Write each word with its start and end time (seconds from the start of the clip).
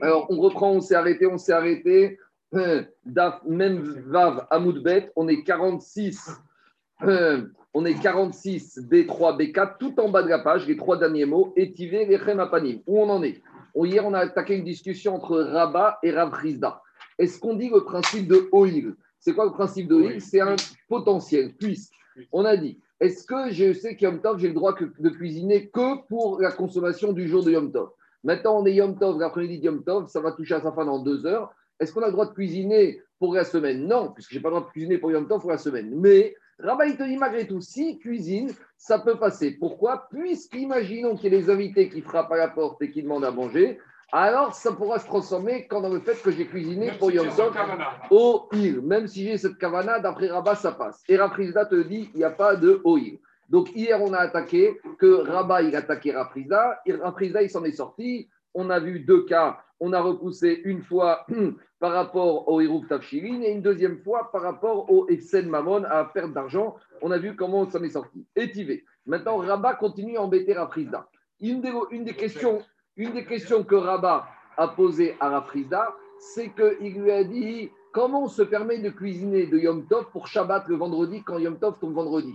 Alors, 0.00 0.26
on 0.30 0.38
reprend, 0.40 0.72
on 0.72 0.80
s'est 0.80 0.94
arrêté, 0.94 1.26
on 1.26 1.38
s'est 1.38 1.52
arrêté. 1.52 2.18
Euh, 2.54 2.82
Daf, 3.04 3.42
même 3.46 3.78
Vav, 4.08 4.46
Amoudbet, 4.50 5.10
on 5.16 5.28
est 5.28 5.42
46. 5.44 6.30
euh, 7.02 7.42
on 7.72 7.84
est 7.84 7.94
46, 7.94 8.80
B3, 8.90 9.38
B4, 9.38 9.76
tout 9.78 9.98
en 10.00 10.08
bas 10.08 10.22
de 10.24 10.28
la 10.28 10.40
page, 10.40 10.66
les 10.66 10.76
trois 10.76 10.98
derniers 10.98 11.24
mots, 11.24 11.54
Etivé, 11.56 12.04
Lechem, 12.06 12.40
Apanim. 12.40 12.80
Où 12.86 13.00
on 13.00 13.08
en 13.08 13.22
est? 13.22 13.40
Hier, 13.76 14.04
on 14.04 14.12
a 14.12 14.18
attaqué 14.18 14.56
une 14.56 14.64
discussion 14.64 15.14
entre 15.14 15.38
Rabat 15.38 15.98
et 16.02 16.10
Rav 16.10 16.32
Rizda. 16.32 16.82
Est-ce 17.18 17.38
qu'on 17.38 17.54
dit 17.54 17.70
le 17.70 17.84
principe 17.84 18.26
de 18.26 18.48
Oil 18.50 18.94
C'est 19.20 19.32
quoi 19.34 19.44
le 19.44 19.52
principe 19.52 19.86
de 19.86 19.94
Oil 19.94 20.20
C'est 20.20 20.40
un 20.40 20.56
potentiel, 20.88 21.54
puisque 21.54 21.92
on 22.32 22.44
a 22.44 22.56
dit, 22.56 22.80
est-ce 22.98 23.24
que 23.24 23.50
je 23.52 23.72
sais 23.72 23.94
qu'Yom 23.94 24.20
Tov, 24.20 24.38
j'ai 24.40 24.48
le 24.48 24.54
droit 24.54 24.72
que- 24.74 24.90
de 24.98 25.08
cuisiner 25.08 25.68
que 25.68 26.04
pour 26.08 26.40
la 26.40 26.50
consommation 26.50 27.12
du 27.12 27.28
jour 27.28 27.44
de 27.44 27.52
Yom 27.52 27.70
Tov? 27.70 27.90
Maintenant, 28.22 28.60
on 28.60 28.66
est 28.66 28.74
Yom 28.74 28.98
Tov, 28.98 29.18
l'après-midi 29.18 29.58
de 29.60 29.64
Yom 29.64 29.82
Tov, 29.82 30.08
ça 30.08 30.20
va 30.20 30.32
toucher 30.32 30.54
à 30.54 30.60
sa 30.60 30.72
fin 30.72 30.84
dans 30.84 30.98
deux 30.98 31.26
heures. 31.26 31.52
Est-ce 31.78 31.92
qu'on 31.92 32.02
a 32.02 32.06
le 32.06 32.12
droit 32.12 32.26
de 32.26 32.34
cuisiner 32.34 33.02
pour 33.18 33.34
la 33.34 33.44
semaine? 33.44 33.86
Non, 33.86 34.12
puisque 34.12 34.30
je 34.30 34.36
n'ai 34.36 34.42
pas 34.42 34.50
le 34.50 34.56
droit 34.56 34.66
de 34.66 34.72
cuisiner 34.72 34.98
pour 34.98 35.10
Yom 35.10 35.26
Tov 35.26 35.40
pour 35.40 35.50
la 35.50 35.58
semaine. 35.58 35.90
Mais 35.94 36.34
Rabat, 36.58 36.86
il 36.88 36.96
te 36.98 37.02
dit 37.02 37.16
malgré 37.16 37.46
tout, 37.46 37.62
si 37.62 37.98
cuisine, 37.98 38.52
ça 38.76 38.98
peut 38.98 39.18
passer. 39.18 39.52
Pourquoi? 39.52 40.08
Puisqu'imaginons 40.10 41.16
qu'il 41.16 41.32
y 41.32 41.36
ait 41.36 41.40
des 41.40 41.50
invités 41.50 41.88
qui 41.88 42.02
frappent 42.02 42.32
à 42.32 42.36
la 42.36 42.48
porte 42.48 42.82
et 42.82 42.90
qui 42.90 43.02
demandent 43.02 43.24
à 43.24 43.30
manger, 43.30 43.78
alors 44.12 44.54
ça 44.54 44.72
pourra 44.72 44.98
se 44.98 45.06
transformer 45.06 45.66
quand 45.68 45.80
dans 45.80 45.88
le 45.88 46.00
fait 46.00 46.20
que 46.20 46.30
j'ai 46.30 46.46
cuisiné 46.46 46.90
pour 46.98 47.10
Yom 47.10 47.28
Tov 47.28 47.56
au 48.10 48.48
il. 48.52 48.82
Même 48.82 49.06
si 49.06 49.24
j'ai 49.24 49.38
cette 49.38 49.56
kavana, 49.56 50.00
d'après 50.00 50.28
Rabat, 50.28 50.56
ça 50.56 50.72
passe. 50.72 51.02
Et 51.08 51.16
Raprizda 51.16 51.64
te 51.64 51.80
dit, 51.82 52.10
il 52.12 52.18
n'y 52.18 52.24
a 52.24 52.30
pas 52.30 52.56
de 52.56 52.82
oil. 52.84 53.18
Donc 53.50 53.74
hier, 53.74 54.00
on 54.00 54.12
a 54.12 54.18
attaqué 54.18 54.80
que 54.98 55.28
Rabat, 55.28 55.62
il 55.62 55.74
a 55.74 55.80
attaqué 55.80 56.12
Raprizda. 56.12 56.80
Et 56.86 56.94
Raprizda, 56.94 57.42
il 57.42 57.50
s'en 57.50 57.64
est 57.64 57.72
sorti. 57.72 58.28
On 58.54 58.70
a 58.70 58.78
vu 58.78 59.00
deux 59.00 59.24
cas. 59.24 59.58
On 59.80 59.92
a 59.92 60.00
repoussé 60.00 60.60
une 60.64 60.82
fois 60.82 61.26
par 61.80 61.92
rapport 61.92 62.48
au 62.48 62.60
Hirouk 62.60 62.86
Tafshirin 62.88 63.42
et 63.42 63.50
une 63.50 63.62
deuxième 63.62 63.98
fois 63.98 64.30
par 64.30 64.42
rapport 64.42 64.90
au 64.90 65.08
Essen 65.08 65.48
Mamon 65.48 65.84
à 65.84 66.04
perte 66.04 66.32
d'argent. 66.32 66.76
On 67.02 67.10
a 67.10 67.18
vu 67.18 67.34
comment 67.34 67.62
on 67.62 67.70
s'en 67.70 67.82
est 67.82 67.90
sorti. 67.90 68.24
Étivé. 68.36 68.84
Maintenant, 69.04 69.38
Rabat 69.38 69.74
continue 69.74 70.16
à 70.16 70.22
embêter 70.22 70.52
Raprizda. 70.52 71.08
Une 71.40 71.60
des, 71.60 72.14
questions, 72.14 72.62
que 73.64 73.74
Rabat 73.74 74.28
a 74.58 74.68
posées 74.68 75.16
à 75.18 75.30
Raprizda, 75.30 75.96
c'est 76.18 76.50
qu'il 76.50 77.00
lui 77.00 77.10
a 77.10 77.24
dit 77.24 77.70
comment 77.92 78.24
on 78.24 78.28
se 78.28 78.42
permet 78.42 78.78
de 78.78 78.90
cuisiner 78.90 79.46
de 79.46 79.58
Yom 79.58 79.86
Tov 79.86 80.10
pour 80.12 80.28
Shabbat 80.28 80.68
le 80.68 80.76
vendredi 80.76 81.22
quand 81.22 81.38
Yom 81.38 81.58
Tov 81.58 81.78
tombe 81.80 81.94
vendredi? 81.94 82.34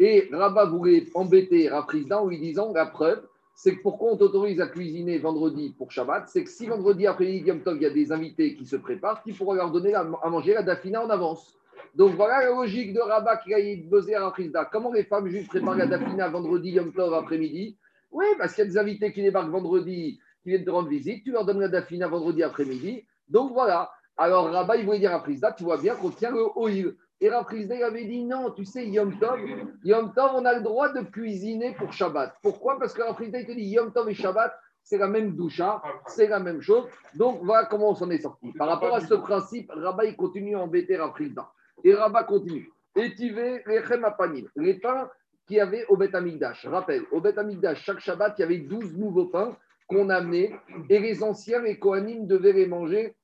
Et 0.00 0.28
Rabat 0.32 0.66
voulait 0.66 1.06
embêter 1.14 1.68
Raprizda 1.68 2.20
en 2.20 2.26
lui 2.26 2.38
disant 2.38 2.72
la 2.72 2.86
preuve, 2.86 3.22
c'est 3.54 3.76
que 3.76 3.82
pourquoi 3.82 4.12
on 4.12 4.16
t'autorise 4.16 4.60
à 4.60 4.66
cuisiner 4.66 5.18
vendredi 5.18 5.74
pour 5.78 5.92
Shabbat, 5.92 6.28
c'est 6.28 6.42
que 6.42 6.50
si 6.50 6.66
vendredi 6.66 7.06
après-midi 7.06 7.44
il 7.46 7.82
y 7.82 7.86
a 7.86 7.90
des 7.90 8.12
invités 8.12 8.56
qui 8.56 8.66
se 8.66 8.76
préparent, 8.76 9.22
tu 9.22 9.32
pourras 9.32 9.54
leur 9.54 9.70
donner 9.70 9.94
à 9.94 10.04
manger 10.04 10.54
la 10.54 10.62
dafina 10.62 11.04
en 11.04 11.10
avance. 11.10 11.56
Donc 11.94 12.16
voilà 12.16 12.40
la 12.40 12.50
logique 12.50 12.92
de 12.92 12.98
Rabat 12.98 13.36
qui 13.38 13.54
a 13.54 13.58
posé 13.88 14.16
à 14.16 14.24
Raprizda. 14.24 14.64
Comment 14.64 14.92
les 14.92 15.04
femmes 15.04 15.28
juives 15.28 15.46
préparent 15.46 15.76
la 15.76 15.86
dafina 15.86 16.28
vendredi 16.28 16.70
Yom 16.70 16.92
Tov 16.92 17.14
après-midi? 17.14 17.76
Oui, 18.10 18.26
parce 18.36 18.54
qu'il 18.54 18.64
y 18.64 18.66
a 18.66 18.70
des 18.70 18.78
invités 18.78 19.12
qui 19.12 19.22
débarquent 19.22 19.50
vendredi, 19.50 20.18
qui 20.42 20.48
viennent 20.48 20.64
te 20.64 20.70
rendre 20.70 20.88
visite, 20.88 21.22
tu 21.22 21.30
leur 21.30 21.44
donnes 21.44 21.60
la 21.60 21.68
dafina 21.68 22.08
vendredi 22.08 22.42
après-midi. 22.42 23.04
Donc 23.28 23.52
voilà. 23.52 23.90
Alors 24.16 24.50
Rabat, 24.50 24.76
il 24.76 24.84
voulait 24.84 24.98
dire 24.98 25.14
à 25.14 25.24
tu 25.52 25.62
vois 25.62 25.78
bien 25.78 25.94
qu'on 25.94 26.10
tient 26.10 26.32
le 26.32 26.44
oil. 26.56 26.94
Et 27.24 27.30
il 27.52 27.82
avait 27.82 28.04
dit 28.04 28.22
non, 28.22 28.50
tu 28.50 28.66
sais, 28.66 28.86
Yom 28.86 29.18
Tov, 29.18 29.40
Yom 29.82 30.12
Tov, 30.12 30.32
on 30.34 30.44
a 30.44 30.52
le 30.56 30.62
droit 30.62 30.92
de 30.92 31.00
cuisiner 31.00 31.72
pour 31.72 31.90
Shabbat. 31.90 32.34
Pourquoi? 32.42 32.78
Parce 32.78 32.92
que 32.92 33.00
il 33.22 33.32
te 33.32 33.52
dit 33.52 33.64
Yom 33.64 33.94
Tov 33.94 34.10
et 34.10 34.14
Shabbat, 34.14 34.54
c'est 34.82 34.98
la 34.98 35.08
même 35.08 35.34
doucha, 35.34 35.80
c'est 36.06 36.26
la 36.26 36.38
même 36.38 36.60
chose. 36.60 36.84
Donc 37.14 37.40
voilà 37.42 37.64
comment 37.64 37.92
on 37.92 37.94
s'en 37.94 38.10
est 38.10 38.18
sorti. 38.18 38.52
Par 38.52 38.68
rapport 38.68 38.94
à 38.94 39.00
ce 39.00 39.14
principe, 39.14 39.70
Rabat, 39.74 40.04
il 40.04 40.16
continue 40.16 40.54
à 40.54 40.58
embêter 40.58 40.98
Raprizda. 40.98 41.50
Et 41.82 41.94
Rabat 41.94 42.24
continue. 42.24 42.70
Étivé, 42.94 43.62
Lechem 43.64 44.04
Apanim, 44.04 44.46
les 44.56 44.74
pains 44.74 45.08
qu'il 45.46 45.56
y 45.56 45.60
avait 45.60 45.86
au 45.86 45.96
Beth 45.96 46.14
Amikdash. 46.14 46.66
Rappel, 46.66 47.04
au 47.10 47.22
Beth 47.22 47.38
Amikdash, 47.38 47.84
chaque 47.84 48.00
Shabbat, 48.00 48.34
il 48.36 48.42
y 48.42 48.44
avait 48.44 48.58
12 48.58 48.98
nouveaux 48.98 49.28
pains 49.28 49.56
qu'on 49.86 50.10
amenait 50.10 50.54
et 50.90 50.98
les 50.98 51.22
anciens, 51.22 51.62
les 51.62 51.78
Kohanim, 51.78 52.26
devaient 52.26 52.52
les 52.52 52.66
manger 52.66 53.16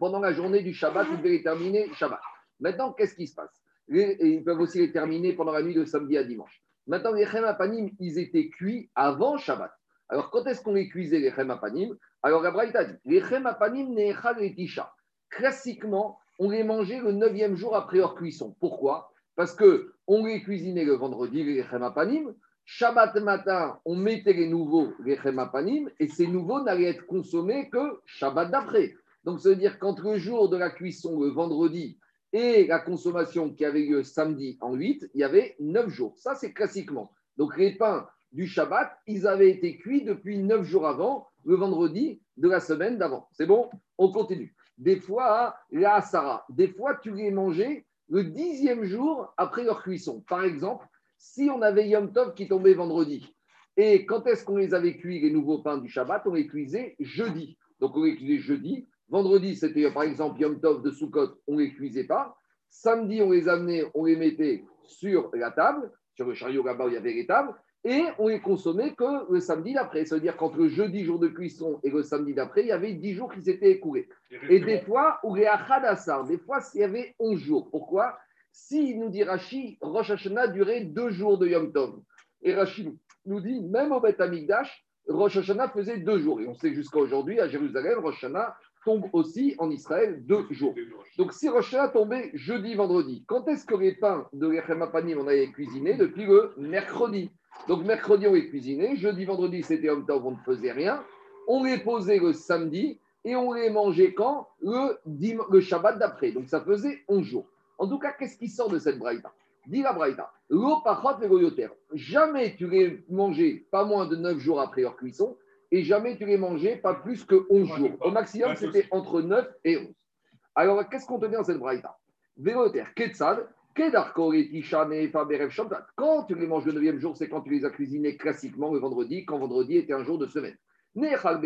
pendant 0.00 0.18
la 0.18 0.32
journée 0.32 0.62
du 0.62 0.74
Shabbat, 0.74 1.06
ils 1.12 1.18
devaient 1.18 1.28
les 1.28 1.42
terminer 1.44 1.88
Shabbat. 1.94 2.20
Maintenant, 2.60 2.92
qu'est-ce 2.92 3.14
qui 3.14 3.26
se 3.26 3.34
passe 3.34 3.62
Ils 3.88 4.42
peuvent 4.44 4.60
aussi 4.60 4.78
les 4.78 4.92
terminer 4.92 5.34
pendant 5.34 5.52
la 5.52 5.62
nuit 5.62 5.74
de 5.74 5.84
samedi 5.84 6.16
à 6.16 6.24
dimanche. 6.24 6.62
Maintenant, 6.86 7.12
les 7.12 7.24
Apanim, 7.24 7.90
ils 8.00 8.18
étaient 8.18 8.48
cuits 8.48 8.90
avant 8.94 9.36
Shabbat. 9.36 9.70
Alors, 10.08 10.30
quand 10.30 10.46
est-ce 10.46 10.62
qu'on 10.62 10.72
les 10.72 10.88
cuisait, 10.88 11.18
les 11.18 11.28
Apanim 11.28 11.96
Alors, 12.22 12.44
Abraït 12.44 12.74
a 12.74 12.84
dit 12.84 12.94
les 13.04 13.22
Apanim 13.22 13.92
Nechal 13.94 14.42
et. 14.42 14.56
Classiquement, 15.28 16.18
on 16.38 16.50
les 16.50 16.64
mangeait 16.64 17.00
le 17.00 17.12
neuvième 17.12 17.56
jour 17.56 17.76
après 17.76 17.98
leur 17.98 18.14
cuisson. 18.14 18.56
Pourquoi? 18.60 19.12
Parce 19.36 19.54
que 19.54 19.92
on 20.06 20.24
les 20.24 20.42
cuisinait 20.42 20.86
le 20.86 20.94
vendredi, 20.94 21.44
les 21.44 21.62
Chem 21.62 21.82
Apanim. 21.82 22.34
Shabbat 22.64 23.16
matin, 23.16 23.78
on 23.84 23.96
mettait 23.96 24.34
les 24.34 24.46
nouveaux, 24.46 24.92
les 25.02 25.18
et 26.00 26.08
ces 26.08 26.26
nouveaux 26.26 26.62
n'allaient 26.62 26.90
être 26.90 27.06
consommés 27.06 27.70
que 27.70 28.00
Shabbat 28.04 28.50
d'après. 28.50 28.94
Donc, 29.24 29.40
ça 29.40 29.50
veut 29.50 29.56
dire 29.56 29.78
qu'entre 29.78 30.04
le 30.04 30.18
jour 30.18 30.48
de 30.48 30.56
la 30.56 30.70
cuisson, 30.70 31.20
le 31.20 31.28
vendredi, 31.28 31.98
et 32.32 32.66
la 32.66 32.78
consommation 32.78 33.50
qui 33.50 33.64
avait 33.64 33.82
lieu 33.82 34.02
samedi 34.02 34.58
en 34.60 34.74
8, 34.74 35.10
il 35.14 35.20
y 35.20 35.24
avait 35.24 35.56
9 35.60 35.88
jours. 35.88 36.14
Ça, 36.18 36.34
c'est 36.34 36.52
classiquement. 36.52 37.12
Donc, 37.36 37.56
les 37.56 37.76
pains 37.76 38.06
du 38.32 38.46
Shabbat, 38.46 38.90
ils 39.06 39.26
avaient 39.26 39.50
été 39.50 39.78
cuits 39.78 40.04
depuis 40.04 40.38
9 40.38 40.64
jours 40.64 40.86
avant, 40.86 41.26
le 41.44 41.56
vendredi 41.56 42.20
de 42.36 42.48
la 42.48 42.60
semaine 42.60 42.98
d'avant. 42.98 43.28
C'est 43.32 43.46
bon? 43.46 43.70
On 43.96 44.12
continue. 44.12 44.54
Des 44.76 44.96
fois, 44.96 45.56
la 45.70 46.02
Sarah, 46.02 46.44
des 46.50 46.68
fois, 46.68 46.96
tu 46.96 47.12
les 47.12 47.30
mangeais 47.30 47.86
le 48.10 48.24
dixième 48.24 48.84
jour 48.84 49.32
après 49.36 49.64
leur 49.64 49.82
cuisson. 49.82 50.22
Par 50.28 50.44
exemple, 50.44 50.86
si 51.16 51.48
on 51.50 51.62
avait 51.62 51.88
Yom 51.88 52.12
Tov 52.12 52.34
qui 52.34 52.48
tombait 52.48 52.74
vendredi, 52.74 53.34
et 53.76 54.04
quand 54.06 54.26
est-ce 54.26 54.44
qu'on 54.44 54.56
les 54.56 54.74
avait 54.74 54.96
cuits, 54.96 55.20
les 55.20 55.30
nouveaux 55.30 55.62
pains 55.62 55.78
du 55.78 55.88
Shabbat? 55.88 56.22
On 56.26 56.34
les 56.34 56.46
cuisait 56.48 56.96
jeudi. 56.98 57.56
Donc, 57.80 57.96
on 57.96 58.02
les 58.02 58.16
cuisait 58.16 58.38
jeudi. 58.38 58.87
Vendredi, 59.08 59.56
c'était 59.56 59.90
par 59.90 60.02
exemple 60.02 60.40
Yom 60.40 60.60
Tov 60.60 60.82
de 60.82 60.90
Sukkot, 60.90 61.40
on 61.46 61.54
ne 61.54 61.60
les 61.60 61.72
cuisait 61.72 62.04
pas. 62.04 62.36
Samedi, 62.68 63.22
on 63.22 63.30
les 63.30 63.48
amenait, 63.48 63.84
on 63.94 64.04
les 64.04 64.16
mettait 64.16 64.64
sur 64.84 65.30
la 65.34 65.50
table. 65.50 65.90
Sur 66.14 66.26
le 66.26 66.34
chariot 66.34 66.64
là-bas, 66.64 66.86
il 66.88 66.94
y 66.94 66.96
avait 66.96 67.12
les 67.12 67.26
tables. 67.26 67.54
Et 67.84 68.02
on 68.18 68.28
les 68.28 68.40
consommait 68.40 68.94
que 68.94 69.32
le 69.32 69.40
samedi 69.40 69.72
d'après. 69.72 70.04
C'est-à-dire 70.04 70.36
qu'entre 70.36 70.58
le 70.58 70.68
jeudi, 70.68 71.04
jour 71.04 71.18
de 71.18 71.28
cuisson, 71.28 71.80
et 71.84 71.90
le 71.90 72.02
samedi 72.02 72.34
d'après, 72.34 72.62
il 72.62 72.68
y 72.68 72.72
avait 72.72 72.92
10 72.92 73.14
jours 73.14 73.32
qui 73.32 73.40
s'étaient 73.40 73.70
écoulés. 73.70 74.08
Et 74.50 74.60
des 74.60 74.80
fois, 74.80 75.20
ou 75.22 75.34
les 75.34 75.46
Achadassar, 75.46 76.24
des 76.24 76.38
fois, 76.38 76.58
il 76.74 76.80
y 76.80 76.84
avait 76.84 77.14
11 77.18 77.38
jours. 77.38 77.70
Pourquoi? 77.70 78.18
Si, 78.52 78.96
nous 78.96 79.08
dit 79.08 79.22
Rashi, 79.22 79.78
Rosh 79.80 80.10
Hashanah 80.10 80.48
durait 80.48 80.84
deux 80.84 81.10
jours 81.10 81.38
de 81.38 81.46
Yom 81.46 81.72
Tov. 81.72 82.00
Et 82.42 82.52
Rashi 82.52 82.88
nous 83.24 83.40
dit, 83.40 83.60
même 83.60 83.92
au 83.92 84.00
Beth 84.00 84.20
Amikdash, 84.20 84.84
Rosh 85.06 85.36
Hashanah 85.36 85.68
faisait 85.68 85.98
deux 85.98 86.18
jours. 86.18 86.40
Et 86.40 86.48
on 86.48 86.54
sait 86.54 86.74
jusqu'à 86.74 86.98
aujourd'hui, 86.98 87.38
à 87.38 87.48
Jérusalem, 87.48 88.00
Rosh 88.00 88.16
Hashanah 88.16 88.56
tombe 88.84 89.06
aussi 89.12 89.54
en 89.58 89.70
Israël 89.70 90.24
deux 90.26 90.46
jours. 90.50 90.74
Donc, 91.16 91.32
si 91.32 91.48
Rosh 91.48 91.74
Hashanah 91.74 91.88
tombait 91.88 92.30
jeudi, 92.34 92.74
vendredi, 92.74 93.24
quand 93.26 93.46
est-ce 93.48 93.64
que 93.64 93.74
les 93.74 93.92
pains 93.92 94.26
de 94.32 94.48
Lechem 94.48 94.82
Apanim, 94.82 95.18
on 95.18 95.26
avait 95.26 95.48
cuisiné 95.48 95.94
Depuis 95.94 96.26
le 96.26 96.52
mercredi? 96.56 97.30
Donc, 97.66 97.84
mercredi, 97.84 98.26
on 98.26 98.34
les 98.34 98.48
cuisinait. 98.48 98.96
Jeudi, 98.96 99.24
vendredi, 99.24 99.62
c'était 99.62 99.88
Tov, 100.06 100.26
on 100.26 100.30
ne 100.32 100.36
faisait 100.44 100.72
rien. 100.72 101.02
On 101.48 101.64
les 101.64 101.78
posait 101.78 102.18
le 102.18 102.32
samedi 102.32 103.00
et 103.24 103.34
on 103.34 103.52
les 103.52 103.70
mangeait 103.70 104.14
quand? 104.14 104.48
Le, 104.62 104.98
le 105.50 105.60
Shabbat 105.60 105.98
d'après. 105.98 106.32
Donc, 106.32 106.48
ça 106.48 106.60
faisait 106.60 107.02
11 107.08 107.24
jours. 107.24 107.46
En 107.78 107.88
tout 107.88 107.98
cas, 107.98 108.12
qu'est-ce 108.12 108.36
qui 108.36 108.48
sort 108.48 108.68
de 108.68 108.78
cette 108.78 108.98
braïta? 108.98 109.32
Dit 109.66 109.82
la 109.82 109.92
braïta, 109.92 110.32
l'eau 110.48 110.82
et 111.58 111.68
Jamais 111.92 112.56
tu 112.56 112.68
les 112.68 113.04
mangeais 113.10 113.66
pas 113.70 113.84
moins 113.84 114.06
de 114.06 114.16
9 114.16 114.38
jours 114.38 114.60
après 114.60 114.80
leur 114.80 114.96
cuisson 114.96 115.36
et 115.70 115.82
jamais 115.82 116.16
tu 116.16 116.24
les 116.24 116.36
mangeais 116.36 116.76
pas 116.76 116.94
plus 116.94 117.24
que 117.24 117.46
11 117.50 117.68
jours. 117.76 117.96
Au 118.00 118.10
maximum, 118.10 118.54
c'était 118.56 118.86
entre 118.90 119.20
9 119.20 119.46
et 119.64 119.76
11. 119.78 119.86
Alors, 120.54 120.88
qu'est-ce 120.88 121.06
qu'on 121.06 121.18
te 121.18 121.26
dit 121.26 121.34
dans 121.34 121.44
cette 121.44 121.58
braïta? 121.58 121.96
Véloter, 122.36 122.84
Ketzad, 122.94 123.48
Kedarko 123.74 124.32
et 124.32 124.48
Tisha 124.48 124.84
Nefa 124.86 125.24
Berev 125.24 125.50
Shabbat. 125.50 125.86
Quand 125.94 126.24
tu 126.24 126.34
les 126.34 126.46
manges 126.46 126.64
le 126.64 126.72
9 126.72 126.98
jour, 126.98 127.16
c'est 127.16 127.28
quand 127.28 127.42
tu 127.42 127.50
les 127.50 127.64
as 127.64 127.70
cuisinés 127.70 128.16
classiquement 128.16 128.72
le 128.72 128.80
vendredi, 128.80 129.24
quand 129.24 129.38
vendredi 129.38 129.76
était 129.76 129.92
un 129.92 130.04
jour 130.04 130.18
de 130.18 130.26
semaine. 130.26 130.56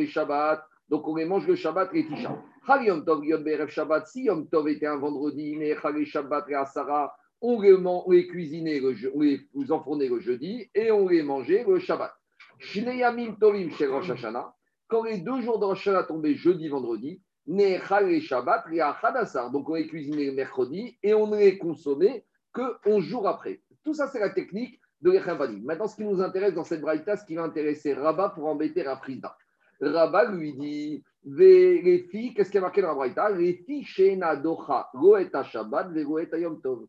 Shabbat, 0.06 0.64
donc 0.88 1.06
on 1.08 1.16
les 1.16 1.24
mange 1.24 1.46
le 1.46 1.56
Shabbat 1.56 1.90
et 1.94 2.06
Tisha. 2.06 2.40
Chal 2.66 2.84
Yom 2.84 3.04
Tov 3.04 3.24
Yom 3.24 3.42
Berev 3.42 3.68
Shabbat, 3.68 4.06
si 4.06 4.24
Yom 4.24 4.46
Tov 4.48 4.68
était 4.68 4.86
un 4.86 4.96
vendredi, 4.96 5.58
Shabbat 6.04 6.48
et 6.48 6.54
Asara, 6.54 7.14
on 7.42 7.60
les, 7.60 8.26
cuisinait, 8.28 8.80
on 9.14 9.20
les 9.20 9.72
enfournait 9.72 10.08
le 10.08 10.20
jeudi 10.20 10.70
et 10.74 10.92
on 10.92 11.08
les 11.08 11.22
mangeait 11.22 11.64
le 11.68 11.80
Shabbat. 11.80 12.14
Shnei 12.62 12.98
Yamim 12.98 13.34
Tovim 13.40 13.70
chez 13.70 13.86
Rosh 13.86 14.10
Hashanah, 14.10 14.54
quand 14.86 15.02
les 15.02 15.18
deux 15.18 15.40
jours 15.42 15.58
de 15.58 15.64
Rosh 15.64 15.88
Hashanah 15.88 16.06
jeudi, 16.34 16.68
vendredi, 16.68 17.20
Nechal 17.46 18.12
et 18.12 18.20
Shabbat 18.20 18.66
donc 19.52 19.68
on 19.68 19.74
les 19.74 19.88
cuisinait 19.88 20.26
le 20.26 20.32
mercredi 20.32 20.96
et 21.02 21.12
on 21.12 21.26
ne 21.26 21.38
les 21.38 21.58
consommait 21.58 22.24
que 22.52 22.62
11 22.86 23.02
jours 23.02 23.26
après. 23.26 23.62
Tout 23.82 23.94
ça, 23.94 24.06
c'est 24.06 24.20
la 24.20 24.30
technique 24.30 24.80
de 25.00 25.10
l'Echem 25.10 25.36
Vadim. 25.36 25.60
Maintenant, 25.64 25.88
ce 25.88 25.96
qui 25.96 26.04
nous 26.04 26.20
intéresse 26.20 26.54
dans 26.54 26.62
cette 26.62 26.80
braïta, 26.80 27.16
ce 27.16 27.24
qui 27.24 27.34
va 27.34 27.42
intéresser 27.42 27.94
Rabat 27.94 28.28
pour 28.30 28.46
embêter 28.46 28.82
Rafrizda. 28.82 29.36
Rabat 29.80 30.30
lui 30.30 30.54
dit 30.54 31.02
les 31.24 32.06
filles, 32.12 32.32
qu'est-ce 32.32 32.50
qui 32.50 32.58
a 32.58 32.60
marqué 32.60 32.80
dans 32.80 32.88
la 32.88 32.94
Braïta? 32.94 33.30
Les 33.30 33.54
filles 33.66 33.84
chez 33.84 34.14
Nadocha, 34.14 34.88
Goeta 34.94 35.42
Shabbat, 35.42 35.92
Goeta 35.92 36.38
Yom 36.38 36.60
Tov. 36.62 36.86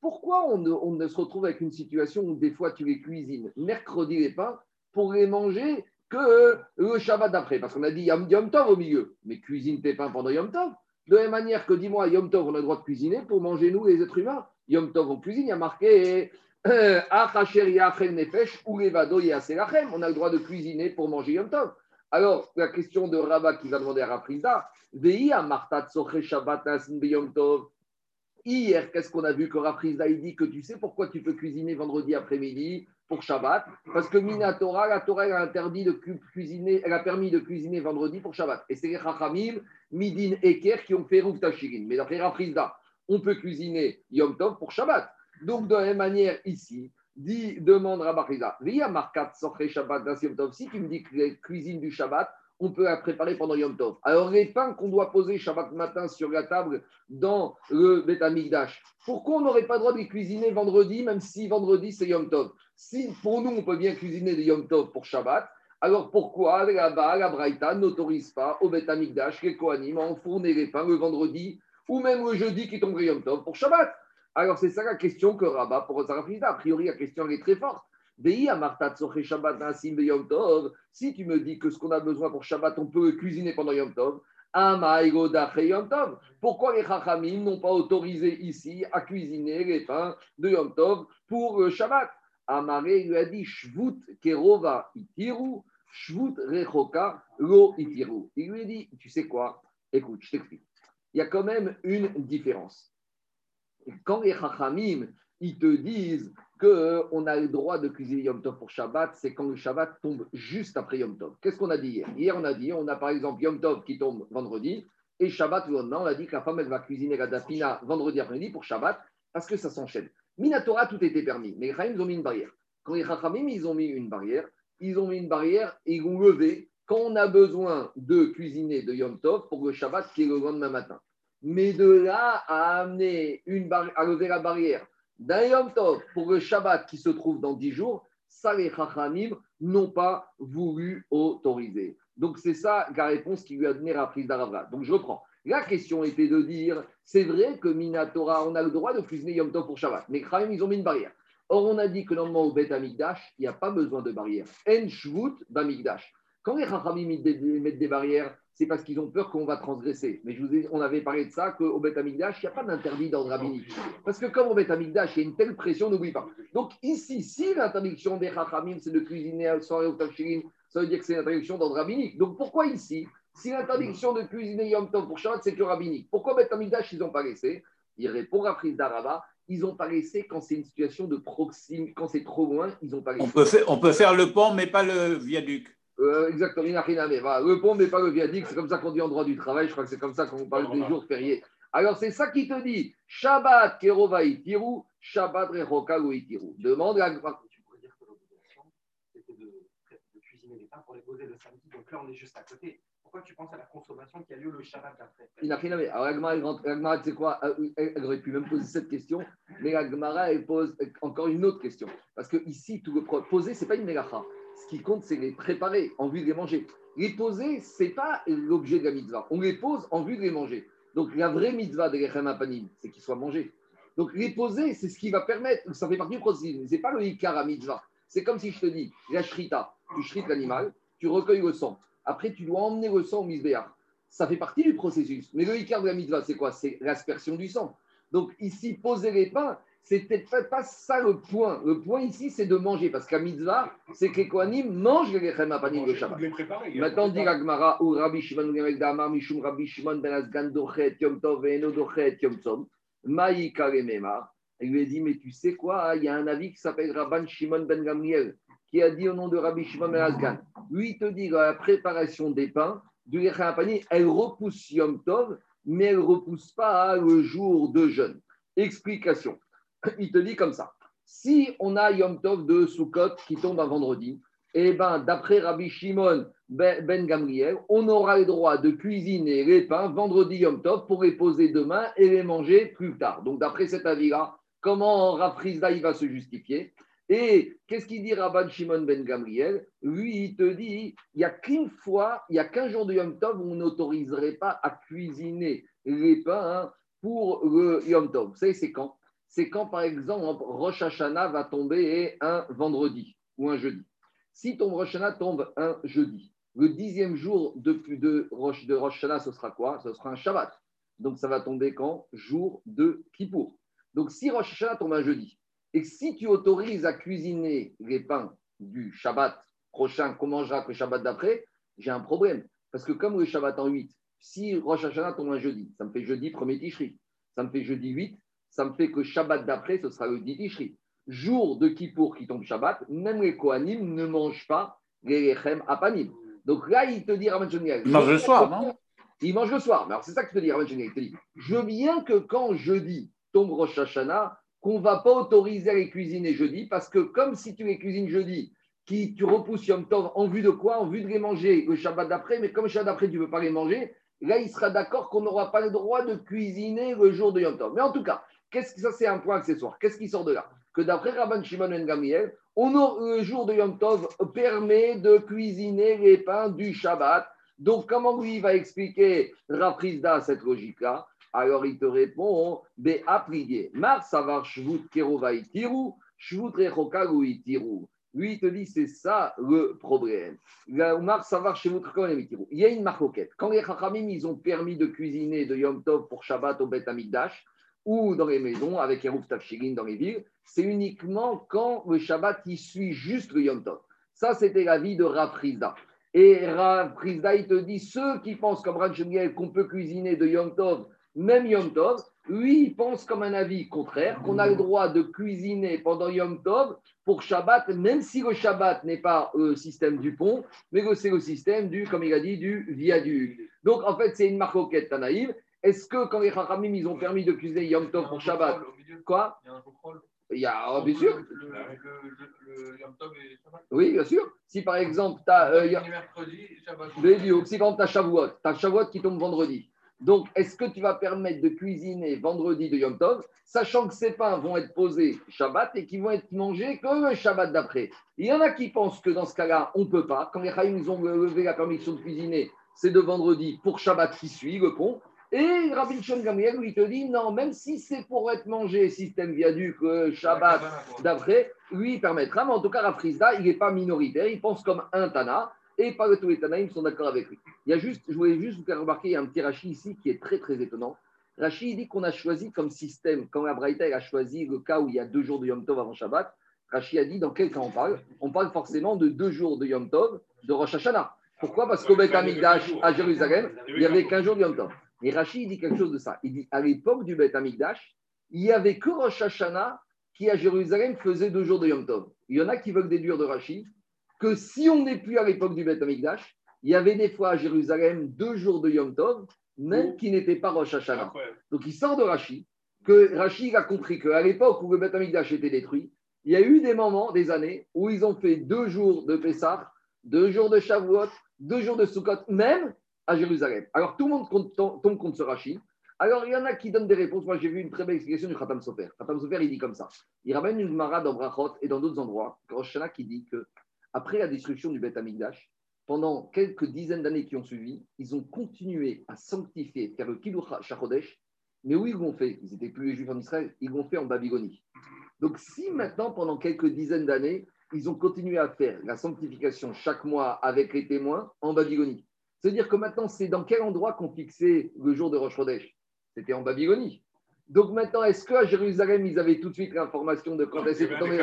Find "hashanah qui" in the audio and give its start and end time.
479.22-480.28, 512.68-513.04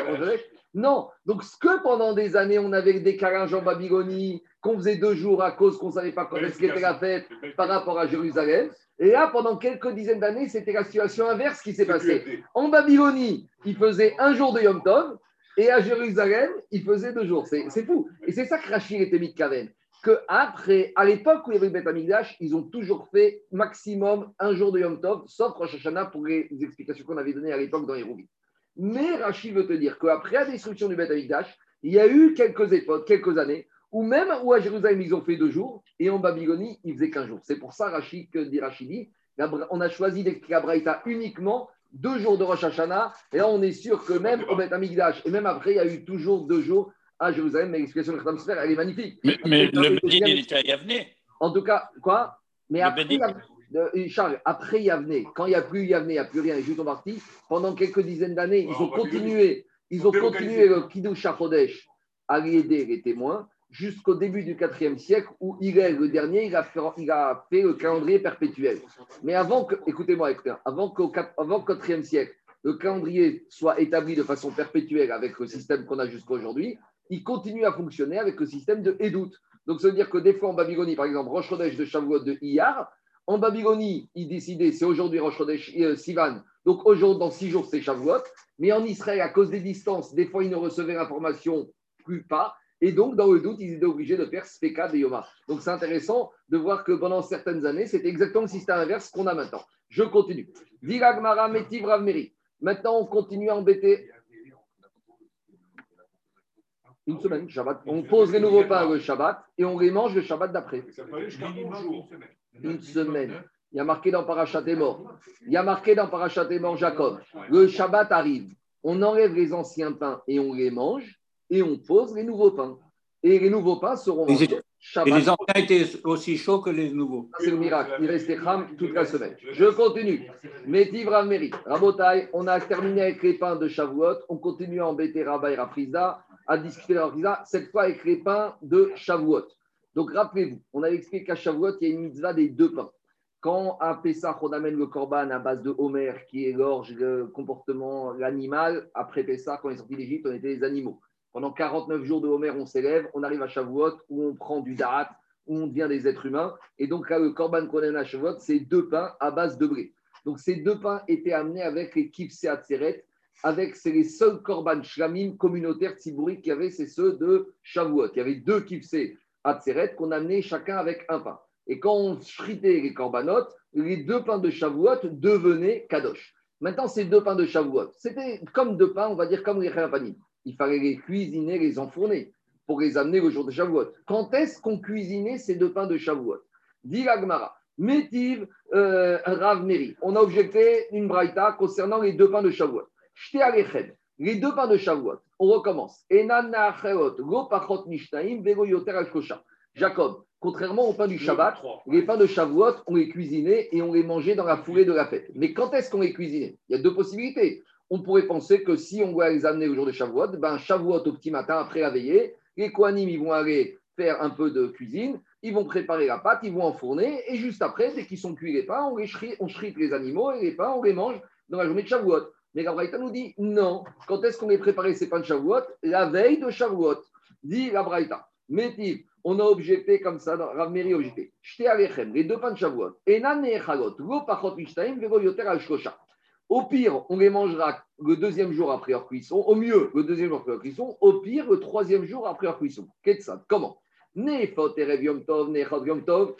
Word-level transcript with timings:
Non. 0.74 1.08
Donc 1.24 1.44
ce 1.44 1.56
que 1.56 1.82
pendant 1.82 2.14
des 2.14 2.36
années, 2.36 2.58
on 2.58 2.72
avait 2.72 3.00
des 3.00 3.16
caringes 3.16 3.54
en 3.54 3.62
Babylonie, 3.62 4.42
qu'on 4.60 4.76
faisait 4.76 4.96
deux 4.96 5.14
jours 5.14 5.42
à 5.42 5.52
cause 5.52 5.78
qu'on 5.78 5.88
ne 5.88 5.92
savait 5.92 6.12
pas 6.12 6.26
quand 6.26 6.36
est-ce 6.36 6.58
qu'était 6.58 6.80
la 6.80 6.98
fête 6.98 7.26
par 7.56 7.68
rapport 7.68 7.98
à 7.98 8.08
Jérusalem. 8.08 8.70
Et 8.98 9.10
là, 9.12 9.28
pendant 9.28 9.56
quelques 9.56 9.92
dizaines 9.94 10.20
d'années, 10.20 10.48
c'était 10.48 10.72
la 10.72 10.84
situation 10.84 11.28
inverse 11.28 11.62
qui 11.62 11.72
s'est 11.72 11.86
passée. 11.86 12.42
En 12.54 12.68
Babylonie, 12.68 13.48
ils 13.64 13.76
faisaient 13.76 14.14
un 14.18 14.34
jour 14.34 14.52
de 14.52 14.62
Yom 14.62 14.82
Tov, 14.82 15.18
et 15.56 15.70
à 15.70 15.80
Jérusalem, 15.80 16.50
ils 16.70 16.82
faisaient 16.82 17.12
deux 17.12 17.24
jours. 17.24 17.46
C'est 17.46 17.84
fou. 17.84 18.08
Et 18.26 18.32
c'est 18.32 18.46
ça 18.46 18.58
que 18.58 18.68
Rachid 18.68 19.00
était 19.00 19.18
mis 19.18 19.32
de 19.32 19.36
Kaven 19.36 19.70
qu'après, 20.02 20.92
à 20.96 21.04
l'époque 21.04 21.46
où 21.46 21.52
il 21.52 21.54
y 21.54 21.56
avait 21.58 21.70
le 21.70 21.82
Beth 21.82 22.36
ils 22.40 22.54
ont 22.54 22.62
toujours 22.62 23.08
fait 23.08 23.42
maximum 23.50 24.32
un 24.38 24.54
jour 24.54 24.72
de 24.72 24.80
Yom 24.80 25.00
Tov, 25.00 25.24
sauf 25.26 25.52
Rosh 25.54 25.74
Hashanah 25.74 26.06
pour 26.06 26.26
les 26.26 26.48
explications 26.60 27.04
qu'on 27.04 27.16
avait 27.16 27.32
données 27.32 27.52
à 27.52 27.56
l'époque 27.56 27.86
dans 27.86 27.94
les. 27.94 28.04
Mais 28.76 29.16
Rachid 29.16 29.54
veut 29.54 29.66
te 29.66 29.72
dire 29.72 29.98
qu'après 29.98 30.36
la 30.36 30.44
destruction 30.44 30.88
du 30.88 30.96
Beth 30.96 31.10
il 31.82 31.92
y 31.92 31.98
a 31.98 32.06
eu 32.06 32.34
quelques 32.34 32.72
époques, 32.72 33.06
quelques 33.06 33.38
années, 33.38 33.68
où 33.92 34.02
même 34.02 34.28
où 34.42 34.52
à 34.52 34.60
Jérusalem, 34.60 35.00
ils 35.00 35.14
ont 35.14 35.22
fait 35.22 35.36
deux 35.36 35.50
jours, 35.50 35.82
et 35.98 36.10
en 36.10 36.18
Babylonie, 36.18 36.78
ils 36.84 36.94
faisaient 36.94 37.10
qu'un 37.10 37.26
jour. 37.26 37.38
C'est 37.42 37.58
pour 37.58 37.72
ça, 37.72 37.88
Rachid, 37.90 38.30
que 38.30 38.38
dit 38.38 38.60
Rachid, 38.60 39.08
on 39.38 39.80
a 39.80 39.88
choisi 39.88 40.24
d'expliquer 40.24 40.60
Braïta 40.62 41.02
uniquement 41.06 41.68
deux 41.92 42.18
jours 42.18 42.36
de 42.36 42.44
Rosh 42.44 42.64
Hashanah, 42.64 43.12
et 43.32 43.38
là 43.38 43.48
on 43.48 43.62
est 43.62 43.72
sûr 43.72 44.04
que 44.04 44.12
même 44.12 44.44
au 44.50 44.56
Beth 44.56 44.72
et 44.72 45.30
même 45.30 45.46
après, 45.46 45.72
il 45.72 45.76
y 45.76 45.80
a 45.80 45.86
eu 45.86 46.04
toujours 46.04 46.46
deux 46.46 46.60
jours 46.60 46.92
à 47.18 47.32
Jérusalem, 47.32 47.70
mais 47.70 47.78
l'explication 47.78 48.12
de 48.12 48.18
Khatam 48.18 48.38
elle 48.62 48.70
est 48.72 48.76
magnifique. 48.76 49.18
Mais, 49.24 49.38
mais 49.44 49.66
le 49.66 50.00
Bédine, 50.00 50.24
il 50.26 50.38
était 50.40 50.56
à 50.56 50.60
Yavne. 50.60 50.92
En 51.40 51.52
tout 51.52 51.62
cas, 51.62 51.88
quoi? 52.02 52.38
Mais 52.70 52.80
Le 52.80 52.84
après, 52.86 53.04
Bédine. 53.04 53.20
de- 53.70 54.08
Charles, 54.08 54.40
après 54.44 54.82
Yavne, 54.82 55.24
quand 55.34 55.46
il 55.46 55.50
n'y 55.50 55.54
a 55.54 55.62
plus 55.62 55.84
Yavne, 55.86 56.10
il 56.10 56.14
n'y 56.14 56.18
a 56.18 56.24
plus 56.24 56.40
rien, 56.40 56.54
les 56.54 56.62
Juifs 56.62 56.76
sont 56.76 56.84
partis, 56.84 57.20
pendant 57.48 57.74
quelques 57.74 58.00
dizaines 58.00 58.34
d'années, 58.34 58.62
ils 58.68 58.74
ont 58.82 58.86
on 58.86 58.90
va 58.90 58.96
continué, 58.96 59.66
ils 59.90 60.06
ont 60.06 60.12
continué 60.12 60.68
le 60.68 60.82
Kiddush 60.88 61.24
HaChodesh 61.26 61.86
à 62.28 62.40
y 62.40 62.56
aider 62.56 62.84
les 62.84 63.02
témoins 63.02 63.48
jusqu'au 63.70 64.14
début 64.14 64.44
du 64.44 64.52
IVe 64.52 64.98
siècle 64.98 65.28
où 65.40 65.56
Hillel, 65.60 65.96
le 65.96 66.08
dernier, 66.08 66.46
il 66.46 66.54
a 66.56 66.62
fait, 66.62 66.80
il 66.98 67.10
a 67.10 67.44
fait 67.50 67.62
le 67.62 67.74
calendrier 67.74 68.18
perpétuel. 68.20 68.78
Mais 69.22 69.34
avant 69.34 69.64
que, 69.64 69.74
écoutez-moi, 69.86 70.30
écoutez, 70.30 70.54
avant 70.64 70.90
qu'au 70.90 71.12
avant 71.36 71.60
qu'au 71.60 71.74
IVe 71.74 72.02
siècle, 72.02 72.32
le 72.62 72.74
calendrier 72.74 73.44
soit 73.48 73.80
établi 73.80 74.14
de 74.16 74.22
façon 74.22 74.50
perpétuelle 74.50 75.12
avec 75.12 75.38
le 75.38 75.46
système 75.46 75.84
qu'on 75.84 75.98
a 75.98 76.06
jusqu'à 76.06 76.34
aujourd'hui, 76.34 76.78
il 77.10 77.22
continue 77.22 77.64
à 77.64 77.72
fonctionner 77.72 78.18
avec 78.18 78.38
le 78.40 78.46
système 78.46 78.82
de 78.82 78.96
Edout. 79.00 79.32
Donc, 79.66 79.80
ça 79.80 79.88
veut 79.88 79.94
dire 79.94 80.10
que 80.10 80.18
des 80.18 80.34
fois 80.34 80.50
en 80.50 80.54
Babylonie, 80.54 80.96
par 80.96 81.06
exemple, 81.06 81.30
Rosh 81.30 81.50
de 81.50 81.84
Shavuot 81.84 82.20
de 82.20 82.38
Iyar, 82.40 82.90
en 83.26 83.38
Babylonie, 83.38 84.08
ils 84.14 84.28
décidaient, 84.28 84.70
c'est 84.70 84.84
aujourd'hui 84.84 85.18
Rosh 85.18 85.40
euh, 85.40 85.96
Sivan, 85.96 86.42
donc 86.66 86.84
aujourd'hui, 86.84 87.20
dans 87.20 87.30
six 87.30 87.48
jours, 87.48 87.64
c'est 87.64 87.80
Shavuot. 87.80 88.24
Mais 88.58 88.72
en 88.72 88.84
Israël, 88.84 89.20
à 89.20 89.28
cause 89.28 89.50
des 89.50 89.60
distances, 89.60 90.12
des 90.14 90.26
fois, 90.26 90.42
ils 90.42 90.50
ne 90.50 90.56
recevaient 90.56 90.94
l'information 90.94 91.68
plus 92.04 92.24
pas. 92.24 92.56
Et 92.80 92.92
donc, 92.92 93.16
dans 93.16 93.32
le 93.32 93.40
doute, 93.40 93.56
ils 93.60 93.74
étaient 93.74 93.86
obligés 93.86 94.16
de 94.16 94.26
faire 94.26 94.44
Speka 94.44 94.88
de 94.88 94.98
Yoma. 94.98 95.26
Donc, 95.48 95.62
c'est 95.62 95.70
intéressant 95.70 96.30
de 96.48 96.58
voir 96.58 96.84
que 96.84 96.92
pendant 96.92 97.22
certaines 97.22 97.64
années, 97.64 97.86
c'était 97.86 98.08
exactement 98.08 98.42
le 98.42 98.48
système 98.48 98.78
inverse 98.78 99.10
qu'on 99.10 99.26
a 99.28 99.34
maintenant. 99.34 99.62
Je 99.88 100.02
continue. 100.02 100.50
Maintenant, 102.60 102.98
on 102.98 103.06
continue 103.06 103.48
à 103.48 103.56
embêter. 103.56 104.10
Une 107.06 107.20
semaine, 107.20 107.48
Shabbat. 107.48 107.82
On 107.86 108.02
pose 108.02 108.32
les 108.32 108.40
nouveaux 108.40 108.64
pains 108.64 108.88
le 108.88 108.98
Shabbat 108.98 109.38
et 109.58 109.64
on 109.64 109.78
les 109.78 109.90
mange 109.92 110.14
le 110.14 110.22
Shabbat 110.22 110.52
d'après. 110.52 110.84
Ça 110.90 111.04
peut 111.04 111.16
aller 111.16 111.30
jusqu'à 111.30 111.46
11 111.46 111.82
jours. 111.82 112.08
Une 112.62 112.80
semaine. 112.80 113.32
Il 113.72 113.76
y 113.76 113.80
a 113.80 113.84
marqué 113.84 114.10
dans 114.10 114.24
Parachat 114.24 114.62
est 114.66 114.74
mort. 114.74 115.14
Il 115.46 115.52
y 115.52 115.56
a 115.56 115.62
marqué 115.62 115.94
dans 115.94 116.08
Parachat 116.08 116.48
est 116.50 116.58
mort 116.58 116.76
Jacob. 116.76 117.18
Le 117.48 117.68
Shabbat 117.68 118.10
arrive. 118.10 118.52
On 118.82 119.02
enlève 119.02 119.34
les 119.34 119.52
anciens 119.52 119.92
pains 119.92 120.22
et 120.26 120.40
on 120.40 120.52
les 120.52 120.70
mange 120.70 121.20
et 121.50 121.62
on 121.62 121.76
pose 121.76 122.14
les 122.14 122.24
nouveaux 122.24 122.50
pains. 122.52 122.78
Et 123.22 123.38
les 123.38 123.50
nouveaux 123.50 123.76
pains 123.76 123.96
seront 123.96 124.26
Et 124.26 124.32
mangés 124.32 124.44
Et 124.44 124.60
Shabbat. 124.78 125.14
les 125.14 125.28
anciens 125.28 125.54
étaient 125.62 125.84
aussi 126.04 126.36
chauds 126.36 126.60
que 126.60 126.70
les 126.70 126.90
nouveaux. 126.90 127.28
C'est 127.38 127.50
le 127.50 127.56
miracle. 127.56 127.92
Il 128.00 128.08
restait 128.10 128.36
Kham 128.36 128.66
toute 128.76 128.92
la 128.92 129.04
semaine. 129.04 129.36
Je 129.52 129.66
continue. 129.66 130.28
Métiv 130.66 131.08
Rav-Meri. 131.08 131.50
Rabotai, 131.66 132.28
on 132.32 132.46
a 132.46 132.60
terminé 132.60 133.02
avec 133.02 133.22
les 133.22 133.34
pains 133.34 133.56
de 133.56 133.68
Shavuot. 133.68 134.16
On 134.28 134.38
continue 134.38 134.80
à 134.80 134.86
embêter 134.88 135.22
Rabba 135.24 135.50
et 135.50 135.56
Rafrizda, 135.56 136.24
à 136.46 136.58
discuter 136.58 136.94
de 136.94 136.98
Rafrizda, 136.98 137.42
cette 137.44 137.70
fois 137.70 137.84
avec 137.84 138.04
les 138.04 138.16
pains 138.16 138.56
de 138.62 138.92
Shavuot. 138.94 139.46
Donc 139.94 140.12
rappelez-vous, 140.12 140.60
on 140.72 140.82
avait 140.82 140.96
expliqué 140.96 141.24
qu'à 141.24 141.34
Shavuot, 141.34 141.78
il 141.80 141.88
y 141.88 141.90
a 141.90 141.94
une 141.94 142.02
mitzvah 142.02 142.34
des 142.34 142.48
deux 142.48 142.72
pains. 142.72 142.90
Quand 143.40 143.78
à 143.80 143.94
Pessah, 143.94 144.38
on 144.42 144.52
amène 144.52 144.76
le 144.76 144.86
korban 144.86 145.30
à 145.30 145.38
base 145.38 145.62
de 145.62 145.74
Homer, 145.78 146.12
qui 146.28 146.44
égorge 146.44 146.92
le 146.92 147.26
comportement, 147.26 148.12
l'animal, 148.12 148.90
après 148.94 149.24
Pessah, 149.24 149.58
quand 149.58 149.68
on 149.68 149.72
est 149.72 149.76
sorti 149.76 149.96
d'Égypte, 149.96 150.26
on 150.28 150.34
était 150.34 150.56
des 150.56 150.64
animaux. 150.64 151.00
Pendant 151.32 151.52
49 151.52 152.02
jours 152.04 152.20
de 152.20 152.28
Homer, 152.28 152.50
on 152.50 152.66
s'élève, 152.66 153.08
on 153.14 153.22
arrive 153.22 153.42
à 153.42 153.48
Shavuot, 153.48 153.98
où 154.08 154.24
on 154.26 154.34
prend 154.34 154.60
du 154.60 154.74
da'at, 154.74 155.10
où 155.46 155.56
on 155.58 155.66
devient 155.66 155.86
des 155.88 156.08
êtres 156.08 156.26
humains. 156.26 156.54
Et 156.78 156.86
donc 156.86 157.08
là, 157.08 157.18
le 157.18 157.30
korban 157.30 157.66
qu'on 157.66 157.82
a 157.82 157.98
à 157.98 158.04
Shavuot, 158.04 158.38
c'est 158.38 158.60
deux 158.60 158.88
pains 158.88 159.14
à 159.20 159.30
base 159.30 159.58
de 159.58 159.66
blé. 159.66 159.94
Donc 160.26 160.40
ces 160.40 160.56
deux 160.56 160.80
pains 160.80 161.02
étaient 161.06 161.32
amenés 161.32 161.62
avec 161.62 161.94
les 161.94 162.10
kipsé 162.10 162.48
Atzeret, 162.48 163.05
avec 163.42 163.76
c'est 163.76 163.92
les 163.92 164.04
seuls 164.04 164.42
korban 164.42 164.82
shlamim 164.82 165.36
communautaires 165.36 165.96
tzibouriques 165.96 166.42
qu'il 166.42 166.50
y 166.50 166.52
avait, 166.52 166.70
c'est 166.70 166.86
ceux 166.86 167.14
de 167.14 167.54
Shavuot. 167.62 168.12
Il 168.14 168.18
y 168.18 168.20
avait 168.20 168.36
deux 168.36 168.60
kipsé 168.60 169.18
Atzeret 169.44 169.94
qu'on 169.94 170.10
amenait 170.10 170.42
chacun 170.42 170.76
avec 170.76 171.04
un 171.08 171.20
pain. 171.20 171.38
Et 171.68 171.78
quand 171.78 171.94
on 171.94 172.20
shritait 172.20 172.80
les 172.80 172.94
korbanot, 172.94 173.46
les 173.74 173.98
deux 173.98 174.24
pains 174.24 174.38
de 174.38 174.50
Shavuot 174.50 175.08
devenaient 175.10 175.86
kadosh. 175.88 176.34
Maintenant, 176.60 176.88
ces 176.88 177.04
deux 177.04 177.22
pains 177.22 177.36
de 177.36 177.44
Shavuot, 177.44 177.90
c'était 177.92 178.40
comme 178.52 178.76
deux 178.76 178.92
pains, 178.92 179.08
on 179.08 179.14
va 179.14 179.26
dire 179.26 179.42
comme 179.42 179.60
les 179.60 179.70
panim. 179.70 180.14
Il 180.44 180.56
fallait 180.56 180.78
les 180.78 180.96
cuisiner, 180.96 181.58
les 181.58 181.78
enfourner 181.78 182.32
pour 182.66 182.80
les 182.80 182.96
amener 182.96 183.20
le 183.20 183.30
jour 183.30 183.44
de 183.44 183.50
Shavuot. 183.50 183.92
Quand 184.06 184.32
est-ce 184.34 184.60
qu'on 184.60 184.78
cuisinait 184.78 185.38
ces 185.38 185.56
deux 185.56 185.72
pains 185.72 185.86
de 185.86 185.98
Shavuot? 185.98 186.42
Dit 186.82 187.04
l'Agmara, 187.04 187.56
Métiv 187.78 188.46
euh. 188.74 189.18
On 190.00 190.16
a 190.16 190.20
objecté 190.20 190.86
une 190.92 191.08
braïta 191.08 191.54
concernant 191.58 192.00
les 192.00 192.14
deux 192.14 192.30
pains 192.30 192.42
de 192.42 192.50
Shavuot. 192.50 192.88
Les 194.18 194.36
deux 194.36 194.54
pains 194.54 194.66
de 194.66 194.76
Shavuot. 194.76 195.18
On 195.38 195.46
recommence. 195.48 196.04
Enan 196.10 196.50
na'acheot, 196.50 197.16
lo 197.18 197.44
pachot 197.44 197.86
nishtaim, 197.86 198.42
vego 198.42 198.64
yoter 198.64 198.92
al 198.92 199.10
kosha. 199.10 199.42
Jacob, 199.74 200.22
contrairement 200.40 200.88
au 200.88 200.94
pain 200.94 201.06
du 201.06 201.18
Shabbat, 201.18 201.62
les 201.86 202.02
pains 202.02 202.16
de 202.16 202.26
Shavuot, 202.26 202.76
on 202.86 202.94
les 202.94 203.10
cuisinait 203.10 203.68
et 203.72 203.82
on 203.82 203.92
les 203.92 204.02
mangeait 204.02 204.34
dans 204.34 204.46
la 204.46 204.56
foulée 204.56 204.86
de 204.86 204.92
la 204.92 205.06
fête. 205.06 205.30
Mais 205.34 205.52
quand 205.52 205.74
est-ce 205.74 205.90
qu'on 205.90 206.00
les 206.00 206.14
cuisinait? 206.14 206.56
Il 206.68 206.76
y 206.76 206.78
a 206.78 206.82
deux 206.82 206.94
possibilités. 206.94 207.62
On 207.90 208.00
pourrait 208.00 208.26
penser 208.26 208.62
que 208.62 208.76
si 208.76 209.02
on 209.02 209.12
doit 209.12 209.28
les 209.28 209.44
amener 209.44 209.68
au 209.68 209.74
jour 209.74 209.86
de 209.86 209.92
Shavuot, 209.92 210.38
ben 210.38 210.56
Shavuot 210.56 211.06
au 211.06 211.12
petit 211.12 211.30
matin 211.30 211.58
après 211.58 211.80
la 211.80 211.90
veillée, 211.90 212.34
les 212.56 212.72
Kohanim, 212.72 213.08
ils 213.08 213.20
vont 213.20 213.32
aller 213.32 213.78
faire 213.96 214.22
un 214.22 214.30
peu 214.30 214.50
de 214.50 214.66
cuisine, 214.68 215.20
ils 215.42 215.54
vont 215.54 215.64
préparer 215.64 216.06
la 216.06 216.18
pâte, 216.18 216.40
ils 216.42 216.52
vont 216.52 216.64
enfourner, 216.64 217.22
et 217.28 217.36
juste 217.36 217.62
après, 217.62 217.94
dès 217.94 218.06
qu'ils 218.06 218.18
sont 218.18 218.34
cuits 218.34 218.52
les 218.52 218.64
pains, 218.64 218.84
on, 218.90 218.96
les 218.96 219.08
on 219.40 219.46
les 219.46 219.92
animaux 219.92 220.32
et 220.32 220.42
les 220.42 220.52
pains, 220.52 220.74
on 220.76 220.82
les 220.82 220.92
mange 220.92 221.20
dans 221.48 221.58
la 221.58 221.66
journée 221.66 221.82
de 221.82 221.88
Shavuot. 221.88 222.24
Mais 222.56 222.62
la 222.62 222.72
Braïta 222.72 222.96
nous 222.96 223.10
dit 223.10 223.34
non. 223.36 223.84
Quand 224.08 224.24
est-ce 224.24 224.38
qu'on 224.38 224.48
les 224.48 224.56
préparait 224.56 224.94
ces 224.94 225.10
pains 225.10 225.20
de 225.20 225.26
Shavuot? 225.26 225.60
La 225.82 226.06
veille 226.06 226.40
de 226.40 226.48
Shavuot. 226.48 227.02
Dit 227.42 227.70
la 227.70 227.82
Braïta. 227.82 228.30
Métiv, 228.48 229.04
on 229.24 229.38
a 229.40 229.44
objecté 229.44 230.00
comme 230.00 230.18
ça, 230.18 230.38
dans 230.38 230.46
Rav 230.46 230.72
Meri 230.72 230.94
a 230.94 230.96
objecté. 230.96 231.34
Les 231.58 232.24
deux 232.24 232.40
pains 232.40 232.52
de 232.52 232.56
Shavuot. 232.56 232.96
Mishtaim, 234.56 234.98
vego 234.98 235.20
yoter 235.20 235.42
al. 235.42 235.60
Au 236.48 236.62
pire, 236.62 237.04
on 237.10 237.18
les 237.18 237.28
mangera 237.28 237.84
le 237.98 238.16
deuxième 238.16 238.52
jour 238.54 238.72
après 238.72 238.92
leur 238.92 239.06
cuisson. 239.06 239.36
Au 239.36 239.54
mieux, 239.54 239.90
le 239.94 240.04
deuxième 240.04 240.30
jour 240.30 240.38
après 240.38 240.52
leur 240.52 240.60
cuisson. 240.60 240.96
Au 241.02 241.20
pire, 241.20 241.50
le 241.50 241.60
troisième 241.60 242.06
jour 242.06 242.26
après 242.26 242.46
leur 242.46 242.56
cuisson. 242.56 242.88
Qu'est-ce 243.02 243.32
Comment? 243.48 243.82
Nefot 244.14 244.74
erev 244.78 245.02
yom 245.02 245.26
tov, 245.26 245.50
nechot 245.50 245.84
yom 245.84 246.04
tov. 246.06 246.36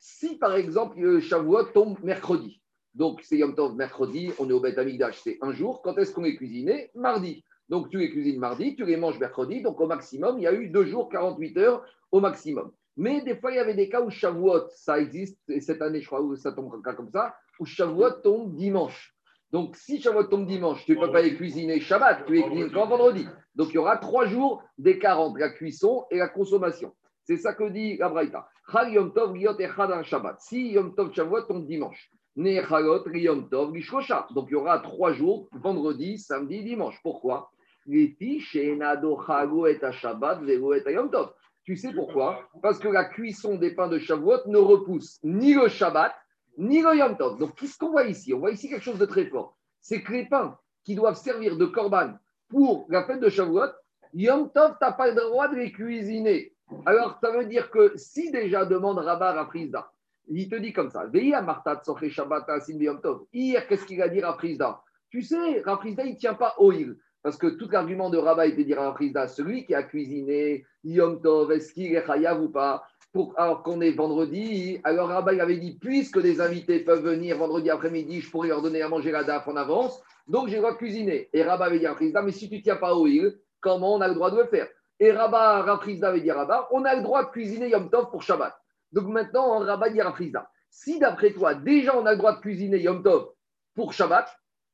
Si 0.00 0.36
par 0.36 0.56
exemple, 0.56 0.98
le 0.98 1.20
Shavuot 1.20 1.64
tombe 1.74 2.02
mercredi, 2.02 2.61
donc 2.94 3.20
c'est 3.22 3.38
yom 3.38 3.54
tov 3.54 3.74
mercredi, 3.74 4.32
on 4.38 4.48
est 4.48 4.52
au 4.52 4.60
Beth 4.60 4.78
Amikdash, 4.78 5.20
c'est 5.22 5.38
un 5.40 5.52
jour. 5.52 5.82
Quand 5.82 5.96
est-ce 5.98 6.12
qu'on 6.12 6.22
les 6.22 6.36
cuisiné? 6.36 6.90
Mardi. 6.94 7.44
Donc 7.68 7.88
tu 7.88 7.98
les 7.98 8.10
cuisines 8.10 8.38
mardi, 8.38 8.76
tu 8.76 8.84
les 8.84 8.96
manges 8.96 9.18
mercredi. 9.18 9.62
Donc 9.62 9.80
au 9.80 9.86
maximum, 9.86 10.38
il 10.38 10.42
y 10.42 10.46
a 10.46 10.52
eu 10.52 10.68
deux 10.68 10.84
jours, 10.84 11.08
48 11.08 11.56
heures 11.58 11.84
au 12.10 12.20
maximum. 12.20 12.70
Mais 12.96 13.22
des 13.22 13.36
fois, 13.36 13.50
il 13.52 13.56
y 13.56 13.58
avait 13.58 13.74
des 13.74 13.88
cas 13.88 14.02
où 14.02 14.10
Shavuot, 14.10 14.68
ça 14.74 14.98
existe, 14.98 15.38
et 15.48 15.60
cette 15.60 15.80
année, 15.80 16.00
je 16.00 16.06
crois, 16.06 16.20
où 16.20 16.36
ça 16.36 16.52
tombe 16.52 16.74
un 16.74 16.82
cas 16.82 16.92
comme 16.92 17.08
ça, 17.08 17.34
où 17.58 17.64
Shavuot 17.64 18.20
tombe 18.22 18.54
dimanche. 18.54 19.14
Donc, 19.50 19.76
si 19.76 20.00
Shavuot 20.00 20.24
tombe 20.24 20.46
dimanche, 20.46 20.84
tu 20.84 20.94
ne 20.94 21.00
peux 21.00 21.10
pas 21.10 21.22
les 21.22 21.34
cuisiner 21.34 21.80
Shabbat, 21.80 22.26
tu 22.26 22.34
les 22.34 22.42
cuisines 22.42 22.70
quand 22.70 22.86
vendredi. 22.86 23.26
Donc, 23.54 23.70
il 23.70 23.74
y 23.74 23.78
aura 23.78 23.96
trois 23.96 24.26
jours 24.26 24.62
d'écart 24.76 25.20
entre 25.20 25.38
la 25.38 25.50
cuisson 25.50 26.04
et 26.10 26.18
la 26.18 26.28
consommation. 26.28 26.94
C'est 27.24 27.36
ça 27.36 27.54
que 27.54 27.68
dit 27.70 27.96
la 27.96 28.08
Braïta. 28.08 28.46
Yom 28.90 29.12
Tov 29.12 29.36
Shabbat. 30.02 30.40
Si 30.40 30.72
Yom 30.72 30.94
Tov 30.94 31.12
Shavuot 31.14 31.42
tombe 31.42 31.66
dimanche, 31.66 32.10
Donc, 32.34 32.46
il 32.46 32.52
y 34.52 34.54
aura 34.54 34.78
trois 34.78 35.12
jours, 35.12 35.48
vendredi, 35.52 36.18
samedi, 36.18 36.64
dimanche. 36.64 36.98
Pourquoi? 37.02 37.50
Tu 41.64 41.76
sais 41.76 41.92
pourquoi? 41.92 42.48
Parce 42.62 42.78
que 42.78 42.88
la 42.88 43.04
cuisson 43.04 43.56
des 43.56 43.74
pains 43.74 43.88
de 43.88 43.98
Shavuot 43.98 44.46
ne 44.46 44.56
repousse 44.56 45.18
ni 45.22 45.52
le 45.52 45.68
Shabbat, 45.68 46.14
ni 46.56 46.80
le 46.80 46.96
Yom 46.96 47.18
Tov. 47.18 47.38
Donc, 47.38 47.54
qu'est-ce 47.56 47.76
qu'on 47.76 47.90
voit 47.90 48.06
ici? 48.06 48.32
On 48.32 48.38
voit 48.38 48.52
ici 48.52 48.70
quelque 48.70 48.84
chose 48.84 48.98
de 48.98 49.06
très 49.06 49.26
fort. 49.26 49.58
C'est 49.80 50.02
que 50.02 50.12
les 50.12 50.26
pains 50.26 50.56
qui 50.84 50.94
doivent 50.94 51.16
servir 51.16 51.56
de 51.56 51.66
korban 51.66 52.14
pour 52.48 52.86
la 52.88 53.04
fête 53.04 53.20
de 53.20 53.28
Shavuot, 53.28 53.72
Yom 54.14 54.50
Tov, 54.52 54.72
tu 54.72 54.76
n'as 54.80 54.92
pas 54.92 55.08
le 55.08 55.14
droit 55.14 55.48
de 55.48 55.56
les 55.56 55.70
cuisiner. 55.70 56.54
Alors, 56.86 57.18
ça 57.22 57.30
veut 57.30 57.44
dire 57.44 57.70
que 57.70 57.92
si 57.96 58.30
déjà 58.30 58.64
demande 58.64 58.98
Rabat 58.98 59.38
à 59.38 59.46
Frisda, 59.46 59.90
il 60.28 60.48
te 60.48 60.56
dit 60.56 60.72
comme 60.72 60.90
ça. 60.90 61.06
Hier, 61.12 61.44
qu'est-ce 63.68 63.86
qu'il 63.86 64.02
a 64.02 64.08
dit 64.08 64.22
à 64.22 64.32
Frisda 64.34 64.82
Tu 65.10 65.22
sais, 65.22 65.62
Rafrizda, 65.64 66.04
il 66.04 66.14
ne 66.14 66.18
tient 66.18 66.34
pas 66.34 66.54
au 66.58 66.72
il. 66.72 66.96
Parce 67.22 67.36
que 67.36 67.46
tout 67.46 67.68
l'argument 67.70 68.10
de 68.10 68.18
Rabat 68.18 68.46
était 68.46 68.62
de 68.62 68.66
dire 68.66 68.80
à 68.80 68.90
Rafrizda, 68.90 69.28
celui 69.28 69.64
qui 69.64 69.74
a 69.74 69.82
cuisiné 69.84 70.64
Yom 70.82 71.20
Tov, 71.20 71.52
est-ce 71.52 71.72
qu'il 71.72 71.94
est 71.94 72.04
chayav 72.04 72.42
ou 72.42 72.48
pas? 72.48 72.84
Alors 73.36 73.62
qu'on 73.62 73.82
est 73.82 73.92
vendredi, 73.92 74.80
alors 74.84 75.08
Rabat 75.08 75.34
il 75.34 75.40
avait 75.40 75.58
dit, 75.58 75.78
puisque 75.78 76.20
des 76.20 76.40
invités 76.40 76.80
peuvent 76.80 77.04
venir 77.04 77.36
vendredi 77.36 77.68
après-midi, 77.68 78.22
je 78.22 78.30
pourrais 78.30 78.48
leur 78.48 78.62
donner 78.62 78.80
à 78.80 78.88
manger 78.88 79.10
la 79.10 79.22
daf 79.22 79.46
en 79.46 79.56
avance, 79.56 80.02
donc 80.26 80.48
j'ai 80.48 80.54
le 80.54 80.62
droit 80.62 80.72
de 80.72 80.78
cuisiner. 80.78 81.28
Et 81.34 81.42
Rabat 81.42 81.66
avait 81.66 81.78
dit 81.78 81.86
à 81.86 81.94
Frisda, 81.94 82.22
mais 82.22 82.32
si 82.32 82.48
tu 82.48 82.56
ne 82.56 82.62
tiens 82.62 82.76
pas 82.76 82.94
au 82.94 83.06
il, 83.06 83.36
comment 83.60 83.94
on 83.94 84.00
a 84.00 84.08
le 84.08 84.14
droit 84.14 84.30
de 84.30 84.38
le 84.38 84.46
faire? 84.46 84.66
Et 84.98 85.12
Rabat, 85.12 85.62
Rafrizda 85.62 86.08
avait 86.08 86.22
dit 86.22 86.30
à 86.30 86.68
on 86.72 86.84
a 86.84 86.96
le 86.96 87.02
droit 87.02 87.24
de 87.24 87.30
cuisiner 87.30 87.68
Yom 87.68 87.90
Tov 87.90 88.10
pour 88.10 88.22
Shabbat. 88.22 88.61
Donc 88.92 89.06
maintenant, 89.06 89.58
Rabat 89.58 89.90
dit 89.90 90.00
à 90.00 90.04
Rafrizda, 90.04 90.50
si 90.70 90.98
d'après 90.98 91.32
toi, 91.32 91.54
déjà 91.54 91.96
on 91.98 92.06
a 92.06 92.12
le 92.12 92.18
droit 92.18 92.34
de 92.34 92.40
cuisiner 92.40 92.78
Yom 92.78 93.02
Tov 93.02 93.30
pour 93.74 93.92
Shabbat, 93.92 94.28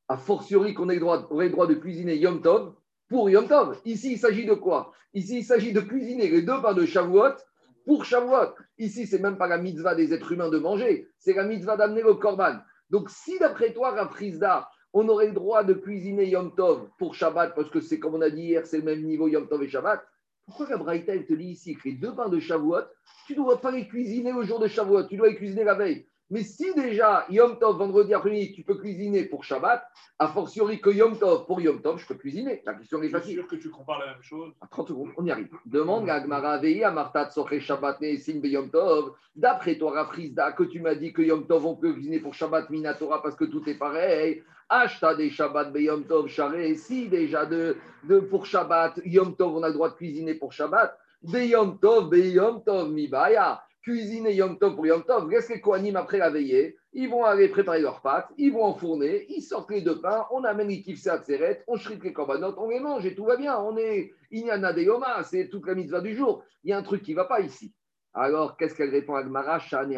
a 0.07 0.17
fortiori 0.17 0.73
qu'on 0.73 0.87
droit, 0.87 1.27
aurait 1.29 1.45
le 1.45 1.51
droit 1.51 1.67
de 1.67 1.75
cuisiner 1.75 2.15
Yom 2.15 2.41
Tov 2.41 2.73
pour 3.09 3.29
Yom 3.29 3.47
Tov. 3.47 3.79
Ici, 3.85 4.13
il 4.13 4.17
s'agit 4.17 4.45
de 4.45 4.53
quoi? 4.53 4.91
Ici, 5.13 5.39
il 5.39 5.43
s'agit 5.43 5.73
de 5.73 5.81
cuisiner 5.81 6.27
les 6.29 6.41
deux 6.41 6.61
pains 6.61 6.73
de 6.73 6.85
Shavuot 6.85 7.35
pour 7.85 8.05
Shavuot. 8.05 8.55
Ici, 8.77 9.07
c'est 9.07 9.19
même 9.19 9.37
pas 9.37 9.47
la 9.47 9.57
mitzvah 9.57 9.95
des 9.95 10.13
êtres 10.13 10.31
humains 10.31 10.49
de 10.49 10.57
manger, 10.57 11.07
c'est 11.17 11.33
la 11.33 11.43
mitzvah 11.43 11.77
d'amener 11.77 12.01
le 12.01 12.15
korban. 12.15 12.57
Donc, 12.89 13.09
si 13.09 13.37
d'après 13.39 13.73
toi, 13.73 13.91
Rafrizda, 13.91 14.69
on 14.93 15.07
aurait 15.07 15.27
le 15.27 15.33
droit 15.33 15.63
de 15.63 15.73
cuisiner 15.73 16.27
Yom 16.27 16.55
Tov 16.55 16.89
pour 16.97 17.13
Shabbat, 17.13 17.53
parce 17.55 17.69
que 17.69 17.79
c'est 17.79 17.99
comme 17.99 18.15
on 18.15 18.21
a 18.21 18.29
dit 18.29 18.43
hier, 18.43 18.65
c'est 18.65 18.79
le 18.79 18.83
même 18.83 19.03
niveau 19.03 19.27
Yom 19.27 19.47
Tov 19.47 19.63
et 19.63 19.69
Shabbat, 19.69 20.03
pourquoi 20.49 20.69
la 20.69 20.77
Braïta, 20.77 21.17
te 21.17 21.33
dit 21.33 21.51
ici 21.51 21.75
que 21.75 21.89
deux 21.89 22.13
pains 22.13 22.29
de 22.29 22.39
Shavuot, 22.39 22.83
tu 23.27 23.33
ne 23.33 23.37
dois 23.37 23.61
pas 23.61 23.71
les 23.71 23.87
cuisiner 23.87 24.31
le 24.31 24.43
jour 24.43 24.59
de 24.59 24.67
Shavuot, 24.67 25.03
tu 25.03 25.15
dois 25.15 25.29
les 25.29 25.35
cuisiner 25.35 25.63
la 25.63 25.75
veille 25.75 26.08
mais 26.31 26.43
si 26.43 26.73
déjà 26.75 27.25
Yom 27.29 27.57
Tov, 27.57 27.77
vendredi 27.77 28.13
après-midi, 28.13 28.53
tu 28.53 28.63
peux 28.63 28.75
cuisiner 28.75 29.23
pour 29.23 29.43
Shabbat, 29.43 29.83
a 30.19 30.27
fortiori 30.27 30.79
que 30.79 30.91
Yom 30.91 31.17
Tov, 31.17 31.47
pour 31.47 31.59
Yom 31.59 31.81
Tov, 31.81 31.97
je 31.97 32.05
peux 32.05 32.15
cuisiner. 32.15 32.61
La 32.65 32.75
question 32.75 33.01
est 33.01 33.09
facile. 33.09 33.35
sûr 33.35 33.47
que 33.47 33.55
tu 33.55 33.69
compares 33.71 33.99
la 33.99 34.13
même 34.13 34.21
chose. 34.21 34.53
À 34.61 34.67
30 34.67 34.89
secondes, 34.89 35.09
on 35.17 35.25
y 35.25 35.31
arrive. 35.31 35.49
Demande 35.65 36.07
à 36.07 36.15
Agmara 36.15 36.59
à 36.59 37.29
Soche 37.31 37.59
Shabbat 37.59 37.99
Nesim 38.01 38.41
Yom 38.43 38.69
Tov. 38.69 39.13
D'après 39.35 39.75
toi, 39.77 39.91
Rafrizda, 39.93 40.51
que 40.51 40.63
tu 40.63 40.81
m'as 40.81 40.95
dit 40.95 41.13
que 41.13 41.23
Yom 41.23 41.47
Tov, 41.47 41.65
on 41.65 41.75
peut 41.75 41.93
cuisiner 41.93 42.19
pour 42.19 42.35
Shabbat 42.35 42.69
Minatora 42.69 43.23
parce 43.23 43.35
que 43.35 43.45
tout 43.45 43.67
est 43.67 43.77
pareil. 43.77 44.43
Acheta 44.69 45.15
des 45.15 45.31
Shabbat 45.31 45.71
Yom 45.75 46.03
Tov 46.03 46.27
Charé. 46.27 46.75
Si 46.75 47.07
déjà 47.07 47.47
de, 47.47 47.75
de, 48.03 48.19
pour 48.19 48.45
Shabbat, 48.45 49.01
Yom 49.03 49.35
Tov, 49.35 49.55
on 49.55 49.63
a 49.63 49.69
le 49.69 49.73
droit 49.73 49.89
de 49.89 49.95
cuisiner 49.95 50.35
pour 50.35 50.53
Shabbat. 50.53 50.95
Yom 51.23 51.79
Tov, 51.79 52.15
Yom 52.15 52.63
Tov, 52.63 52.91
Mibaya 52.91 53.63
cuisiner 53.81 54.33
Yom 54.35 54.57
Tov 54.59 54.75
pour 54.75 54.85
Yom 54.85 55.03
Tov, 55.03 55.29
qu'est-ce 55.29 55.47
que 55.47 55.53
les 55.53 55.61
Kohanim 55.61 55.95
après 55.95 56.17
la 56.17 56.29
veillée 56.29 56.77
Ils 56.93 57.09
vont 57.09 57.23
aller 57.23 57.49
préparer 57.49 57.81
leurs 57.81 58.01
pâtes, 58.01 58.29
ils 58.37 58.51
vont 58.51 58.63
enfourner, 58.63 59.25
ils 59.29 59.41
sortent 59.41 59.71
les 59.71 59.81
deux 59.81 60.01
pains, 60.01 60.25
on 60.31 60.43
amène 60.43 60.67
les 60.67 60.81
kifsé 60.81 61.09
à 61.09 61.21
on 61.67 61.77
shrite 61.77 62.03
les 62.03 62.13
corbanotes, 62.13 62.57
on 62.57 62.69
les 62.69 62.79
mange 62.79 63.05
et 63.05 63.15
tout 63.15 63.25
va 63.25 63.37
bien. 63.37 63.57
On 63.59 63.77
est 63.77 64.11
Inyana 64.31 64.73
de 64.73 64.81
Yoma, 64.81 65.23
c'est 65.23 65.49
toute 65.49 65.65
la 65.67 65.75
mitzvah 65.75 66.01
du 66.01 66.15
jour. 66.15 66.43
Il 66.63 66.69
y 66.69 66.73
a 66.73 66.77
un 66.77 66.83
truc 66.83 67.03
qui 67.03 67.11
ne 67.11 67.17
va 67.17 67.25
pas 67.25 67.41
ici. 67.41 67.73
Alors, 68.13 68.57
qu'est-ce 68.57 68.75
qu'elle 68.75 68.89
répond 68.89 69.15
à 69.15 69.23
Gmara 69.23 69.59
Shane 69.59 69.95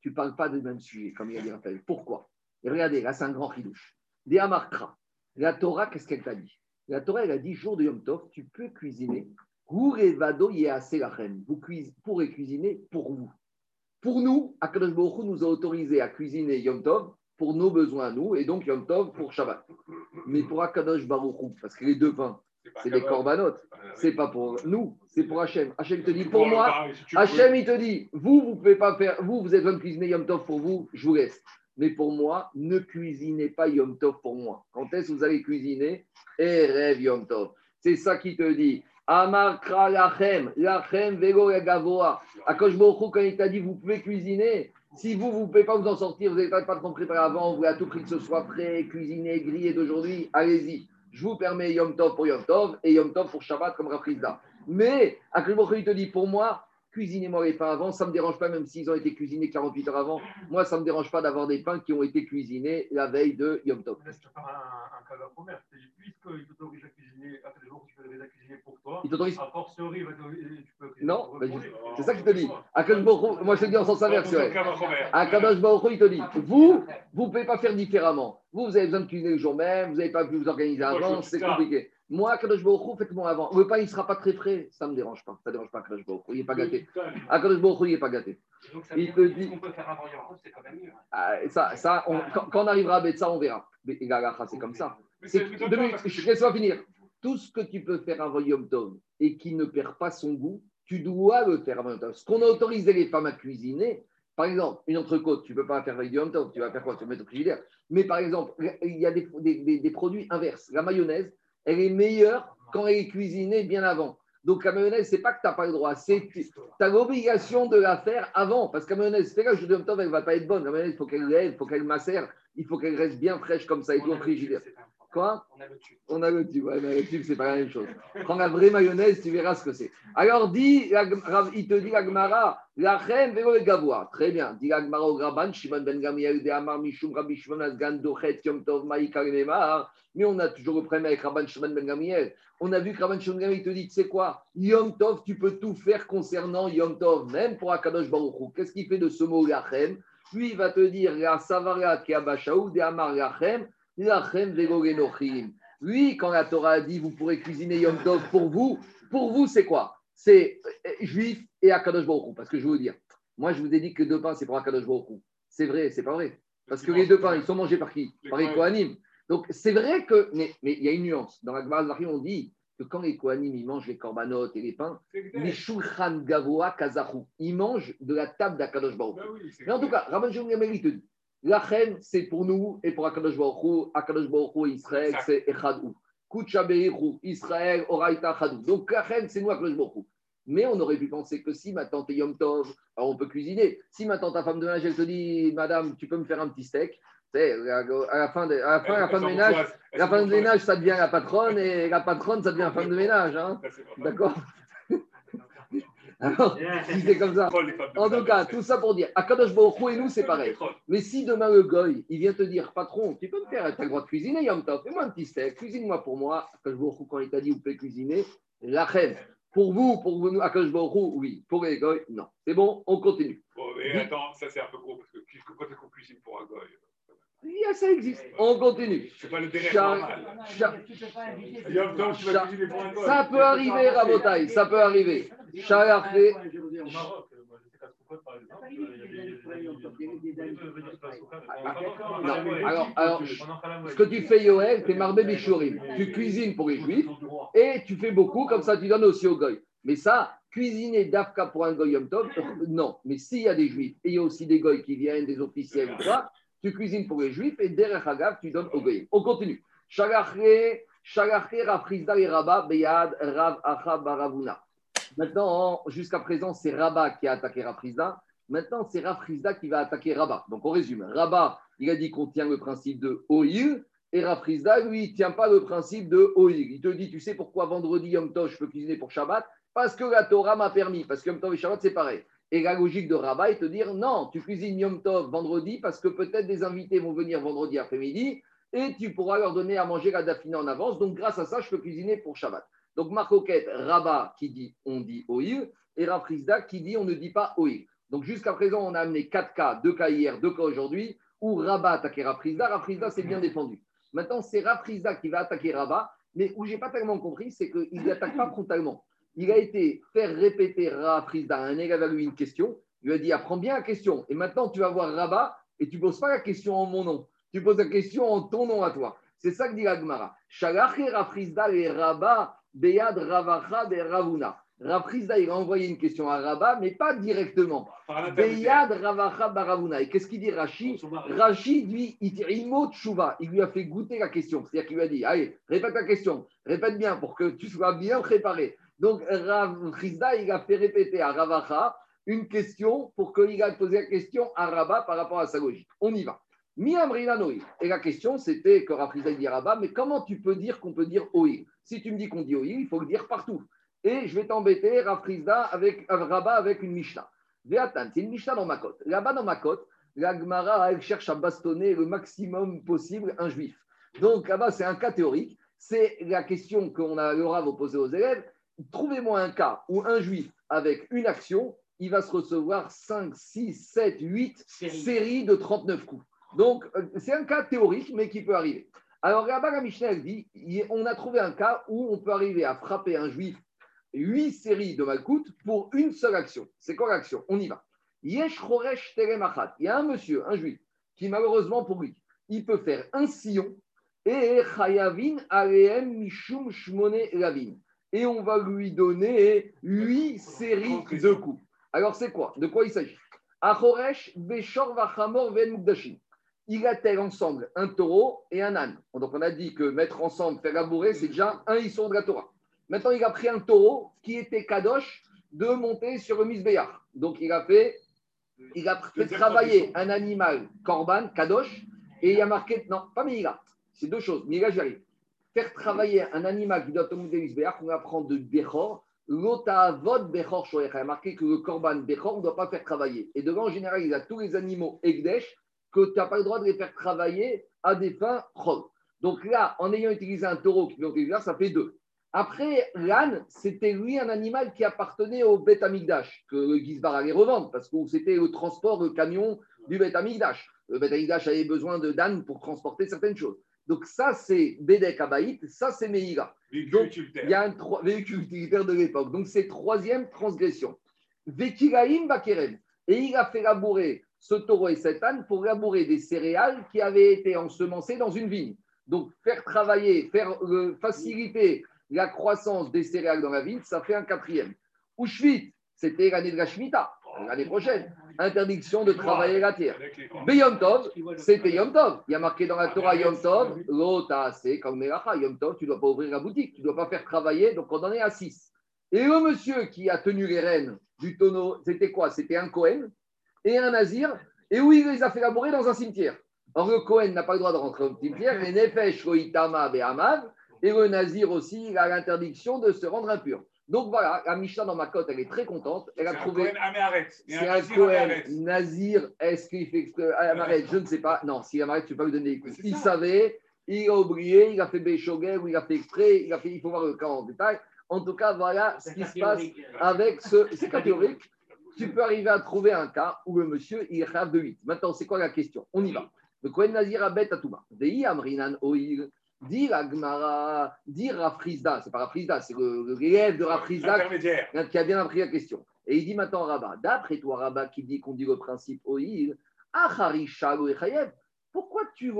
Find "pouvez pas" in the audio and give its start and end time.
28.56-28.96, 45.46-45.78, 77.30-77.58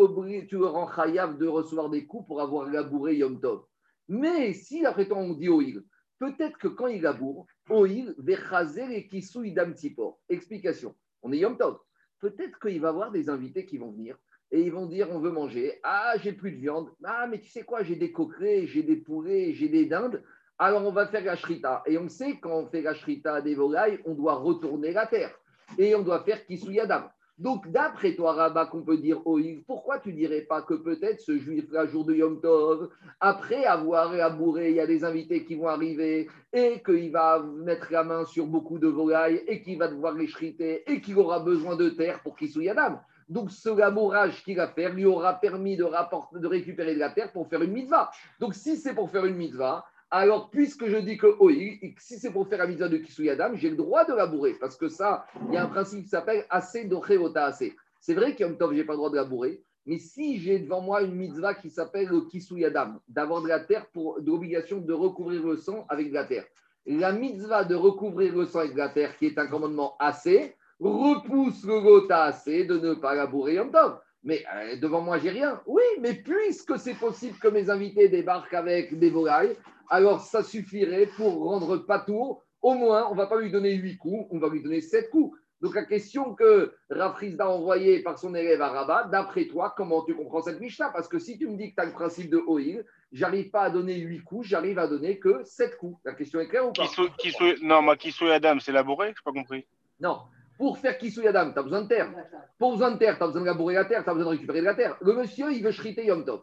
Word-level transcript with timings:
tu 0.49 0.57
le 0.59 0.67
rends 0.67 0.91
chayav 0.91 1.37
de 1.39 1.47
recevoir 1.47 1.91
des 1.91 2.07
coups 2.07 2.27
pour 2.27 2.41
avoir 2.41 2.67
labouré 2.69 3.17
Yom 3.17 3.41
Tov? 3.41 3.65
Mais 4.09 4.53
si 4.55 4.87
après 4.87 5.07
toi 5.07 5.19
on 5.19 5.35
dit 5.35 5.49
Oil, 5.49 5.83
peut-être 6.19 6.57
que 6.57 6.69
quand 6.69 6.87
il 6.87 7.03
laboure, 7.03 7.47
Oil, 7.69 8.15
Vechazer 8.19 8.91
et 8.91 9.07
Kisou 9.09 9.43
Idam 9.45 9.75
Tzipor. 9.75 10.19
Explication, 10.29 10.95
on 11.23 11.33
est 11.33 11.39
Yom 11.39 11.59
Tov. 11.59 11.79
Peut-être 12.21 12.59
qu'il 12.59 12.81
va 12.81 12.89
y 12.89 12.91
avoir 12.91 13.11
des 13.11 13.29
invités 13.29 13.67
qui 13.67 13.77
vont 13.77 13.91
venir 13.93 14.17
et 14.51 14.63
ils 14.63 14.73
vont 14.73 14.87
dire 14.87 15.09
on 15.11 15.19
veut 15.19 15.31
manger. 15.31 15.79
Ah, 15.83 16.15
j'ai 16.23 16.33
plus 16.33 16.53
de 16.53 16.57
viande. 16.57 16.91
Ah, 17.05 17.27
mais 17.31 17.41
tu 17.41 17.51
sais 17.51 17.63
quoi, 17.63 17.83
j'ai 17.83 17.97
des 17.97 18.13
coquerets, 18.13 18.67
j'ai 18.67 18.83
des 18.83 18.97
poulets, 18.97 19.53
j'ai 19.55 19.69
des 19.69 19.87
dindes. 19.87 20.23
Alors 20.59 20.85
on 20.85 20.93
va 20.93 21.07
faire 21.07 21.25
la 21.25 21.37
shrita. 21.37 21.83
Et 21.87 21.99
on 21.99 22.09
sait 22.09 22.39
quand 22.41 22.59
on 22.59 22.67
fait 22.67 22.83
la 22.83 22.95
shrita 22.95 23.41
des 23.41 23.55
volailles, 23.55 24.01
on 24.05 24.15
doit 24.15 24.35
retourner 24.35 24.93
la 24.93 25.07
terre. 25.07 25.39
Et 25.77 25.95
on 25.95 26.03
doit 26.03 26.25
faire 26.25 26.45
kisuyadam. 26.47 27.09
Donc 27.39 27.71
d'après 27.71 28.17
toi, 28.17 28.33
Rabat, 28.33 28.67
qu'on 28.67 28.83
peut 28.83 28.99
dire 28.99 29.25
Oïl, 29.25 29.63
pourquoi 29.65 30.01
tu 30.01 30.13
dirais 30.13 30.41
pas 30.41 30.63
que 30.63 30.75
peut-être 30.75 31.21
ce 31.21 31.39
juif-là, 31.39 31.87
jour 31.87 32.05
de 32.05 32.13
Yom 32.13 32.41
Tov, 32.41 32.89
après 33.21 33.65
avoir 33.65 34.13
labouré, 34.13 34.71
il 34.71 34.77
y 34.77 34.81
a 34.81 34.89
des 34.89 35.05
invités 35.05 35.45
qui 35.45 35.55
vont 35.55 35.69
arriver 35.69 36.29
et 36.53 36.83
qu'il 36.85 37.13
va 37.13 37.41
mettre 37.41 37.93
la 37.93 38.03
main 38.03 38.25
sur 38.25 38.47
beaucoup 38.47 38.81
de 38.81 38.89
volailles 38.89 39.45
et 39.47 39.63
qu'il 39.63 39.79
va 39.79 39.87
devoir 39.87 40.15
les 40.15 40.27
shriter 40.27 40.83
et 40.91 41.01
qu'il 41.01 41.17
aura 41.17 41.39
besoin 41.39 41.77
de 41.77 41.91
terre 41.91 42.21
pour 42.25 42.35
kisuyadam. 42.37 42.99
Donc, 43.29 43.51
ce 43.51 43.69
labourage 43.69 44.43
qu'il 44.43 44.57
va 44.57 44.69
faire 44.69 44.95
lui 44.95 45.05
aura 45.05 45.35
permis 45.35 45.77
de, 45.77 45.85
rapporter, 45.85 46.38
de 46.38 46.47
récupérer 46.47 46.95
de 46.95 46.99
la 46.99 47.11
terre 47.11 47.33
pour 47.33 47.49
faire 47.49 47.62
une 47.62 47.73
mitzvah. 47.73 48.11
Donc, 48.41 48.55
si 48.55 48.77
c'est 48.77 48.95
pour 48.95 49.11
faire 49.11 49.27
une 49.27 49.37
mitzvah, 49.37 49.85
alors 50.11 50.49
puisque 50.49 50.87
je 50.87 50.97
dis 50.97 51.19
que 51.19 51.27
et 51.51 51.93
que 51.93 52.03
si 52.03 52.19
c'est 52.19 52.33
pour 52.33 52.49
faire 52.49 52.59
la 52.59 52.67
mitzvah 52.67 52.88
de 52.88 52.97
Kisuyadam, 52.97 53.57
j'ai 53.57 53.69
le 53.69 53.77
droit 53.77 54.07
de 54.07 54.14
labourer. 54.14 54.55
Parce 54.55 54.77
que 54.77 54.88
ça, 54.88 55.27
il 55.49 55.55
y 55.55 55.57
a 55.59 55.64
un 55.64 55.69
principe 55.69 56.05
qui 56.05 56.09
s'appelle 56.09 56.47
assez 56.49 56.85
docheota 56.85 57.45
assez. 57.45 57.77
C'est 58.01 58.14
vrai 58.14 58.35
qu'Yom 58.35 58.57
Tov, 58.57 58.73
je 58.73 58.79
n'ai 58.79 58.85
pas 58.85 58.95
le 58.95 58.99
droit 58.99 59.11
de 59.11 59.17
labourer. 59.17 59.62
Mais 59.85 59.99
si 59.99 60.38
j'ai 60.38 60.59
devant 60.59 60.81
moi 60.81 61.03
une 61.03 61.14
mitzvah 61.14 61.55
qui 61.55 61.71
s'appelle 61.71 62.09
le 62.09 62.23
Kisuyadam, 62.23 63.01
d'avoir 63.09 63.43
de 63.43 63.49
la 63.49 63.61
terre 63.61 63.87
pour 63.91 64.19
l'obligation 64.19 64.81
de 64.81 64.93
recouvrir 64.93 65.43
le 65.45 65.57
sang 65.57 65.87
avec 65.88 66.09
de 66.09 66.14
la 66.14 66.25
terre. 66.25 66.45
La 66.87 67.12
mitzvah 67.12 67.64
de 67.64 67.75
recouvrir 67.75 68.35
le 68.35 68.47
sang 68.47 68.61
avec 68.61 68.73
de 68.73 68.79
la 68.79 68.88
terre, 68.88 69.17
qui 69.17 69.27
est 69.27 69.38
un 69.38 69.47
commandement 69.47 69.97
assez, 69.99 70.55
repousse 70.81 71.64
le 71.64 71.81
gota 71.81 72.25
assez 72.25 72.64
de 72.64 72.79
ne 72.79 72.95
pas 72.95 73.14
labourer 73.14 73.55
Yom 73.55 73.71
Tov. 73.71 73.99
Mais 74.25 74.45
euh, 74.55 74.77
devant 74.77 75.01
moi, 75.01 75.19
j'ai 75.19 75.31
rien. 75.31 75.61
Oui, 75.67 75.83
mais 76.01 76.14
puisque 76.14 76.79
c'est 76.79 76.99
possible 76.99 77.38
que 77.38 77.49
mes 77.49 77.71
invités 77.71 78.09
débarquent 78.09 78.55
avec 78.55 78.99
des 78.99 79.11
volailles, 79.11 79.57
alors 79.88 80.21
ça 80.21 80.43
suffirait 80.43 81.07
pour 81.17 81.45
rendre 81.45 81.77
pas 81.79 82.01
tour. 82.01 82.43
Au 82.61 82.75
moins, 82.75 83.07
on 83.09 83.12
ne 83.12 83.17
va 83.17 83.27
pas 83.27 83.41
lui 83.41 83.51
donner 83.51 83.75
huit 83.75 83.97
coups, 83.97 84.27
on 84.31 84.38
va 84.38 84.49
lui 84.49 84.62
donner 84.62 84.81
sept 84.81 85.11
coups. 85.11 85.38
Donc 85.61 85.75
la 85.75 85.85
question 85.85 86.35
que 86.35 86.73
Rafrizda 86.91 87.45
a 87.45 87.49
envoyée 87.49 88.03
par 88.03 88.19
son 88.19 88.35
élève 88.35 88.61
à 88.62 88.69
Rabat, 88.69 89.09
d'après 89.11 89.47
toi, 89.47 89.75
comment 89.77 90.05
tu 90.05 90.14
comprends 90.14 90.43
cette 90.43 90.61
Mishnah 90.61 90.91
Parce 90.91 91.09
que 91.09 91.19
si 91.19 91.37
tu 91.38 91.49
me 91.49 91.57
dis 91.57 91.71
que 91.71 91.75
tu 91.77 91.81
as 91.83 91.87
le 91.87 91.93
principe 91.93 92.31
de 92.31 92.38
Oil, 92.47 92.85
j'arrive 93.12 93.51
pas 93.51 93.62
à 93.62 93.71
donner 93.71 93.97
huit 93.97 94.23
coups, 94.23 94.47
j'arrive 94.49 94.79
à 94.79 94.87
donner 94.87 95.19
que 95.19 95.43
sept 95.45 95.77
coups. 95.77 95.99
La 96.05 96.14
question 96.14 96.38
est 96.41 96.49
claire 96.49 96.69
ou 96.69 96.73
pas? 96.73 96.83
Qui 96.87 96.95
sou- 96.95 97.09
qui 97.19 97.31
sou- 97.33 97.55
Non, 97.64 97.83
moi, 97.83 97.97
qui 97.97 98.12
souhaite 98.12 98.45
Adam, 98.45 98.59
c'est 98.61 98.71
labouré 98.73 99.12
Je 99.17 99.23
pas 99.23 99.33
compris. 99.33 99.64
Non. 100.01 100.19
Pour 100.59 100.79
faire 100.79 100.99
Kisuyadam, 100.99 101.53
tu 101.53 101.59
as 101.59 101.62
besoin 101.62 101.83
de 101.83 101.88
terre. 101.88 102.11
Pour 102.59 102.73
besoin 102.73 102.90
de 102.90 102.99
terre, 102.99 103.16
tu 103.16 103.23
as 103.23 103.27
besoin 103.27 103.42
de 103.42 103.47
labourer 103.47 103.75
la 103.75 103.85
terre, 103.85 104.03
tu 104.05 104.11
as 104.11 104.14
besoin 104.14 104.33
de 104.33 104.37
récupérer 104.37 104.61
de 104.61 104.64
la 104.64 104.75
terre. 104.75 104.97
Le 105.01 105.12
monsieur, 105.14 105.53
il 105.53 105.62
veut 105.62 105.71
shriter 105.71 106.05
Yom 106.05 106.25
Tov. 106.25 106.42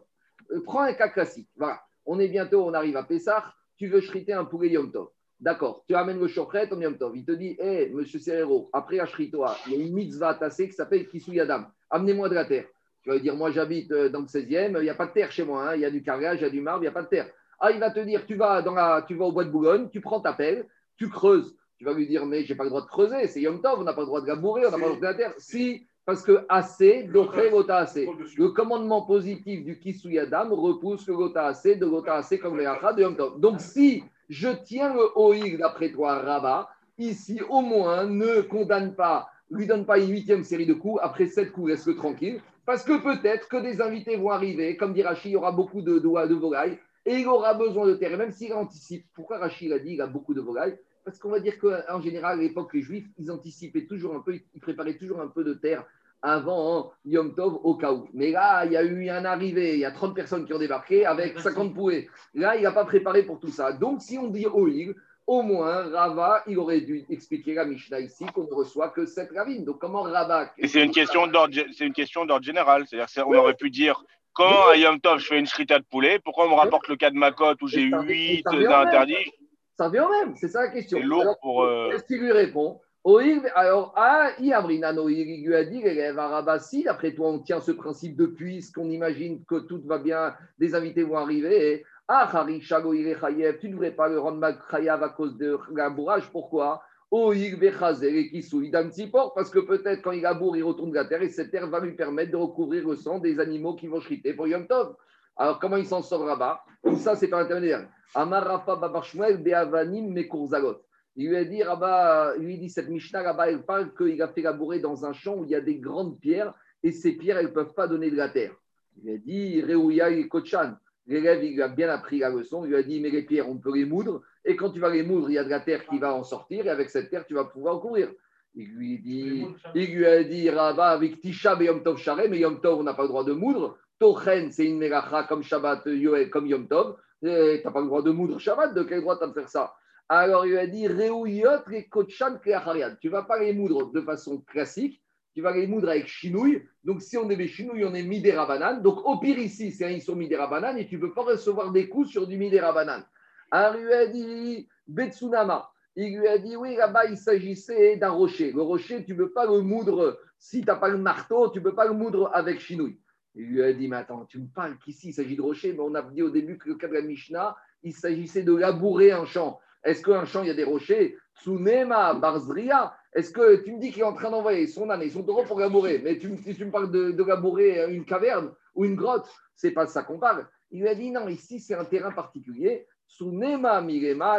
Euh, 0.52 0.62
prends 0.64 0.80
un 0.82 0.94
cas 0.94 1.08
classique. 1.08 1.48
Voilà. 1.56 1.80
On 2.06 2.18
est 2.18 2.28
bientôt, 2.28 2.64
on 2.66 2.72
arrive 2.74 2.96
à 2.96 3.02
Pessah. 3.02 3.44
Tu 3.76 3.88
veux 3.88 4.00
shriter 4.00 4.32
un 4.32 4.44
poulet 4.46 4.70
Yom 4.70 4.90
Tov. 4.90 5.08
D'accord. 5.38 5.84
Tu 5.86 5.94
amènes 5.94 6.18
le 6.18 6.28
chokret 6.28 6.72
en 6.72 6.80
Yom 6.80 6.96
Tov. 6.96 7.14
Il 7.16 7.26
te 7.26 7.32
dit, 7.32 7.56
hé, 7.58 7.90
monsieur 7.90 8.18
Serrero, 8.18 8.70
après 8.72 9.00
à 9.00 9.06
Shritoa, 9.06 9.54
il 9.66 9.74
y 9.74 9.76
a 9.76 9.84
une 9.86 9.92
mitzvah 9.92 10.34
tassée 10.34 10.66
qui 10.68 10.74
s'appelle 10.74 11.06
Kisuyadam. 11.08 11.66
Amenez-moi 11.90 12.30
de 12.30 12.34
la 12.34 12.46
terre. 12.46 12.64
Tu 13.02 13.10
vas 13.10 13.16
lui 13.16 13.22
dire, 13.22 13.36
moi 13.36 13.50
j'habite 13.50 13.92
euh, 13.92 14.08
dans 14.08 14.20
le 14.20 14.26
16e, 14.26 14.78
il 14.78 14.82
n'y 14.82 14.88
a 14.88 14.94
pas 14.94 15.06
de 15.06 15.12
terre 15.12 15.30
chez 15.30 15.44
moi. 15.44 15.68
hein. 15.70 15.74
Il 15.74 15.82
y 15.82 15.84
a 15.84 15.90
du 15.90 16.02
carrelage, 16.02 16.38
il 16.40 16.42
y 16.42 16.46
a 16.46 16.50
du 16.50 16.60
marbre, 16.62 16.80
il 16.80 16.86
n'y 16.86 16.88
a 16.88 16.92
pas 16.92 17.02
de 17.02 17.08
terre. 17.08 17.28
Ah, 17.60 17.70
il 17.70 17.78
va 17.78 17.90
te 17.90 18.00
dire, 18.00 18.24
tu 18.26 18.34
vas, 18.34 18.62
dans 18.62 18.74
la, 18.74 19.04
tu 19.06 19.14
vas 19.14 19.26
au 19.26 19.32
bois 19.32 19.44
de 19.44 19.50
Boulogne, 19.50 19.88
tu 19.90 20.00
prends 20.00 20.20
ta 20.20 20.32
pelle, 20.32 20.66
tu 20.96 21.08
creuses. 21.10 21.54
Tu 21.78 21.84
vas 21.84 21.92
lui 21.92 22.06
dire, 22.06 22.24
mais 22.24 22.44
j'ai 22.44 22.54
pas 22.54 22.64
le 22.64 22.70
droit 22.70 22.82
de 22.82 22.86
creuser, 22.86 23.26
c'est 23.28 23.40
Yom 23.42 23.60
Tov, 23.60 23.80
on 23.80 23.84
n'a 23.84 23.92
pas 23.92 24.00
le 24.00 24.06
droit 24.06 24.22
de 24.22 24.26
labourer, 24.26 24.66
on 24.66 24.70
n'a 24.70 24.78
pas 24.78 24.88
le 24.88 24.96
droit 24.96 24.96
de 24.96 25.04
la 25.04 25.14
terre. 25.14 25.34
Si, 25.36 25.86
parce 26.06 26.22
que 26.22 26.46
assez, 26.48 27.02
d'offrir 27.02 27.50
l'ota 27.50 27.76
assez. 27.76 28.08
Le 28.38 28.48
commandement 28.48 29.02
positif 29.02 29.62
du 29.62 29.78
Kisuyadam 29.78 30.52
repousse 30.52 31.06
le 31.06 31.16
gota 31.16 31.46
assez, 31.46 31.76
de 31.76 31.84
gota 31.84 32.14
assez 32.14 32.38
comme 32.38 32.56
les 32.58 32.64
achas 32.64 32.94
de 32.94 33.02
Yom 33.02 33.16
Tov. 33.16 33.40
Donc 33.40 33.60
si 33.60 34.04
je 34.28 34.48
tiens 34.64 34.94
le 34.94 35.02
Oïg 35.16 35.58
d'après 35.58 35.90
toi, 35.90 36.14
Rabat, 36.14 36.68
ici 36.98 37.40
au 37.48 37.60
moins 37.60 38.06
ne 38.06 38.40
condamne 38.40 38.94
pas, 38.94 39.28
lui 39.50 39.66
donne 39.66 39.84
pas 39.84 39.98
une 39.98 40.10
huitième 40.10 40.44
série 40.44 40.66
de 40.66 40.74
coups, 40.74 40.98
après 41.02 41.26
sept 41.26 41.52
coups, 41.52 41.70
laisse-le 41.70 41.94
tranquille, 41.94 42.40
parce 42.64 42.84
que 42.84 43.00
peut-être 43.02 43.48
que 43.48 43.58
des 43.58 43.82
invités 43.82 44.16
vont 44.16 44.30
arriver, 44.30 44.76
comme 44.76 44.94
dit 44.94 45.02
Rachid, 45.02 45.30
il 45.30 45.34
y 45.34 45.36
aura 45.36 45.52
beaucoup 45.52 45.82
de, 45.82 45.98
de, 45.98 46.26
de 46.26 46.34
volailles, 46.34 46.78
et 47.04 47.16
il 47.16 47.28
aura 47.28 47.54
besoin 47.54 47.86
de 47.86 47.94
terre. 47.94 48.16
Même 48.16 48.32
s'il 48.32 48.52
anticipe, 48.54 49.04
pourquoi 49.14 49.38
Rachid 49.38 49.70
a 49.72 49.78
dit 49.78 49.92
il 49.92 50.00
a 50.00 50.06
beaucoup 50.06 50.34
de 50.34 50.40
volailles 50.40 50.76
Parce 51.06 51.20
qu'on 51.20 51.30
va 51.30 51.38
dire 51.38 51.56
qu'en 51.60 52.00
général, 52.00 52.40
à 52.40 52.42
l'époque, 52.42 52.74
les 52.74 52.82
Juifs, 52.82 53.06
ils 53.16 53.30
anticipaient 53.30 53.86
toujours 53.86 54.16
un 54.16 54.20
peu, 54.20 54.34
ils 54.54 54.60
préparaient 54.60 54.96
toujours 54.96 55.20
un 55.20 55.28
peu 55.28 55.44
de 55.44 55.54
terre 55.54 55.84
avant 56.20 56.78
hein, 56.78 56.90
Yom 57.04 57.32
Tov 57.32 57.60
au 57.62 57.76
cas 57.76 57.92
où. 57.92 58.08
Mais 58.12 58.32
là, 58.32 58.64
il 58.66 58.72
y 58.72 58.76
a 58.76 58.82
eu 58.82 59.08
un 59.08 59.24
arrivé, 59.24 59.74
il 59.74 59.78
y 59.80 59.84
a 59.84 59.92
30 59.92 60.16
personnes 60.16 60.44
qui 60.44 60.52
ont 60.52 60.58
débarqué 60.58 61.06
avec 61.06 61.38
50 61.38 61.72
poulets. 61.74 62.08
Là, 62.34 62.56
il 62.56 62.62
n'a 62.64 62.72
pas 62.72 62.84
préparé 62.84 63.22
pour 63.22 63.38
tout 63.38 63.50
ça. 63.52 63.72
Donc, 63.72 64.02
si 64.02 64.18
on 64.18 64.26
dit 64.26 64.48
Oil, 64.48 64.96
au 65.28 65.42
moins, 65.42 65.88
Rava, 65.90 66.42
il 66.48 66.58
aurait 66.58 66.80
dû 66.80 67.04
expliquer 67.08 67.54
la 67.54 67.64
Mishnah 67.66 68.00
ici 68.00 68.26
qu'on 68.34 68.42
ne 68.48 68.52
reçoit 68.54 68.88
que 68.88 69.06
cette 69.06 69.30
ravine. 69.30 69.64
Donc, 69.64 69.78
comment 69.78 70.02
Rava. 70.02 70.50
Et 70.58 70.66
c'est 70.66 70.82
une 70.82 70.90
question 70.90 71.28
d'ordre, 71.28 71.54
c'est 71.72 71.86
une 71.86 71.92
question 71.92 72.26
d'ordre 72.26 72.44
général. 72.44 72.84
C'est-à-dire, 72.88 73.08
c'est- 73.08 73.22
on 73.22 73.32
aurait 73.32 73.54
pu 73.54 73.70
dire 73.70 74.02
quand 74.32 74.70
à 74.72 74.76
Yom 74.76 74.98
Tov 75.00 75.20
je 75.20 75.26
fais 75.26 75.38
une 75.38 75.46
shrita 75.46 75.78
de 75.78 75.84
poulet, 75.84 76.18
pourquoi 76.18 76.46
on 76.46 76.50
me 76.50 76.54
rapporte 76.54 76.88
le 76.88 76.96
cas 76.96 77.10
de 77.10 77.16
ma 77.16 77.30
cote 77.30 77.62
où 77.62 77.68
j'ai 77.68 77.82
Et 77.86 77.90
ça- 77.90 78.00
huit 78.02 78.38
et 78.38 78.42
ça 78.42 78.50
revient 78.50 78.66
au 78.66 78.70
même. 78.70 78.78
interdits? 78.88 79.32
Ça 79.76 79.88
revient 79.88 80.00
au 80.00 80.10
même, 80.10 80.36
c'est 80.36 80.48
ça 80.48 80.62
la 80.62 80.68
question. 80.68 80.98
Alors, 80.98 81.38
pour, 81.40 81.64
euh, 81.64 81.90
Qu'est-ce 81.90 82.04
qu'il 82.04 82.20
lui 82.20 82.32
répond 82.32 82.80
alors, 83.54 83.92
ah, 83.94 84.30
il 84.40 84.46
lui 84.46 85.54
a 85.54 85.64
dit, 85.64 85.80
l'élève 85.80 86.18
Arabassi, 86.18 86.82
d'après 86.82 87.14
toi, 87.14 87.28
on 87.28 87.38
tient 87.38 87.60
ce 87.60 87.70
principe 87.70 88.16
depuis, 88.16 88.62
ce 88.62 88.72
qu'on 88.72 88.90
imagine 88.90 89.44
que 89.44 89.60
tout 89.60 89.80
va 89.84 89.98
bien, 89.98 90.34
des 90.58 90.74
invités 90.74 91.04
vont 91.04 91.16
arriver. 91.16 91.84
Ah, 92.08 92.28
Hari, 92.32 92.60
Shago, 92.60 92.92
tu 92.92 93.04
ne 93.04 93.72
devrais 93.72 93.92
pas 93.92 94.08
le 94.08 94.18
rendre 94.18 94.38
mal 94.38 94.58
Chayav 94.72 95.04
à 95.04 95.10
cause 95.10 95.36
de 95.36 95.56
labourage. 95.72 96.28
Pourquoi 96.32 96.82
parce 97.08 97.38
que 99.50 99.60
peut-être 99.60 100.02
quand 100.02 100.10
il 100.10 100.22
laboure, 100.22 100.56
il 100.56 100.64
retourne 100.64 100.90
de 100.90 100.96
la 100.96 101.04
terre 101.04 101.22
et 101.22 101.28
cette 101.28 101.52
terre 101.52 101.68
va 101.68 101.78
lui 101.78 101.92
permettre 101.92 102.32
de 102.32 102.36
recouvrir 102.36 102.88
le 102.88 102.96
sang 102.96 103.20
des 103.20 103.38
animaux 103.38 103.74
qui 103.74 103.86
vont 103.86 104.00
chriter 104.00 104.34
pour 104.34 104.48
Yom 104.48 104.66
Tov. 104.66 104.96
Alors, 105.36 105.58
comment 105.58 105.76
il 105.76 105.86
s'en 105.86 106.02
sort 106.02 106.24
là-bas? 106.24 106.62
Tout 106.82 106.96
ça, 106.96 107.16
c'est 107.16 107.28
pas 107.28 107.42
intermédiaire. 107.42 107.88
Beavanim. 108.14 110.16
Il 111.18 111.28
lui 111.28 111.36
a 111.36 111.44
dit, 111.44 111.62
il 112.38 112.44
lui 112.44 112.58
dit, 112.58 112.70
cette 112.70 112.88
Mishnah 112.88 113.22
là-bas, 113.22 113.50
elle 113.50 113.62
parle 113.62 113.94
qu'il 113.94 114.20
a 114.20 114.28
fait 114.28 114.42
labourer 114.42 114.80
dans 114.80 115.04
un 115.04 115.12
champ 115.12 115.36
où 115.36 115.44
il 115.44 115.50
y 115.50 115.54
a 115.54 115.60
des 115.60 115.76
grandes 115.76 116.18
pierres 116.20 116.54
et 116.82 116.92
ces 116.92 117.12
pierres, 117.12 117.38
elles 117.38 117.46
ne 117.46 117.52
peuvent 117.52 117.74
pas 117.74 117.88
donner 117.88 118.10
de 118.10 118.16
la 118.16 118.28
terre. 118.28 118.52
Il 118.98 119.04
lui 119.04 119.14
a 119.14 119.18
dit, 119.18 119.62
Reouya 119.62 120.10
et 120.10 120.28
Kochan. 120.28 120.74
L'élève, 121.06 121.44
il 121.44 121.60
a 121.62 121.68
bien 121.68 121.88
appris 121.88 122.18
la 122.18 122.30
leçon. 122.30 122.64
Il 122.64 122.70
lui 122.70 122.76
a 122.76 122.82
dit, 122.82 123.00
mais 123.00 123.10
les 123.10 123.22
pierres, 123.22 123.48
on 123.48 123.58
peut 123.58 123.74
les 123.74 123.84
moudre. 123.84 124.22
Et 124.44 124.56
quand 124.56 124.70
tu 124.70 124.80
vas 124.80 124.90
les 124.90 125.02
moudre, 125.02 125.30
il 125.30 125.34
y 125.34 125.38
a 125.38 125.44
de 125.44 125.50
la 125.50 125.60
terre 125.60 125.86
qui 125.86 125.98
va 125.98 126.14
en 126.14 126.24
sortir. 126.24 126.66
Et 126.66 126.70
avec 126.70 126.90
cette 126.90 127.10
terre, 127.10 127.24
tu 127.26 127.34
vas 127.34 127.44
pouvoir 127.44 127.80
courir. 127.80 128.10
Il 128.54 128.70
lui, 128.70 128.98
dit, 128.98 129.46
il 129.74 129.94
lui 129.94 130.06
a 130.06 130.24
dit, 130.24 130.50
Rabat, 130.50 130.90
avec 130.90 131.20
Tisha 131.20 131.56
et 131.60 131.64
Yom 131.64 131.82
Tov 131.82 131.98
Sharem, 131.98 132.30
mais 132.30 132.38
Yom 132.38 132.60
Tov, 132.60 132.80
on 132.80 132.82
n'a 132.82 132.94
pas 132.94 133.02
le 133.02 133.08
droit 133.08 133.24
de 133.24 133.32
moudre. 133.32 133.78
Tochen, 133.98 134.52
c'est 134.52 134.66
une 134.66 134.78
melacha 134.78 135.24
comme 135.24 135.42
Shabbat, 135.42 135.86
Yoel, 135.86 136.30
comme 136.30 136.46
Yom 136.46 136.68
Tov. 136.68 136.96
Tu 137.22 137.28
n'as 137.28 137.70
pas 137.70 137.80
le 137.80 137.86
droit 137.86 138.02
de 138.02 138.10
moudre 138.10 138.38
Shabbat. 138.38 138.74
De 138.74 138.82
quel 138.82 139.00
droit 139.00 139.18
tu 139.18 139.26
de 139.26 139.32
faire 139.32 139.48
ça? 139.48 139.74
Alors 140.08 140.46
il 140.46 140.52
lui 140.52 140.58
a 140.58 140.66
dit 140.68 140.84
et. 140.84 142.94
Tu 143.00 143.08
ne 143.08 143.10
vas 143.10 143.22
pas 143.22 143.40
les 143.40 143.52
moudre 143.52 143.90
de 143.90 144.00
façon 144.02 144.40
classique, 144.42 145.02
tu 145.34 145.40
vas 145.40 145.52
les 145.52 145.66
moudre 145.66 145.88
avec 145.88 146.06
chinouille. 146.06 146.62
Donc 146.84 147.02
si 147.02 147.16
on 147.16 147.28
est 147.28 147.36
des 147.36 147.48
chinouilles, 147.48 147.84
on 147.84 147.94
est 147.94 148.04
midera 148.04 148.46
banane. 148.46 148.82
Donc 148.82 149.04
au 149.04 149.18
pire 149.18 149.38
ici, 149.38 149.72
c'est 149.72 149.92
un 149.92 149.98
sont 149.98 150.14
midera 150.14 150.46
banane 150.46 150.78
et 150.78 150.86
tu 150.86 150.96
ne 150.96 151.00
peux 151.00 151.12
pas 151.12 151.22
recevoir 151.22 151.72
des 151.72 151.88
coups 151.88 152.10
sur 152.10 152.28
du 152.28 152.38
midera 152.38 152.72
banane. 152.72 153.04
Alors 153.50 153.76
il 153.76 153.84
lui 153.84 153.94
a 153.94 154.06
dit 154.06 154.68
Betsunama. 154.86 155.68
Il 155.96 156.18
lui 156.18 156.28
a 156.28 156.38
dit 156.38 156.54
oui, 156.54 156.76
là-bas 156.76 157.06
il 157.06 157.16
s'agissait 157.16 157.96
d'un 157.96 158.10
rocher. 158.10 158.52
Le 158.52 158.62
rocher, 158.62 159.04
tu 159.04 159.12
ne 159.12 159.16
peux 159.16 159.32
pas 159.32 159.46
le 159.46 159.62
moudre, 159.62 160.20
si 160.38 160.60
tu 160.60 160.66
n'as 160.66 160.76
pas 160.76 160.88
le 160.88 160.98
marteau, 160.98 161.50
tu 161.50 161.58
ne 161.58 161.64
peux 161.64 161.74
pas 161.74 161.86
le 161.86 161.94
moudre 161.94 162.30
avec 162.32 162.60
chinouille. 162.60 163.00
Il 163.36 163.46
lui 163.48 163.62
a 163.62 163.72
dit, 163.72 163.86
mais 163.88 163.96
attends, 163.96 164.24
tu 164.24 164.38
me 164.38 164.46
parles 164.48 164.78
qu'ici 164.78 165.08
il 165.10 165.12
s'agit 165.12 165.36
de 165.36 165.42
rocher, 165.42 165.72
mais 165.72 165.80
on 165.80 165.94
a 165.94 166.02
dit 166.02 166.22
au 166.22 166.30
début 166.30 166.56
que 166.58 166.68
le 166.70 166.74
cas 166.76 166.88
de 166.88 166.94
la 166.94 167.02
Mishnah, 167.02 167.54
il 167.82 167.92
s'agissait 167.92 168.42
de 168.42 168.54
labourer 168.54 169.12
un 169.12 169.26
champ. 169.26 169.60
Est-ce 169.84 170.02
qu'un 170.02 170.24
champ, 170.24 170.42
il 170.42 170.48
y 170.48 170.50
a 170.50 170.54
des 170.54 170.64
rochers? 170.64 171.16
Tsunema, 171.38 172.14
Barzria, 172.14 172.96
Est-ce 173.12 173.30
que 173.30 173.62
tu 173.62 173.72
me 173.72 173.78
dis 173.80 173.92
qu'il 173.92 174.00
est 174.02 174.04
en 174.06 174.14
train 174.14 174.30
d'envoyer 174.30 174.66
son 174.66 174.90
âne 174.90 175.02
et 175.02 175.10
son 175.10 175.22
taureau 175.22 175.44
pour 175.44 175.60
labourer, 175.60 176.00
mais 176.02 176.18
tu, 176.18 176.28
me- 176.28 176.36
tu 176.54 176.64
me 176.64 176.70
parles 176.70 176.90
de, 176.90 177.22
labourer 177.24 177.86
une 177.94 178.04
caverne 178.04 178.52
ou 178.74 178.84
une 178.84 178.94
grotte, 178.96 179.28
c'est 179.54 179.70
pas 179.70 179.84
de 179.84 179.90
ça 179.90 180.02
qu'on 180.02 180.18
parle. 180.18 180.46
Il 180.70 180.80
lui 180.80 180.88
a 180.88 180.94
dit 180.94 181.10
non, 181.10 181.28
ici 181.28 181.60
c'est 181.60 181.74
un 181.74 181.84
terrain 181.84 182.10
particulier. 182.12 182.86
Sunema 183.06 183.80
mirema. 183.80 184.38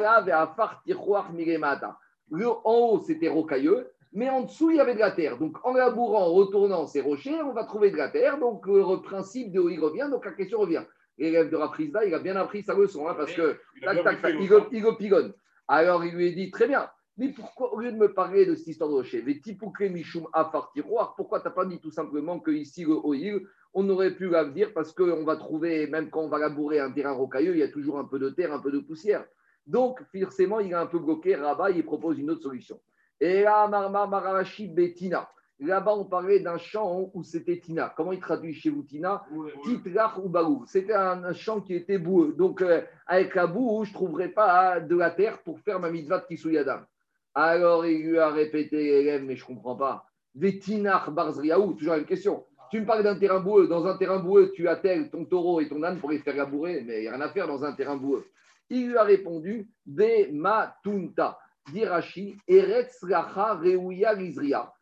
Le- 2.29 2.49
En 2.49 2.73
haut 2.75 2.99
c'était 2.99 3.29
rocailleux, 3.29 3.89
mais 4.13 4.29
en 4.29 4.41
dessous 4.41 4.69
il 4.69 4.77
y 4.77 4.79
avait 4.79 4.93
de 4.95 4.99
la 4.99 5.11
terre. 5.11 5.37
Donc 5.37 5.57
en 5.65 5.73
labourant, 5.73 6.27
en 6.27 6.33
retournant 6.33 6.87
ces 6.87 7.01
rochers, 7.01 7.41
on 7.41 7.53
va 7.53 7.63
trouver 7.63 7.91
de 7.91 7.97
la 7.97 8.09
terre. 8.09 8.39
Donc 8.39 8.65
le 8.67 9.01
principe 9.01 9.51
de 9.51 9.61
il 9.69 9.79
revient, 9.79 10.07
donc 10.09 10.25
la 10.25 10.31
question 10.31 10.59
revient. 10.59 10.83
L'élève 11.17 11.49
de 11.49 11.55
Raprisda, 11.55 12.05
il 12.05 12.13
a 12.13 12.19
bien 12.19 12.35
appris 12.35 12.63
sa 12.63 12.75
leçon, 12.75 13.07
hein, 13.07 13.15
parce 13.17 13.33
que 13.33 13.57
Il 13.75 13.81
tac, 13.81 14.21
tac, 14.21 14.35
il 14.39 14.49
il 14.71 14.97
pigonne. 14.97 15.33
Alors 15.67 16.05
il 16.05 16.13
lui 16.13 16.29
a 16.29 16.31
dit 16.31 16.51
très 16.51 16.67
bien, 16.67 16.87
mais 17.17 17.29
pourquoi, 17.29 17.73
au 17.73 17.79
lieu 17.79 17.91
de 17.91 17.97
me 17.97 18.13
parler 18.13 18.45
de 18.45 18.53
cette 18.53 18.67
histoire 18.67 18.89
de 18.91 18.95
rocher, 18.95 19.23
les 19.23 19.41
tipouklé 19.41 19.89
michoum 19.89 20.27
afar 20.33 20.71
tiroir, 20.71 21.15
pourquoi 21.15 21.39
tu 21.39 21.47
n'as 21.47 21.53
pas 21.53 21.65
dit 21.65 21.79
tout 21.79 21.89
simplement 21.89 22.39
que 22.39 22.51
ici 22.51 22.85
le 22.85 22.93
oil, 22.93 23.41
on 23.73 23.89
aurait 23.89 24.15
pu 24.15 24.29
la 24.29 24.45
dire 24.45 24.71
parce 24.73 24.93
qu'on 24.93 25.23
va 25.23 25.35
trouver, 25.35 25.87
même 25.87 26.09
quand 26.11 26.21
on 26.21 26.29
va 26.29 26.37
labourer 26.37 26.79
un 26.79 26.91
terrain 26.91 27.13
rocailleux, 27.13 27.53
il 27.53 27.59
y 27.59 27.63
a 27.63 27.69
toujours 27.69 27.97
un 27.97 28.05
peu 28.05 28.19
de 28.19 28.29
terre, 28.29 28.53
un 28.53 28.59
peu 28.59 28.71
de 28.71 28.79
poussière. 28.79 29.25
Donc 29.65 29.99
forcément, 30.17 30.59
il 30.59 30.73
a 30.73 30.81
un 30.81 30.85
peu 30.85 30.99
bloqué. 30.99 31.35
Rabat, 31.35 31.71
il 31.71 31.83
propose 31.83 32.19
une 32.19 32.29
autre 32.29 32.43
solution. 32.43 32.79
Et 33.19 33.43
là, 33.43 33.67
Marma 33.67 34.07
Mararashi 34.07 34.67
Betina. 34.67 35.29
Là-bas, 35.59 35.95
on 35.95 36.05
parlait 36.05 36.39
d'un 36.39 36.59
champ 36.59 37.09
où 37.15 37.23
c'était 37.23 37.59
Tina. 37.59 37.91
Comment 37.97 38.11
il 38.11 38.19
traduit 38.19 38.53
chez 38.53 38.69
vous 38.69 38.83
Tina 38.83 39.23
Titlach 39.63 40.19
ou 40.23 40.29
Baou. 40.29 40.65
C'était 40.67 40.93
un, 40.93 41.33
champ 41.33 41.61
qui 41.61 41.73
était 41.73 41.97
boueux. 41.97 42.35
Donc, 42.37 42.61
euh, 42.61 42.81
avec 43.07 43.33
la 43.33 43.47
boue, 43.47 43.83
je 43.83 43.89
ne 43.89 43.93
trouverais 43.95 44.29
pas 44.29 44.79
de 44.79 44.95
la 44.95 45.09
terre 45.09 45.41
pour 45.41 45.59
faire 45.61 45.79
ma 45.79 45.89
mitzvah 45.89 46.19
de 46.19 46.27
Kisuyadam. 46.27 46.85
Alors, 47.33 47.87
il 47.87 48.03
lui 48.03 48.19
a 48.19 48.29
répété, 48.29 48.77
l'élève, 48.77 49.23
mais 49.23 49.35
je 49.35 49.43
ne 49.43 49.47
comprends 49.47 49.75
pas. 49.75 50.05
Vetinach 50.35 51.09
Barzriaou, 51.09 51.73
toujours 51.73 51.95
une 51.95 52.05
question. 52.05 52.45
Tu 52.69 52.81
me 52.81 52.85
parles 52.85 53.03
d'un 53.03 53.17
terrain 53.17 53.39
boueux. 53.39 53.67
Dans 53.67 53.87
un 53.87 53.97
terrain 53.97 54.19
boueux, 54.19 54.51
tu 54.53 54.67
attelles 54.67 55.09
ton 55.09 55.25
taureau 55.25 55.59
et 55.59 55.67
ton 55.67 55.81
âne 55.81 55.99
pour 55.99 56.11
les 56.11 56.19
faire 56.19 56.35
labourer, 56.35 56.83
mais 56.85 56.97
il 56.97 57.01
n'y 57.01 57.07
a 57.07 57.13
rien 57.13 57.21
à 57.21 57.29
faire 57.29 57.47
dans 57.47 57.63
un 57.63 57.73
terrain 57.73 57.97
boueux. 57.97 58.27
Il 58.69 58.89
lui 58.89 58.97
a 58.97 59.03
répondu 59.03 59.69
Be 59.87 60.31
Matunta, 60.31 61.39
Dirachi, 61.71 62.37
Eretz 62.47 63.01
Lacha 63.03 63.55
Reuya 63.55 64.13
Lizria. 64.13 64.73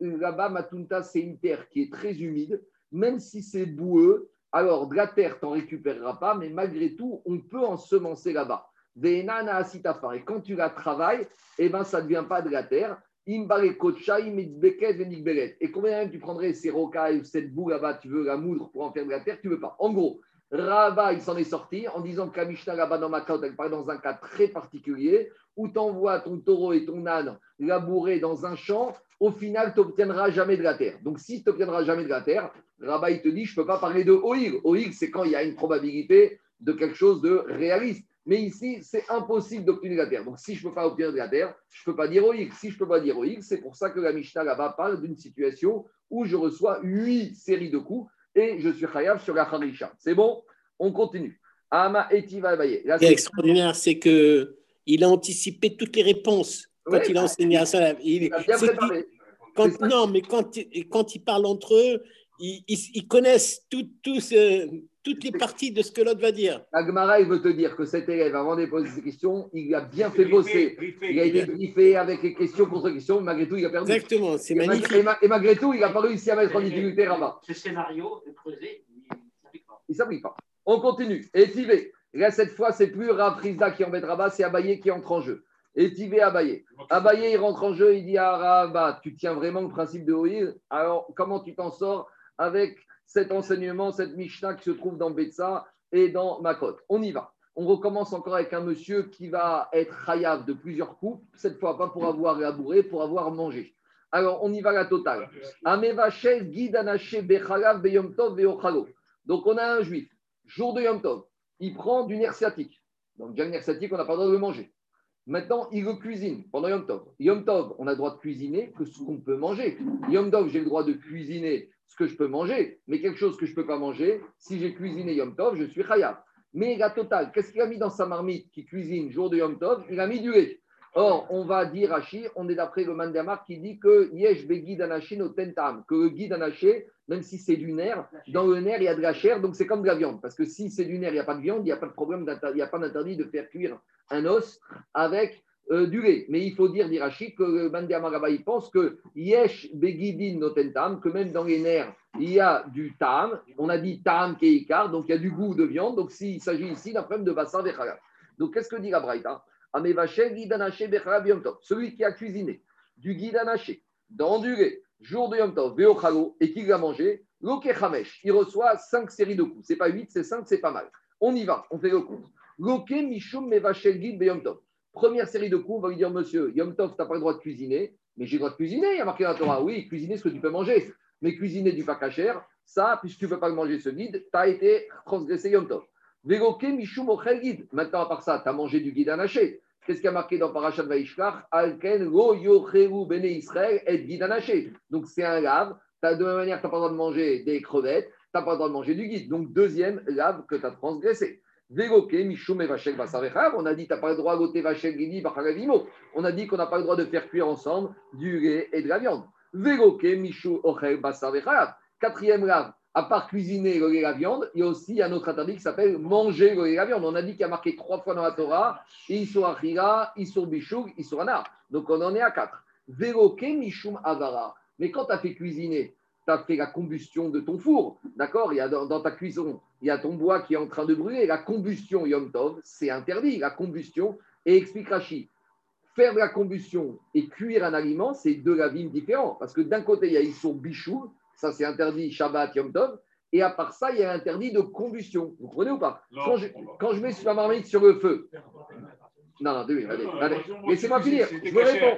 Là-bas, 0.00 0.48
Matunta, 0.48 1.02
c'est 1.02 1.20
une 1.20 1.38
terre 1.38 1.68
qui 1.68 1.82
est 1.82 1.92
très 1.92 2.14
humide, 2.14 2.62
même 2.90 3.18
si 3.18 3.42
c'est 3.42 3.66
boueux. 3.66 4.30
Alors, 4.52 4.88
de 4.88 4.94
la 4.94 5.08
terre, 5.08 5.38
tu 5.38 5.46
n'en 5.46 5.52
récupéreras 5.52 6.16
pas, 6.16 6.34
mais 6.34 6.48
malgré 6.48 6.94
tout, 6.94 7.22
on 7.24 7.40
peut 7.40 7.64
ensemencer 7.64 8.32
là-bas. 8.32 8.68
Et 9.02 9.26
quand 10.24 10.40
tu 10.40 10.54
la 10.54 10.70
travailles, 10.70 11.26
eh 11.58 11.68
ben, 11.68 11.82
ça 11.82 11.98
ne 11.98 12.04
devient 12.04 12.24
pas 12.28 12.42
de 12.42 12.50
la 12.50 12.62
terre. 12.62 13.00
Et 13.26 13.46
combien 15.72 16.08
tu 16.08 16.18
prendrais 16.18 16.52
ces 16.52 16.70
rocailles 16.70 17.20
ou 17.20 17.24
cette 17.24 17.52
boue 17.52 17.70
là-bas, 17.70 17.94
tu 17.94 18.08
veux 18.08 18.24
la 18.24 18.36
moudre 18.36 18.70
pour 18.70 18.82
en 18.82 18.92
faire 18.92 19.06
de 19.06 19.10
la 19.10 19.20
terre, 19.20 19.40
tu 19.40 19.48
veux 19.48 19.58
pas. 19.58 19.74
En 19.78 19.92
gros, 19.92 20.20
Rabat, 20.54 21.14
il 21.14 21.20
s'en 21.20 21.36
est 21.36 21.42
sorti 21.42 21.88
en 21.88 22.00
disant 22.00 22.28
que 22.28 22.36
la 22.36 22.44
Mishnah 22.44 22.76
là-bas 22.76 22.98
dans 22.98 23.08
Makot, 23.08 23.42
elle 23.42 23.56
parle 23.56 23.72
dans 23.72 23.90
un 23.90 23.96
cas 23.96 24.14
très 24.14 24.46
particulier 24.46 25.30
où 25.56 25.68
tu 25.68 25.78
envoies 25.78 26.20
ton 26.20 26.38
taureau 26.38 26.72
et 26.72 26.84
ton 26.84 27.04
âne 27.06 27.36
labourer 27.58 28.20
dans 28.20 28.46
un 28.46 28.54
champ, 28.54 28.94
au 29.18 29.32
final, 29.32 29.72
tu 29.74 29.80
n'obtiendras 29.80 30.30
jamais 30.30 30.56
de 30.56 30.62
la 30.62 30.74
terre. 30.74 30.98
Donc, 31.02 31.18
si 31.18 31.42
tu 31.42 31.48
n'obtiendras 31.48 31.82
jamais 31.82 32.04
de 32.04 32.08
la 32.08 32.20
terre, 32.20 32.52
Rabat, 32.80 33.10
il 33.10 33.22
te 33.22 33.28
dit, 33.28 33.44
je 33.44 33.52
ne 33.52 33.62
peux 33.62 33.66
pas 33.66 33.78
parler 33.78 34.04
de 34.04 34.12
Oïg. 34.12 34.60
Oïg, 34.62 34.92
c'est 34.92 35.10
quand 35.10 35.24
il 35.24 35.32
y 35.32 35.36
a 35.36 35.42
une 35.42 35.56
probabilité 35.56 36.38
de 36.60 36.72
quelque 36.72 36.94
chose 36.96 37.20
de 37.20 37.44
réaliste. 37.48 38.06
Mais 38.26 38.40
ici, 38.40 38.78
c'est 38.82 39.04
impossible 39.10 39.64
d'obtenir 39.64 39.98
de 39.98 40.02
la 40.02 40.08
terre. 40.08 40.24
Donc, 40.24 40.38
si 40.38 40.54
je 40.54 40.64
ne 40.64 40.70
peux 40.70 40.74
pas 40.76 40.86
obtenir 40.86 41.12
de 41.12 41.18
la 41.18 41.28
terre, 41.28 41.52
je 41.70 41.82
ne 41.82 41.92
peux 41.92 41.96
pas 41.96 42.06
dire 42.06 42.24
Oïg. 42.24 42.52
Si 42.52 42.70
je 42.70 42.74
ne 42.74 42.78
peux 42.78 42.88
pas 42.88 43.00
dire 43.00 43.18
Oïg, 43.18 43.42
c'est 43.42 43.58
pour 43.58 43.74
ça 43.74 43.90
que 43.90 43.98
la 43.98 44.12
Mishnah 44.12 44.44
là-bas 44.44 44.74
parle 44.76 45.00
d'une 45.00 45.16
situation 45.16 45.84
où 46.10 46.24
je 46.24 46.36
reçois 46.36 46.78
huit 46.82 47.34
séries 47.34 47.70
de 47.70 47.78
coups 47.78 48.08
et 48.34 48.60
je 48.60 48.70
suis 48.70 48.86
chayav 48.92 49.22
sur 49.22 49.34
la 49.34 49.42
harisha. 49.42 49.92
C'est 49.98 50.14
bon? 50.14 50.42
On 50.78 50.92
continue. 50.92 51.40
Ama 51.70 52.08
etiva 52.10 52.56
Ce 52.56 52.98
qui 52.98 53.04
est 53.04 53.10
extraordinaire, 53.12 53.74
c'est 53.74 53.98
que 53.98 54.56
il 54.86 55.02
a 55.04 55.08
anticipé 55.08 55.76
toutes 55.76 55.96
les 55.96 56.02
réponses 56.02 56.68
quand 56.84 57.00
il 57.08 57.16
a 57.16 57.22
enseigné 57.24 57.56
à 57.56 57.66
ça. 57.66 57.92
Il, 58.02 58.24
Il 58.24 58.32
a 58.34 58.40
bien 58.40 58.56
préparé. 58.58 59.04
qu'il- 59.04 59.14
quand- 59.56 59.80
non, 59.82 60.06
mais 60.08 60.20
quand, 60.20 60.58
quand 60.90 61.14
ils 61.14 61.20
parlent 61.20 61.46
entre 61.46 61.74
eux, 61.74 62.02
ils, 62.38 62.64
ils- 62.68 62.90
ils 62.94 63.08
connaissent 63.08 63.66
tout- 63.70 63.88
toutes 64.02 65.22
les 65.24 65.32
parties 65.32 65.72
de 65.72 65.82
ce 65.82 65.92
que 65.92 66.00
l'autre 66.02 66.20
va 66.20 66.32
dire. 66.32 66.62
Agmara, 66.72 67.20
il 67.20 67.26
veut 67.28 67.40
te 67.42 67.48
dire 67.48 67.76
que 67.76 67.84
cet 67.84 68.08
élève, 68.08 68.34
avant 68.34 68.56
de 68.56 68.64
poser 68.66 68.88
ses 68.88 69.02
questions, 69.02 69.50
il 69.52 69.74
a 69.74 69.82
bien 69.82 70.10
fait 70.10 70.24
Briefé, 70.24 70.30
bosser. 70.30 70.74
briefé. 70.76 71.12
Il 71.12 71.20
a 71.20 71.24
été 71.24 71.44
briefé 71.46 71.96
avec 71.96 72.22
les 72.22 72.34
questions 72.34 72.66
contre 72.66 72.90
questions, 72.90 73.20
malgré 73.20 73.46
tout, 73.48 73.56
il 73.56 73.66
a 73.66 73.70
perdu. 73.70 73.92
Exactement, 73.92 74.38
c'est 74.38 74.54
magnifique. 74.54 74.92
et 74.92 75.02
ma- 75.02 75.18
et 75.20 75.28
malgré 75.28 75.56
tout, 75.56 75.74
il 75.74 75.80
n'a 75.80 75.90
pas 75.90 76.00
réussi 76.00 76.30
à 76.30 76.36
mettre 76.36 76.56
en 76.56 76.60
difficulté 76.60 77.06
Rabat. 77.06 77.40
Ce 77.46 77.52
scénario 77.54 78.22
est 78.26 78.34
creusé, 78.34 78.84
il 78.88 79.02
ne 79.02 79.16
s'applique 79.42 79.66
pas. 79.66 79.82
Il 79.88 79.92
ne 79.92 79.96
s'applique 79.96 80.22
pas. 80.22 80.34
On 80.66 80.80
continue. 80.80 81.28
Et 81.34 81.50
Tivé. 81.50 81.92
Là, 82.14 82.30
cette 82.30 82.50
fois, 82.52 82.70
c'est 82.72 82.86
plus 82.88 83.10
Rav 83.10 83.38
Rizda 83.40 83.72
qui 83.72 83.84
embête 83.84 84.04
Rabat, 84.04 84.30
c'est 84.30 84.44
Abaye 84.44 84.78
qui 84.80 84.90
entre 84.90 85.10
en 85.12 85.20
jeu. 85.20 85.44
Et 85.76 85.92
Tivé, 85.92 86.20
Abaye. 86.20 86.64
Abaye, 86.88 87.32
il 87.32 87.36
rentre 87.36 87.64
en 87.64 87.74
jeu, 87.74 87.96
il 87.96 88.06
dit 88.06 88.16
à 88.16 88.36
Rabat, 88.36 89.00
tu 89.02 89.16
tiens 89.16 89.34
vraiment 89.34 89.60
le 89.60 89.68
principe 89.68 90.04
de 90.06 90.12
Oïl 90.12 90.54
Alors, 90.70 91.08
comment 91.16 91.40
tu 91.40 91.54
t'en 91.56 91.70
sors 91.72 92.08
avec 92.38 92.78
cet 93.06 93.32
enseignement, 93.32 93.92
cette 93.92 94.16
Mishnah 94.16 94.54
qui 94.54 94.64
se 94.64 94.70
trouve 94.70 94.96
dans 94.98 95.10
Betsa 95.10 95.66
et 95.92 96.08
dans 96.08 96.40
Makot 96.40 96.76
On 96.88 97.02
y 97.02 97.12
va. 97.12 97.32
On 97.56 97.66
recommence 97.66 98.12
encore 98.12 98.34
avec 98.34 98.52
un 98.52 98.60
monsieur 98.60 99.04
qui 99.04 99.28
va 99.28 99.68
être 99.72 99.96
chayav 100.06 100.44
de 100.44 100.52
plusieurs 100.52 100.98
coups, 100.98 101.24
cette 101.34 101.60
fois 101.60 101.78
pas 101.78 101.88
pour 101.88 102.06
avoir 102.06 102.38
labouré, 102.38 102.82
pour 102.82 103.02
avoir 103.02 103.30
mangé. 103.30 103.76
Alors, 104.10 104.42
on 104.42 104.52
y 104.52 104.60
va 104.60 104.70
à 104.70 104.72
la 104.72 104.84
totale. 104.86 105.28
Donc, 109.26 109.46
on 109.46 109.56
a 109.56 109.76
un 109.76 109.82
juif, 109.82 110.08
jour 110.46 110.74
de 110.74 110.82
Yom 110.82 111.00
Tov, 111.00 111.24
il 111.60 111.74
prend 111.74 112.04
du 112.04 112.16
nerf 112.16 112.34
sciatique. 112.34 112.82
Donc, 113.16 113.30
déjà, 113.34 113.44
le 113.44 113.50
nerf 113.50 113.62
sciatique, 113.62 113.92
on 113.92 113.96
n'a 113.96 114.04
pas 114.04 114.12
le 114.12 114.18
droit 114.18 114.28
de 114.28 114.32
le 114.32 114.38
manger. 114.38 114.72
Maintenant, 115.26 115.68
il 115.72 115.84
le 115.84 115.94
cuisine 115.94 116.44
pendant 116.50 116.68
Yom 116.68 116.86
Tov. 116.86 117.08
Yom 117.18 117.44
Tov, 117.44 117.74
on 117.78 117.86
a 117.86 117.92
le 117.92 117.96
droit 117.96 118.14
de 118.14 118.18
cuisiner 118.18 118.72
que 118.72 118.84
ce 118.84 119.02
qu'on 119.02 119.20
peut 119.20 119.36
manger. 119.36 119.78
Yom 120.10 120.30
Tov, 120.30 120.48
j'ai 120.48 120.58
le 120.58 120.66
droit 120.66 120.84
de 120.84 120.92
cuisiner 120.92 121.70
ce 121.86 121.96
que 121.96 122.06
je 122.06 122.16
peux 122.16 122.26
manger, 122.26 122.80
mais 122.88 123.00
quelque 123.00 123.18
chose 123.18 123.36
que 123.36 123.46
je 123.46 123.52
ne 123.52 123.56
peux 123.56 123.66
pas 123.66 123.78
manger, 123.78 124.20
si 124.38 124.58
j'ai 124.58 124.74
cuisiné 124.74 125.14
Yom 125.14 125.34
Tov, 125.36 125.56
je 125.56 125.64
suis 125.64 125.84
khayab. 125.84 126.16
Mais 126.52 126.76
la 126.76 126.90
totale, 126.90 127.30
qu'est-ce 127.32 127.52
qu'il 127.52 127.60
a 127.60 127.66
mis 127.66 127.78
dans 127.78 127.90
sa 127.90 128.06
marmite 128.06 128.50
qui 128.52 128.64
cuisine 128.64 129.10
jour 129.10 129.30
de 129.30 129.36
Yom 129.36 129.58
Tov? 129.58 129.84
Il 129.90 130.00
a 130.00 130.06
mis 130.06 130.20
du 130.20 130.32
lait. 130.32 130.60
Or, 130.96 131.26
on 131.30 131.44
va 131.44 131.66
dire 131.66 131.90
Rashi, 131.90 132.26
on 132.36 132.48
est 132.48 132.54
d'après 132.54 132.84
le 132.84 132.94
Mandamar 132.94 133.44
qui 133.44 133.58
dit 133.58 133.80
que 133.80 134.14
Yesh 134.14 134.46
Begid 134.46 134.80
Anaché 134.80 135.16
no 135.16 135.28
tentam, 135.30 135.84
que 135.88 135.94
le 135.96 136.08
guide 136.10 136.32
anaché, 136.32 136.86
même 137.08 137.22
si 137.22 137.36
c'est 137.36 137.56
du 137.56 137.72
nerf, 137.72 138.08
dans 138.28 138.46
le 138.46 138.60
nerf, 138.60 138.80
il 138.80 138.84
y 138.84 138.88
a 138.88 138.94
de 138.94 139.00
la 139.00 139.12
chair, 139.12 139.40
donc 139.40 139.56
c'est 139.56 139.66
comme 139.66 139.82
de 139.82 139.88
la 139.88 139.96
viande. 139.96 140.22
Parce 140.22 140.36
que 140.36 140.44
si 140.44 140.70
c'est 140.70 140.84
du 140.84 140.98
nerf, 141.00 141.10
il 141.10 141.14
n'y 141.14 141.20
a 141.20 141.24
pas 141.24 141.34
de 141.34 141.40
viande, 141.40 141.62
il 141.62 141.64
n'y 141.64 141.72
a 141.72 141.76
pas 141.76 141.88
de 141.88 141.92
problème, 141.92 142.24
il 142.28 142.54
n'y 142.54 142.62
a 142.62 142.66
pas 142.68 142.78
d'interdit 142.78 143.16
de 143.16 143.24
faire 143.24 143.48
cuire 143.48 143.76
un 144.10 144.24
os 144.24 144.60
avec 144.92 145.44
euh, 145.70 145.86
du 145.86 146.02
lait. 146.02 146.26
Mais 146.28 146.44
il 146.44 146.54
faut 146.54 146.68
dire, 146.68 146.88
dit 146.88 146.98
que 147.34 147.42
le 147.42 147.70
Mandamar 147.70 148.10
là-bas, 148.10 148.30
il 148.30 148.44
pense 148.44 148.70
que 148.70 148.98
Yesh 149.14 149.70
Begidin 149.74 150.38
no 150.38 150.50
tentam, 150.50 151.00
que 151.00 151.08
même 151.08 151.32
dans 151.32 151.44
les 151.44 151.58
nerfs, 151.58 151.92
il 152.20 152.32
y 152.32 152.40
a 152.40 152.64
du 152.72 152.94
tam. 152.98 153.40
On 153.58 153.68
a 153.68 153.78
dit 153.78 154.02
tam 154.02 154.36
keikar, 154.36 154.90
donc 154.90 155.06
il 155.08 155.12
y 155.12 155.14
a 155.14 155.18
du 155.18 155.30
goût 155.30 155.54
de 155.54 155.64
viande. 155.64 155.96
Donc 155.96 156.10
s'il 156.10 156.40
s'agit 156.40 156.68
ici 156.68 156.92
d'un 156.92 157.02
problème 157.02 157.24
de 157.24 157.32
bassin 157.32 157.62
vechalav. 157.62 157.98
Donc 158.38 158.54
qu'est-ce 158.54 158.68
que 158.68 158.76
dit 158.76 158.90
la 158.90 159.00
Braïta? 159.00 159.44
Celui 161.62 161.96
qui 161.96 162.04
a 162.04 162.12
cuisiné 162.12 162.62
du 162.96 163.14
guidanaché 163.14 163.82
dans 164.08 164.38
du 164.38 164.54
lait, 164.54 164.82
jour 165.00 165.28
de 165.28 165.36
yom 165.38 165.52
tov, 165.52 165.74
et 166.40 166.52
qui 166.52 166.62
l'a 166.64 166.78
mangé, 166.78 167.24
loke 167.40 167.72
chamesh, 167.72 168.20
il 168.22 168.30
reçoit 168.30 168.76
5 168.76 169.10
séries 169.10 169.34
de 169.34 169.42
coups. 169.42 169.66
C'est 169.66 169.76
pas 169.76 169.88
8, 169.88 170.10
c'est 170.12 170.22
5, 170.22 170.44
c'est 170.46 170.58
pas 170.58 170.70
mal. 170.70 170.88
On 171.20 171.34
y 171.34 171.44
va, 171.44 171.64
on 171.70 171.78
fait 171.78 171.90
le 171.90 172.00
compte. 172.00 172.24
Loke 172.58 172.90
mishum 172.90 173.48
mevachel 173.48 173.98
guide 173.98 174.18
be 174.18 174.24
yom 174.24 174.42
tov. 174.42 174.60
Première 174.94 175.28
série 175.28 175.50
de 175.50 175.56
coups, 175.56 175.78
on 175.78 175.80
va 175.80 175.88
lui 175.88 175.96
dire, 175.96 176.10
monsieur, 176.10 176.52
yom 176.54 176.74
tov, 176.76 176.90
tu 176.90 176.96
n'as 177.00 177.06
pas 177.06 177.14
le 177.14 177.20
droit 177.20 177.34
de 177.34 177.40
cuisiner, 177.40 177.96
mais 178.16 178.26
j'ai 178.26 178.36
le 178.36 178.38
droit 178.38 178.50
de 178.50 178.54
cuisiner, 178.54 178.92
il 178.92 178.98
y 178.98 179.00
a 179.00 179.04
marqué 179.04 179.24
dans 179.24 179.30
la 179.30 179.36
Torah, 179.36 179.62
oui, 179.62 179.88
cuisiner 179.88 180.16
ce 180.16 180.22
que 180.22 180.28
tu 180.28 180.40
peux 180.40 180.50
manger. 180.50 180.92
Mais 181.20 181.34
cuisiner 181.34 181.72
du 181.72 181.84
pas 181.84 181.98
ça, 182.64 182.98
puisque 183.00 183.18
tu 183.18 183.24
ne 183.24 183.30
peux 183.30 183.40
pas 183.40 183.50
manger 183.50 183.80
ce 183.80 183.90
guide, 183.90 184.24
tu 184.30 184.38
as 184.38 184.46
été 184.48 184.88
transgressé 185.04 185.50
Yom 185.50 185.66
Tov. 185.66 185.82
Guide. 186.24 187.66
Maintenant, 187.72 188.02
à 188.02 188.06
part 188.06 188.22
ça, 188.22 188.40
tu 188.42 188.48
as 188.48 188.52
mangé 188.52 188.80
du 188.80 188.92
guide 188.92 189.10
anaché. 189.10 189.60
Qu'est-ce 189.86 189.98
qu'il 189.98 190.06
y 190.06 190.08
a 190.08 190.12
marqué 190.12 190.38
dans 190.38 190.52
Parashat 190.52 190.84
Vaishkar 190.84 191.46
Alken 191.50 192.04
lo 192.04 192.34
yocheru 192.34 193.06
bene 193.06 193.26
Israël 193.26 193.82
et 193.86 193.98
guide 193.98 194.22
anaché. 194.22 194.72
Donc, 194.90 195.06
c'est 195.06 195.24
un 195.24 195.40
lave. 195.40 195.76
De 196.02 196.08
la 196.08 196.16
même 196.16 196.36
manière, 196.36 196.60
tu 196.60 196.66
n'as 196.66 196.70
pas 196.70 196.76
le 196.76 196.80
droit 196.82 196.90
de 196.90 196.96
manger 196.96 197.42
des 197.44 197.60
crevettes, 197.62 198.08
tu 198.08 198.14
n'as 198.34 198.42
pas 198.42 198.52
le 198.52 198.56
droit 198.56 198.68
de 198.68 198.74
manger 198.74 198.94
du 198.94 199.08
guide. 199.08 199.28
Donc, 199.28 199.52
deuxième 199.52 200.02
lave 200.06 200.44
que 200.46 200.54
tu 200.54 200.64
as 200.64 200.70
transgressé. 200.70 201.42
Vegoke. 201.70 202.14
On 203.56 203.66
a 203.66 203.74
dit 203.74 203.86
tu 203.86 203.92
n'as 203.92 203.98
pas 203.98 204.10
le 204.10 204.16
droit 204.16 204.34
de 204.34 204.46
goûter 204.46 204.62
Guidi 204.92 205.20
Bacharavimo. 205.20 205.86
On 206.14 206.24
a 206.24 206.32
dit 206.32 206.46
qu'on 206.46 206.56
n'a 206.56 206.66
pas 206.66 206.78
le 206.78 206.82
droit 206.82 206.96
de 206.96 207.04
faire 207.04 207.28
cuire 207.28 207.48
ensemble 207.48 207.94
du 208.12 208.38
lait 208.40 208.68
et 208.72 208.82
de 208.82 208.88
la 208.88 208.98
viande. 208.98 209.24
Vegoke 209.52 210.04
Mishu 210.04 210.58
Ochel. 210.62 211.00
Quatrième 212.00 212.44
lave, 212.44 212.72
à 212.92 213.04
part 213.04 213.28
cuisiner 213.28 213.78
le 213.78 213.88
lait 213.88 214.02
la 214.02 214.12
viande, 214.12 214.50
il 214.54 214.60
y 214.60 214.62
a 214.62 214.66
aussi 214.66 215.00
un 215.00 215.12
autre 215.12 215.28
interdit 215.28 215.54
qui 215.54 215.62
s'appelle 215.62 215.96
manger 215.98 216.54
le 216.54 216.64
lait 216.64 216.74
la 216.74 216.84
viande. 216.84 217.04
On 217.04 217.14
a 217.14 217.22
dit 217.22 217.32
qu'il 217.32 217.40
y 217.40 217.44
a 217.44 217.48
marqué 217.48 217.76
trois 217.76 218.00
fois 218.00 218.14
dans 218.14 218.22
la 218.22 218.32
Torah 218.32 218.82
Isur 219.08 219.46
Achira, 219.46 220.12
Isur 220.16 220.46
Bishug, 220.46 220.92
Isur 220.98 221.22
Anar. 221.22 221.44
Donc 221.70 221.88
on 221.88 222.00
en 222.02 222.14
est 222.14 222.20
à 222.20 222.30
quatre. 222.30 222.62
Mishum 222.88 223.98
Avara. 224.04 224.54
Mais 224.78 224.90
quand 224.90 225.06
tu 225.06 225.12
as 225.12 225.18
fait 225.18 225.34
cuisiner, 225.34 225.96
tu 226.26 226.32
as 226.32 226.38
fait 226.38 226.56
la 226.56 226.66
combustion 226.66 227.28
de 227.28 227.40
ton 227.40 227.58
four, 227.58 228.00
d'accord? 228.16 228.52
Il 228.52 228.56
y 228.56 228.60
a 228.60 228.68
dans, 228.68 228.86
dans 228.86 229.00
ta 229.00 229.10
cuisson, 229.10 229.60
il 229.82 229.88
y 229.88 229.90
a 229.90 229.98
ton 229.98 230.14
bois 230.14 230.40
qui 230.40 230.54
est 230.54 230.56
en 230.56 230.66
train 230.66 230.86
de 230.86 230.94
brûler. 230.94 231.26
La 231.26 231.38
combustion 231.38 232.06
Yom 232.06 232.32
Tov, 232.32 232.60
c'est 232.62 232.90
interdit. 232.90 233.38
La 233.38 233.50
combustion, 233.50 234.18
et 234.46 234.56
explique 234.56 234.88
Rashi, 234.88 235.28
faire 235.94 236.14
de 236.14 236.18
la 236.18 236.28
combustion 236.28 236.98
et 237.14 237.28
cuire 237.28 237.64
un 237.64 237.74
aliment, 237.74 238.14
c'est 238.14 238.34
deux 238.34 238.60
ravines 238.60 238.90
différents. 238.90 239.36
Parce 239.38 239.52
que 239.52 239.60
d'un 239.60 239.82
côté, 239.82 240.06
il 240.06 240.14
y 240.14 240.16
a 240.16 240.20
Issour 240.20 240.54
Bichou, 240.54 241.10
ça 241.36 241.52
c'est 241.52 241.64
interdit 241.64 242.10
Shabbat 242.10 242.54
Yom 242.56 242.72
Tov, 242.72 242.98
et 243.32 243.42
à 243.42 243.50
part 243.50 243.72
ça, 243.72 243.90
il 243.92 243.98
y 243.98 244.04
a 244.04 244.12
interdit 244.12 244.52
de 244.52 244.60
combustion. 244.60 245.34
Vous 245.40 245.48
comprenez 245.48 245.72
ou 245.72 245.78
pas? 245.78 246.02
Non, 246.12 246.24
quand 246.24 246.36
je, 246.36 246.46
quand 246.78 246.92
je 246.92 247.00
mets 247.00 247.10
ma 247.24 247.34
marmite 247.34 247.66
sur 247.66 247.80
le 247.80 247.94
feu, 247.98 248.30
non, 249.40 249.52
non, 249.52 249.64
deux 249.66 249.74
minutes, 249.74 249.90
allez, 249.90 250.06
allez. 250.20 250.36
laissez-moi 250.68 251.00
finir, 251.02 251.26
je 251.42 251.50
vous 251.50 251.58
réponds. 251.58 251.96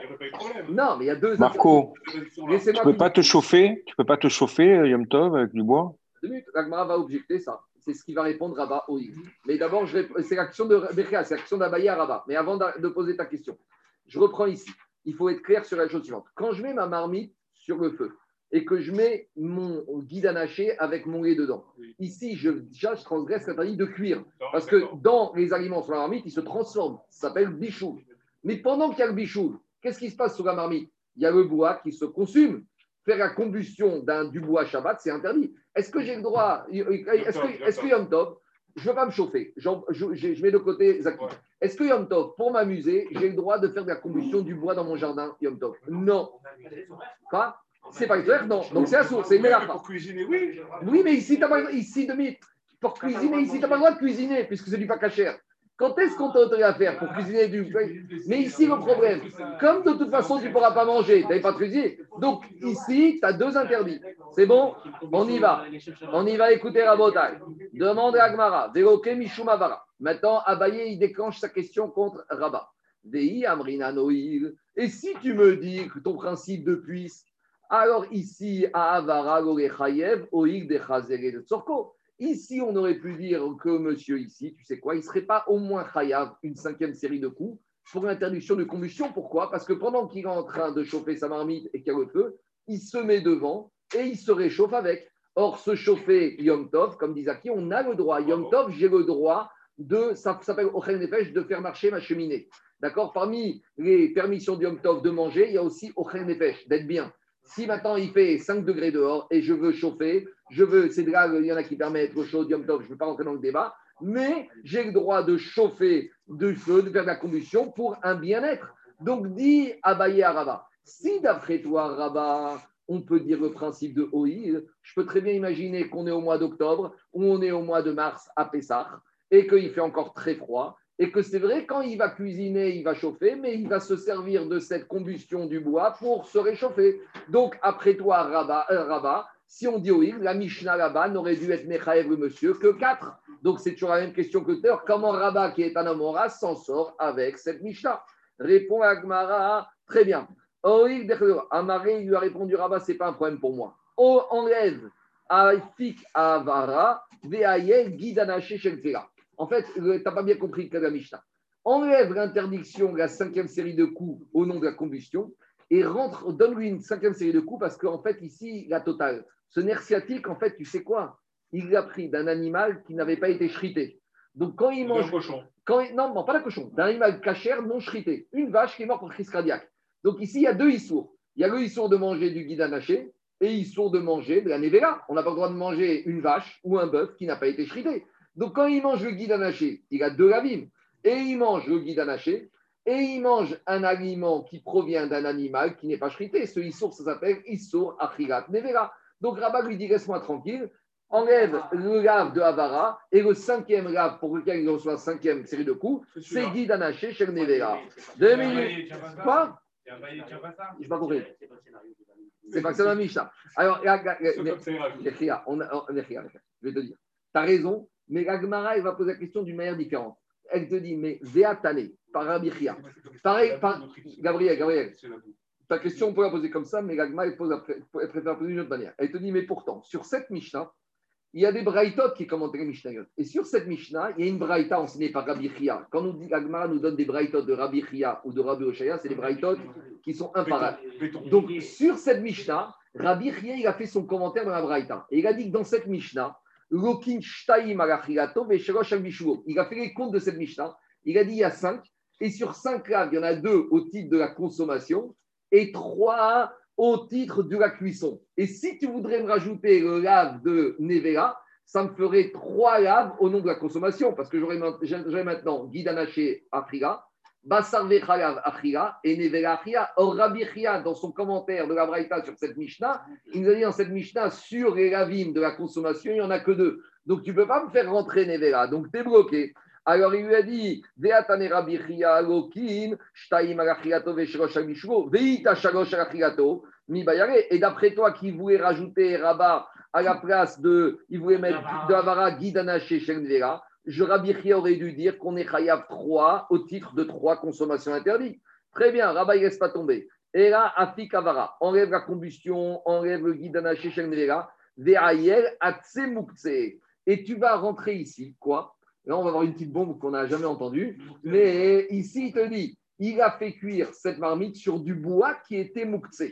Non, 0.70 0.96
mais 0.96 1.04
il 1.04 1.08
y 1.08 1.10
a 1.10 1.16
deux 1.16 1.36
Marco, 1.36 1.92
tu 2.10 2.18
Laissez-moi 2.48 2.82
peux 2.82 2.96
pas 2.96 3.10
te 3.10 3.20
chauffer, 3.20 3.82
tu 3.86 3.94
peux 3.94 4.04
pas 4.04 4.16
te 4.16 4.28
chauffer, 4.28 4.88
Yom 4.88 5.06
Tov, 5.06 5.36
avec 5.36 5.52
du 5.52 5.62
bois 5.62 5.94
Deux 6.22 6.28
minutes, 6.30 6.46
l'Agmara 6.54 6.84
va 6.86 6.98
objecter 6.98 7.38
ça. 7.38 7.60
C'est 7.84 7.94
ce 7.94 8.04
qui 8.04 8.14
va 8.14 8.22
répondre 8.22 8.56
Rabat 8.56 8.84
au 8.88 8.98
Mais 9.46 9.58
d'abord, 9.58 9.86
je 9.86 9.98
réponds- 9.98 10.14
c'est 10.22 10.34
l'action 10.34 10.64
de 10.66 10.82
Bechia, 10.94 11.22
c'est 11.24 11.36
l'action 11.36 11.56
d'Abaye 11.56 11.88
à 11.88 11.94
Rabat. 11.94 12.24
Mais 12.26 12.34
avant 12.36 12.56
de 12.56 12.88
poser 12.88 13.16
ta 13.16 13.26
question, 13.26 13.56
je 14.08 14.18
reprends 14.18 14.46
ici. 14.46 14.70
Il 15.04 15.14
faut 15.14 15.28
être 15.28 15.42
clair 15.42 15.64
sur 15.64 15.76
la 15.76 15.88
chose 15.88 16.02
suivante. 16.02 16.26
Quand 16.34 16.50
je 16.52 16.62
mets 16.62 16.74
ma 16.74 16.86
marmite 16.86 17.32
sur 17.54 17.76
le 17.78 17.90
feu 17.92 18.16
et 18.56 18.64
que 18.64 18.80
je 18.80 18.90
mets 18.90 19.28
mon 19.36 19.84
guide 20.00 20.26
anaché 20.26 20.78
avec 20.78 21.04
mon 21.06 21.22
lait 21.22 21.34
dedans, 21.34 21.64
Oui. 21.78 21.94
ici, 21.98 22.36
je, 22.36 22.50
déjà, 22.50 22.94
je 22.94 23.02
transgresse 23.04 23.46
l'interdit 23.46 23.76
de 23.76 23.84
cuire. 23.84 24.18
Non, 24.40 24.46
Parce 24.52 24.64
que 24.66 24.82
dans 25.02 25.32
les 25.34 25.52
aliments 25.52 25.82
sur 25.82 25.92
la 25.92 25.98
marmite, 25.98 26.24
ils 26.24 26.30
se 26.32 26.40
transforment. 26.40 26.98
Ça 27.10 27.28
s'appelle 27.28 27.50
bichou. 27.50 28.00
Mais 28.44 28.56
pendant 28.56 28.90
qu'il 28.90 29.00
y 29.00 29.02
a 29.02 29.06
le 29.08 29.12
bichou, 29.12 29.58
qu'est-ce 29.82 29.98
qui 29.98 30.10
se 30.10 30.16
passe 30.16 30.34
sur 30.36 30.44
la 30.46 30.54
marmite? 30.54 30.90
Il 31.16 31.22
y 31.22 31.26
a 31.26 31.30
le 31.30 31.44
bois 31.44 31.80
qui 31.82 31.92
se 31.92 32.04
consume. 32.06 32.64
Faire 33.04 33.18
la 33.18 33.28
combustion 33.28 34.02
du 34.32 34.40
bois 34.40 34.64
Shabbat, 34.64 35.00
c'est 35.00 35.10
interdit. 35.10 35.54
Est-ce 35.74 35.90
que 35.90 36.02
j'ai 36.02 36.16
le 36.16 36.22
droit? 36.22 36.66
Est-ce 36.72 37.38
que, 37.38 37.62
est-ce 37.68 37.78
que 37.80 37.86
Yom 37.86 38.08
Tov, 38.08 38.36
je 38.74 38.82
ne 38.84 38.88
veux 38.88 38.94
pas 38.94 39.06
me 39.06 39.10
chauffer, 39.10 39.52
je, 39.56 39.68
je- 39.90 40.14
je 40.34 40.42
mets 40.42 40.50
de 40.50 40.58
côté 40.58 41.00
Zaki. 41.02 41.22
Ouais. 41.22 41.30
Est-ce 41.60 41.76
que 41.76 41.84
Yom 41.84 42.08
Tov, 42.08 42.34
pour 42.36 42.50
m'amuser, 42.52 43.06
j'ai 43.12 43.28
le 43.28 43.34
droit 43.36 43.58
de 43.58 43.68
faire 43.68 43.84
de 43.84 43.88
la 43.90 43.96
combustion 43.96 44.40
du 44.42 44.54
bois 44.54 44.74
dans 44.74 44.84
mon 44.84 44.96
jardin 44.96 45.34
Yom 45.40 45.58
Tov? 45.58 45.74
Non. 45.88 46.30
Quoi 47.30 47.56
C'est 47.92 48.06
pas 48.06 48.20
clair 48.20 48.46
Non. 48.46 48.62
Donc 48.72 48.88
c'est 48.88 48.96
la 48.96 49.04
source, 49.04 49.28
c'est 49.28 49.36
une 49.36 49.42
mélacha. 49.42 49.66
Pour 49.66 49.82
cuisiner, 49.82 50.24
oui. 50.24 50.60
Oui, 50.86 51.02
mais 51.04 51.14
ici, 51.14 51.38
t'as 51.38 51.48
pas, 51.48 51.70
ici, 51.72 52.06
demi, 52.06 52.36
pour 52.80 52.94
cuisiner, 52.94 53.40
ici, 53.40 53.54
tu 53.54 53.60
n'as 53.60 53.68
pas 53.68 53.76
le 53.76 53.80
droit 53.80 53.92
de 53.92 53.98
cuisiner, 53.98 54.44
puisque 54.44 54.68
c'est 54.68 54.78
du 54.78 54.86
pas 54.86 54.98
cachère. 54.98 55.38
Quand 55.76 55.98
est-ce 55.98 56.16
qu'on 56.16 56.32
t'a 56.32 56.40
autorisé 56.40 56.62
à 56.62 56.72
faire 56.72 56.98
pour 56.98 57.12
cuisiner 57.12 57.48
du. 57.48 57.74
Mais 58.28 58.40
ici, 58.40 58.66
le 58.66 58.76
problème, 58.76 59.20
comme 59.60 59.82
de 59.82 59.92
toute 59.92 60.10
façon, 60.10 60.38
tu 60.38 60.46
ne 60.46 60.52
pourras 60.52 60.72
pas 60.72 60.86
manger, 60.86 61.20
tu 61.20 61.28
n'avais 61.28 61.40
pas 61.40 61.52
de 61.52 61.58
cuisiner. 61.58 61.98
Donc, 62.18 62.44
ici, 62.62 63.18
tu 63.20 63.26
as 63.26 63.34
deux 63.34 63.58
interdits. 63.58 64.00
C'est 64.34 64.46
bon? 64.46 64.74
On 65.12 65.28
y 65.28 65.38
va. 65.38 65.64
On 66.12 66.26
y 66.26 66.36
va 66.36 66.52
écouter 66.52 66.82
Rabotai. 66.82 67.38
Demande 67.74 68.16
à 68.16 68.24
Agmara. 68.24 68.72
Maintenant, 70.00 70.40
Abaye, 70.46 70.92
il 70.92 70.98
déclenche 70.98 71.38
sa 71.38 71.50
question 71.50 71.90
contre 71.90 72.24
Rabat. 72.30 72.70
Dei 73.04 73.44
Amrina 73.44 73.92
Noïl. 73.92 74.54
Et 74.76 74.88
si 74.88 75.14
tu 75.20 75.34
me 75.34 75.56
dis 75.56 75.88
que 75.88 75.98
ton 75.98 76.16
principe 76.16 76.64
de 76.64 76.74
puisse, 76.74 77.24
alors 77.68 78.06
ici, 78.12 78.66
à 78.72 78.96
Avara, 78.96 79.40
Lorechayev, 79.40 80.26
Oïl 80.32 80.68
de 80.68 80.78
Chazere 80.78 81.32
de 81.32 81.40
Tzorko. 81.40 81.94
Ici, 82.18 82.62
on 82.62 82.74
aurait 82.76 82.98
pu 82.98 83.14
dire 83.14 83.42
que 83.62 83.68
monsieur 83.68 84.18
ici, 84.18 84.54
tu 84.54 84.64
sais 84.64 84.80
quoi, 84.80 84.94
il 84.94 84.98
ne 84.98 85.02
serait 85.02 85.26
pas 85.26 85.44
au 85.48 85.58
moins 85.58 85.84
Chayav 85.92 86.34
une 86.42 86.56
cinquième 86.56 86.94
série 86.94 87.20
de 87.20 87.28
coups 87.28 87.60
pour 87.92 88.04
l'interdiction 88.04 88.56
de 88.56 88.64
combustion. 88.64 89.12
Pourquoi? 89.12 89.50
Parce 89.50 89.66
que 89.66 89.74
pendant 89.74 90.06
qu'il 90.06 90.24
est 90.24 90.26
en 90.26 90.42
train 90.42 90.72
de 90.72 90.82
chauffer 90.82 91.16
sa 91.16 91.28
marmite 91.28 91.68
et 91.74 91.82
qu'il 91.82 91.92
y 91.92 91.96
a 91.96 91.98
le 91.98 92.06
feu, 92.06 92.38
il 92.68 92.78
se 92.78 92.96
met 92.96 93.20
devant 93.20 93.70
et 93.94 94.02
il 94.02 94.16
se 94.16 94.32
réchauffe 94.32 94.72
avec. 94.72 95.10
Or, 95.34 95.58
se 95.58 95.74
chauffer 95.74 96.40
Yom 96.42 96.70
Tov, 96.70 96.96
comme 96.96 97.12
dit 97.12 97.24
Zaki, 97.24 97.50
on 97.50 97.70
a 97.70 97.82
le 97.82 97.94
droit. 97.94 98.22
Yom 98.22 98.48
Tov, 98.50 98.72
j'ai 98.72 98.88
le 98.88 99.04
droit 99.04 99.50
de, 99.76 100.14
ça 100.14 100.38
s'appelle 100.40 100.70
Ochel 100.72 100.98
Nefesh, 100.98 101.34
de 101.34 101.42
faire 101.42 101.60
marcher 101.60 101.90
ma 101.90 102.00
cheminée. 102.00 102.48
D'accord? 102.80 103.12
Parmi 103.12 103.62
les 103.76 104.08
permissions 104.14 104.56
de 104.56 104.62
Yom 104.62 104.80
Tov 104.80 105.02
de 105.02 105.10
manger, 105.10 105.48
il 105.48 105.54
y 105.54 105.58
a 105.58 105.62
aussi 105.62 105.92
Ochel 105.96 106.24
Nefesh, 106.24 106.66
d'être 106.68 106.86
bien. 106.86 107.12
Si 107.46 107.66
maintenant 107.66 107.96
il 107.96 108.10
fait 108.10 108.38
5 108.38 108.64
degrés 108.64 108.90
dehors 108.90 109.26
et 109.30 109.40
je 109.40 109.54
veux 109.54 109.72
chauffer, 109.72 110.28
je 110.50 110.64
veux, 110.64 110.90
c'est 110.90 111.04
là, 111.04 111.28
il 111.38 111.46
y 111.46 111.52
en 111.52 111.56
a 111.56 111.62
qui 111.62 111.76
permettent 111.76 112.14
d'être 112.14 112.26
chaud, 112.26 112.46
je 112.48 112.54
ne 112.54 112.62
veux 112.62 112.96
pas 112.96 113.06
rentrer 113.06 113.24
dans 113.24 113.32
le 113.32 113.38
débat, 113.38 113.74
mais 114.00 114.48
j'ai 114.64 114.84
le 114.84 114.92
droit 114.92 115.22
de 115.22 115.36
chauffer 115.36 116.10
du 116.28 116.54
feu, 116.54 116.82
de 116.82 116.90
faire 116.90 117.02
de 117.02 117.06
la 117.06 117.16
combustion 117.16 117.70
pour 117.70 117.96
un 118.02 118.14
bien-être. 118.14 118.74
Donc, 119.00 119.32
dit 119.34 119.72
Abaye 119.82 120.22
à 120.22 120.32
Rabat, 120.32 120.66
si 120.84 121.20
d'après 121.20 121.60
toi, 121.60 121.88
Rabat, 121.88 122.60
on 122.88 123.02
peut 123.02 123.20
dire 123.20 123.40
le 123.40 123.50
principe 123.50 123.94
de 123.94 124.08
Oïl, 124.12 124.64
je 124.82 124.94
peux 124.94 125.04
très 125.04 125.20
bien 125.20 125.32
imaginer 125.32 125.88
qu'on 125.88 126.06
est 126.06 126.12
au 126.12 126.20
mois 126.20 126.38
d'octobre 126.38 126.94
ou 127.12 127.24
on 127.24 127.42
est 127.42 127.50
au 127.50 127.62
mois 127.62 127.82
de 127.82 127.92
mars 127.92 128.28
à 128.36 128.44
Pessah 128.44 129.00
et 129.30 129.46
qu'il 129.46 129.70
fait 129.70 129.80
encore 129.80 130.14
très 130.14 130.34
froid 130.34 130.78
et 130.98 131.10
que 131.10 131.20
c'est 131.20 131.38
vrai, 131.38 131.66
quand 131.66 131.82
il 131.82 131.98
va 131.98 132.08
cuisiner, 132.08 132.74
il 132.74 132.82
va 132.82 132.94
chauffer, 132.94 133.36
mais 133.36 133.54
il 133.54 133.68
va 133.68 133.80
se 133.80 133.96
servir 133.96 134.46
de 134.46 134.58
cette 134.58 134.88
combustion 134.88 135.46
du 135.46 135.60
bois 135.60 135.94
pour 135.98 136.26
se 136.26 136.38
réchauffer. 136.38 137.02
Donc, 137.28 137.58
après 137.60 137.96
toi, 137.96 138.22
Rabat, 138.22 138.66
euh, 138.70 139.22
si 139.46 139.68
on 139.68 139.78
dit 139.78 139.90
Oïl, 139.90 140.16
la 140.20 140.32
Mishnah 140.32 140.76
là-bas 140.76 141.08
n'aurait 141.08 141.36
dû 141.36 141.52
être 141.52 141.66
Mechaev 141.66 142.08
monsieur 142.08 142.54
que 142.54 142.72
4. 142.72 143.12
Donc, 143.42 143.60
c'est 143.60 143.74
toujours 143.74 143.90
la 143.90 144.00
même 144.00 144.14
question 144.14 144.42
que 144.42 144.52
tout. 144.52 144.80
Comment 144.86 145.10
Rabat, 145.10 145.50
qui 145.50 145.62
est 145.62 145.76
un 145.76 145.86
homme 145.86 146.16
s'en 146.30 146.56
sort 146.56 146.96
avec 146.98 147.38
cette 147.38 147.62
Mishnah? 147.62 148.02
Répond 148.38 148.80
Agmara, 148.80 149.68
très 149.86 150.04
bien. 150.04 150.26
Oïl, 150.62 151.06
Amaré, 151.50 152.00
il 152.00 152.08
lui 152.08 152.16
a 152.16 152.20
répondu 152.20 152.56
Rabat, 152.56 152.80
c'est 152.80 152.94
pas 152.94 153.08
un 153.08 153.12
problème 153.12 153.38
pour 153.38 153.54
moi. 153.54 153.76
On 153.98 154.22
enlève 154.30 154.88
Afik 155.28 156.04
Avara, 156.14 157.04
Veayel, 157.22 157.96
Guidanaché, 157.96 158.56
Shelkera. 158.58 159.08
En 159.36 159.46
fait, 159.46 159.64
tu 159.74 159.80
n'as 159.80 159.98
pas 160.12 160.22
bien 160.22 160.36
compris 160.36 160.68
la 160.72 160.90
Mishnah. 160.90 161.22
Enlève 161.64 162.12
l'interdiction 162.12 162.92
de 162.92 162.98
la 162.98 163.08
cinquième 163.08 163.48
série 163.48 163.74
de 163.74 163.84
coups 163.84 164.24
au 164.32 164.46
nom 164.46 164.58
de 164.60 164.64
la 164.66 164.72
combustion 164.72 165.32
et 165.70 165.84
rentre, 165.84 166.32
donne-lui 166.32 166.68
une 166.68 166.80
cinquième 166.80 167.12
série 167.14 167.32
de 167.32 167.40
coups 167.40 167.60
parce 167.60 167.76
qu'en 167.76 168.00
fait, 168.02 168.18
ici, 168.22 168.66
la 168.68 168.80
totale. 168.80 169.24
Ce 169.48 169.60
nerf 169.60 169.82
sciatique, 169.82 170.28
en 170.28 170.36
fait, 170.36 170.56
tu 170.56 170.64
sais 170.64 170.82
quoi? 170.82 171.20
Il 171.52 171.70
l'a 171.70 171.82
pris 171.82 172.08
d'un 172.08 172.26
animal 172.28 172.82
qui 172.86 172.94
n'avait 172.94 173.16
pas 173.16 173.28
été 173.28 173.48
shrité. 173.48 174.00
Donc, 174.34 174.56
quand 174.56 174.70
il 174.70 174.86
mange. 174.86 175.10
cochon. 175.10 175.42
Quand 175.64 175.80
il- 175.80 175.94
Non, 175.96 176.14
non, 176.14 176.22
pas 176.24 176.34
la 176.34 176.40
cochon, 176.40 176.70
d'un 176.76 176.84
animal 176.84 177.20
cachère 177.20 177.62
non 177.62 177.80
shrité. 177.80 178.28
Une 178.32 178.50
vache 178.50 178.76
qui 178.76 178.82
est 178.84 178.86
morte 178.86 179.00
pour 179.00 179.10
crise 179.10 179.30
cardiaque. 179.30 179.68
Donc, 180.04 180.20
ici, 180.20 180.38
il 180.38 180.42
y 180.42 180.46
a 180.46 180.54
deux 180.54 180.70
issours. 180.70 181.14
Il 181.34 181.42
y 181.42 181.44
a 181.44 181.48
le 181.48 181.60
issour 181.60 181.88
de 181.88 181.96
manger 181.96 182.30
du 182.30 182.44
guide 182.44 182.60
anaché 182.60 183.12
et 183.40 183.52
issour 183.52 183.90
de 183.90 183.98
manger 183.98 184.40
de 184.42 184.48
la 184.48 184.58
nevera. 184.58 185.02
On 185.08 185.14
n'a 185.14 185.22
pas 185.22 185.30
le 185.30 185.36
droit 185.36 185.48
de 185.48 185.54
manger 185.54 186.02
une 186.04 186.20
vache 186.20 186.60
ou 186.64 186.78
un 186.78 186.86
bœuf 186.86 187.14
qui 187.16 187.26
n'a 187.26 187.36
pas 187.36 187.46
été 187.48 187.66
shrité. 187.66 188.04
Donc, 188.36 188.54
quand 188.54 188.66
il 188.66 188.82
mange 188.82 189.02
le 189.04 189.12
guide 189.12 189.32
anaché, 189.32 189.82
il 189.90 190.02
a 190.02 190.10
deux 190.10 190.30
ravines. 190.30 190.68
Et 191.04 191.14
il 191.14 191.38
mange 191.38 191.66
le 191.66 191.78
guide 191.78 192.00
anaché 192.00 192.50
et 192.84 192.94
il 192.94 193.20
mange 193.20 193.58
un 193.66 193.82
aliment 193.84 194.42
qui 194.42 194.60
provient 194.60 195.06
d'un 195.06 195.24
animal 195.24 195.76
qui 195.76 195.86
n'est 195.86 195.96
pas 195.98 196.10
shrité. 196.10 196.46
Ce 196.46 196.60
issour, 196.60 196.92
ça 196.92 197.04
s'appelle 197.04 197.38
issour 197.46 197.96
achirat 198.00 198.46
nevera. 198.48 198.92
Donc, 199.20 199.38
Rabat 199.38 199.62
lui 199.62 199.76
dit 199.76 199.88
laisse-moi 199.88 200.20
tranquille, 200.20 200.70
enlève 201.08 201.60
le 201.72 202.00
lave 202.02 202.32
de 202.32 202.40
Havara 202.40 202.98
et 203.12 203.22
le 203.22 203.32
cinquième 203.34 203.88
lave 203.92 204.18
pour 204.18 204.36
lequel 204.36 204.60
il 204.60 204.68
reçoit 204.68 204.92
la 204.92 204.98
cinquième 204.98 205.46
série 205.46 205.64
de 205.64 205.72
coups, 205.72 206.06
c'est 206.14 206.20
celui-là. 206.20 206.50
guide 206.52 206.70
anaché 206.72 207.12
chez 207.12 207.26
nevera. 207.26 207.78
Deux 208.18 208.36
minutes. 208.36 208.92
Quoi. 209.22 209.60
Je 210.76 210.82
n'ai 210.82 210.88
pas 210.88 210.98
compris. 210.98 211.22
C'est 212.50 212.62
pas 212.62 212.70
que 212.72 212.76
ça 212.76 212.84
m'a 212.84 212.94
mis 212.94 213.08
ça. 213.08 213.32
Alors, 213.56 213.80
on 215.46 215.60
a- 215.60 215.86
on- 215.90 215.94
Yachia, 215.94 216.24
je 216.62 216.68
vais 216.68 216.74
te 216.74 216.80
dire. 216.80 216.96
Tu 216.96 217.38
as 217.38 217.40
raison, 217.42 217.88
mais 218.08 218.24
la 218.24 218.40
Gemara, 218.40 218.76
elle 218.76 218.82
va 218.82 218.92
poser 218.92 219.12
la 219.12 219.18
question 219.18 219.42
d'une 219.42 219.56
manière 219.56 219.76
différente. 219.76 220.16
Elle 220.50 220.68
te 220.68 220.76
dit, 220.76 220.96
mais 220.96 221.18
Véatane, 221.22 221.88
par 222.12 222.24
Rabbi 222.24 222.50
Chia. 222.52 222.76
Pareil, 223.22 223.58
par- 223.60 223.82
Gabriel, 224.20 224.58
Gabriel. 224.58 224.92
Ta 225.68 225.78
question, 225.80 226.08
on 226.08 226.14
peut 226.14 226.22
la 226.22 226.30
poser 226.30 226.50
comme 226.50 226.64
ça, 226.64 226.80
mais 226.82 226.94
la 226.94 227.08
Gemara, 227.08 227.26
elle, 227.26 227.36
pose 227.36 227.50
la- 227.50 227.64
elle 228.00 228.08
préfère 228.08 228.32
la 228.32 228.34
poser 228.36 228.50
d'une 228.52 228.60
autre 228.60 228.70
manière. 228.70 228.92
Elle 228.98 229.10
te 229.10 229.18
dit, 229.18 229.32
mais 229.32 229.42
pourtant, 229.42 229.82
sur 229.82 230.04
cette 230.04 230.30
Mishnah, 230.30 230.70
il 231.34 231.42
y 231.42 231.46
a 231.46 231.50
des 231.52 231.62
Braïtot 231.62 232.12
qui 232.16 232.26
commentent 232.26 232.54
les 232.56 232.64
Mishnayot. 232.64 233.02
Et 233.18 233.24
sur 233.24 233.44
cette 233.44 233.66
Mishnah, 233.66 234.12
il 234.16 234.24
y 234.24 234.28
a 234.28 234.30
une 234.30 234.38
Braïta 234.38 234.80
enseignée 234.80 235.10
par 235.10 235.26
Rabbi 235.26 235.50
Chia. 235.50 235.86
Quand 235.90 236.00
nous 236.00 236.12
dit, 236.12 236.28
la 236.28 236.40
Gemara 236.40 236.68
nous 236.68 236.78
donne 236.78 236.94
des 236.96 237.04
Braïtot 237.04 237.42
de 237.42 237.52
Rabbi 237.52 237.82
Chia 237.90 238.20
ou 238.24 238.32
de 238.32 238.40
Rabbi 238.40 238.64
Oshaya, 238.64 238.98
c'est 238.98 239.08
des 239.08 239.16
Braïtot 239.16 239.56
qui 240.04 240.14
sont 240.14 240.30
imparables. 240.36 240.78
Donc, 241.28 241.50
sur 241.60 241.98
cette 241.98 242.22
Mishnah, 242.22 242.72
Rabbi 242.94 243.32
Chia, 243.32 243.56
il 243.56 243.66
a 243.66 243.74
fait 243.74 243.86
son 243.86 244.06
commentaire 244.06 244.44
dans 244.44 244.52
la 244.52 244.62
Braïta. 244.62 245.06
Et 245.10 245.18
il 245.18 245.26
a 245.26 245.32
dit 245.34 245.48
que 245.48 245.52
dans 245.52 245.64
cette 245.64 245.88
Mishnah, 245.88 246.38
Il 246.70 246.78
a 249.58 249.64
fait 249.64 249.74
les 249.74 249.94
comptes 249.94 250.12
de 250.12 250.18
cette 250.18 250.36
Mishnah. 250.36 250.76
Il 251.04 251.18
a 251.18 251.24
dit 251.24 251.32
il 251.32 251.38
y 251.38 251.44
a 251.44 251.50
cinq. 251.50 251.82
Et 252.20 252.30
sur 252.30 252.54
cinq 252.54 252.88
laves, 252.88 253.10
il 253.12 253.16
y 253.16 253.18
en 253.18 253.22
a 253.22 253.34
deux 253.34 253.66
au 253.70 253.82
titre 253.82 254.10
de 254.10 254.16
la 254.16 254.28
consommation 254.28 255.14
et 255.52 255.70
trois 255.70 256.52
au 256.76 257.06
titre 257.06 257.42
de 257.42 257.56
la 257.56 257.70
cuisson. 257.70 258.20
Et 258.36 258.46
si 258.46 258.78
tu 258.78 258.86
voudrais 258.86 259.22
me 259.22 259.28
rajouter 259.28 259.80
le 259.80 260.00
lave 260.00 260.42
de 260.42 260.76
Nevera, 260.78 261.38
ça 261.64 261.82
me 261.84 261.94
ferait 261.94 262.30
trois 262.32 262.78
laves 262.78 263.14
au 263.18 263.28
nom 263.28 263.40
de 263.40 263.46
la 263.46 263.56
consommation, 263.56 264.12
parce 264.12 264.28
que 264.28 264.38
j'aurais 264.38 264.58
maintenant 265.24 265.64
Guidanaché 265.66 266.46
Afriga, 266.52 267.04
Basar 267.46 267.86
vechalav 267.86 268.40
achila 268.42 268.98
et 269.04 269.16
nevela 269.16 269.54
achila. 269.54 269.90
Or, 269.96 270.16
Rabbi 270.16 270.44
Chia, 270.52 270.80
dans 270.80 270.96
son 270.96 271.12
commentaire 271.12 271.68
de 271.68 271.74
la 271.74 271.86
Braïta 271.86 272.24
sur 272.24 272.34
cette 272.36 272.56
Mishnah, 272.56 273.02
il 273.32 273.42
nous 273.42 273.50
a 273.50 273.54
dit 273.54 273.60
dans 273.62 273.70
cette 273.70 273.90
Mishnah, 273.90 274.30
sur 274.30 274.74
les 274.74 274.94
ravim 274.94 275.32
de 275.32 275.40
la 275.40 275.52
consommation, 275.52 276.10
il 276.10 276.14
n'y 276.14 276.20
en 276.20 276.30
a 276.30 276.40
que 276.40 276.50
deux. 276.50 276.82
Donc, 277.06 277.22
tu 277.22 277.30
ne 277.30 277.36
peux 277.36 277.46
pas 277.46 277.64
me 277.64 277.70
faire 277.70 277.88
rentrer 277.90 278.26
nevela. 278.26 278.66
Donc, 278.66 278.90
tu 278.90 278.98
es 278.98 279.04
bloqué. 279.04 279.54
Alors, 279.84 280.12
il 280.16 280.26
lui 280.26 280.34
a 280.34 280.42
dit, 280.42 280.82
Veatane 280.98 281.46
Rabbi 281.46 281.78
Chia 281.86 282.20
lokin, 282.20 282.96
shtaim 283.14 283.56
veshrosh 283.56 284.56
alishvo, 284.56 285.08
veita 285.08 285.54
shalosh 285.54 285.94
mi 286.88 287.04
bayare. 287.04 287.44
Et 287.50 287.60
d'après 287.60 287.94
toi, 287.94 288.10
qui 288.10 288.32
voulait 288.32 288.56
rajouter 288.56 289.16
Rabat 289.16 289.68
à 289.92 290.02
la 290.02 290.16
place 290.16 290.60
de, 290.60 290.98
il 291.08 291.20
voulait 291.20 291.38
mettre 291.38 291.60
de 291.88 291.94
Havara 291.94 292.32
Guidana 292.32 292.80
chez 292.80 292.98
Shenvera, 293.00 293.62
je 293.86 294.02
Rabbi 294.02 294.34
Chia 294.34 294.58
aurait 294.58 294.76
dû 294.76 294.92
dire 294.92 295.18
qu'on 295.18 295.36
est 295.36 295.48
Chayav 295.48 295.86
3 295.88 296.48
au 296.50 296.58
titre 296.58 296.94
de 296.94 297.04
3 297.04 297.36
consommations 297.36 297.94
interdites. 297.94 298.40
Très 298.72 298.92
bien, 298.92 299.12
ne 299.12 299.38
laisse 299.38 299.58
pas 299.58 299.70
tomber. 299.70 300.08
Et 300.34 300.50
là, 300.50 300.72
Afik 300.76 301.14
Avara, 301.14 301.56
enlève 301.60 301.90
la 301.90 302.00
combustion, 302.00 302.86
enlève 302.86 303.26
le 303.26 303.32
Guidana 303.32 303.74
chez 303.74 303.90
Shenvera, 303.90 304.50
Ve'ayel 304.76 305.56
Atse 305.60 305.96
Mukse. 305.96 306.76
Et 307.06 307.24
tu 307.24 307.36
vas 307.36 307.56
rentrer 307.56 307.94
ici, 307.94 308.36
quoi? 308.38 308.74
Là, 309.06 309.16
on 309.16 309.22
va 309.22 309.28
avoir 309.28 309.44
une 309.44 309.54
petite 309.54 309.72
bombe 309.72 309.98
qu'on 309.98 310.10
n'a 310.10 310.26
jamais 310.26 310.44
entendue. 310.44 311.00
Mais 311.22 311.86
ici, 311.90 312.26
il 312.28 312.32
te 312.34 312.46
dit, 312.48 312.76
il 312.98 313.20
a 313.20 313.30
fait 313.30 313.52
cuire 313.52 313.94
cette 313.94 314.18
marmite 314.18 314.56
sur 314.56 314.80
du 314.80 314.94
bois 314.94 315.36
qui 315.46 315.56
était 315.56 315.86
Mukse. 315.86 316.24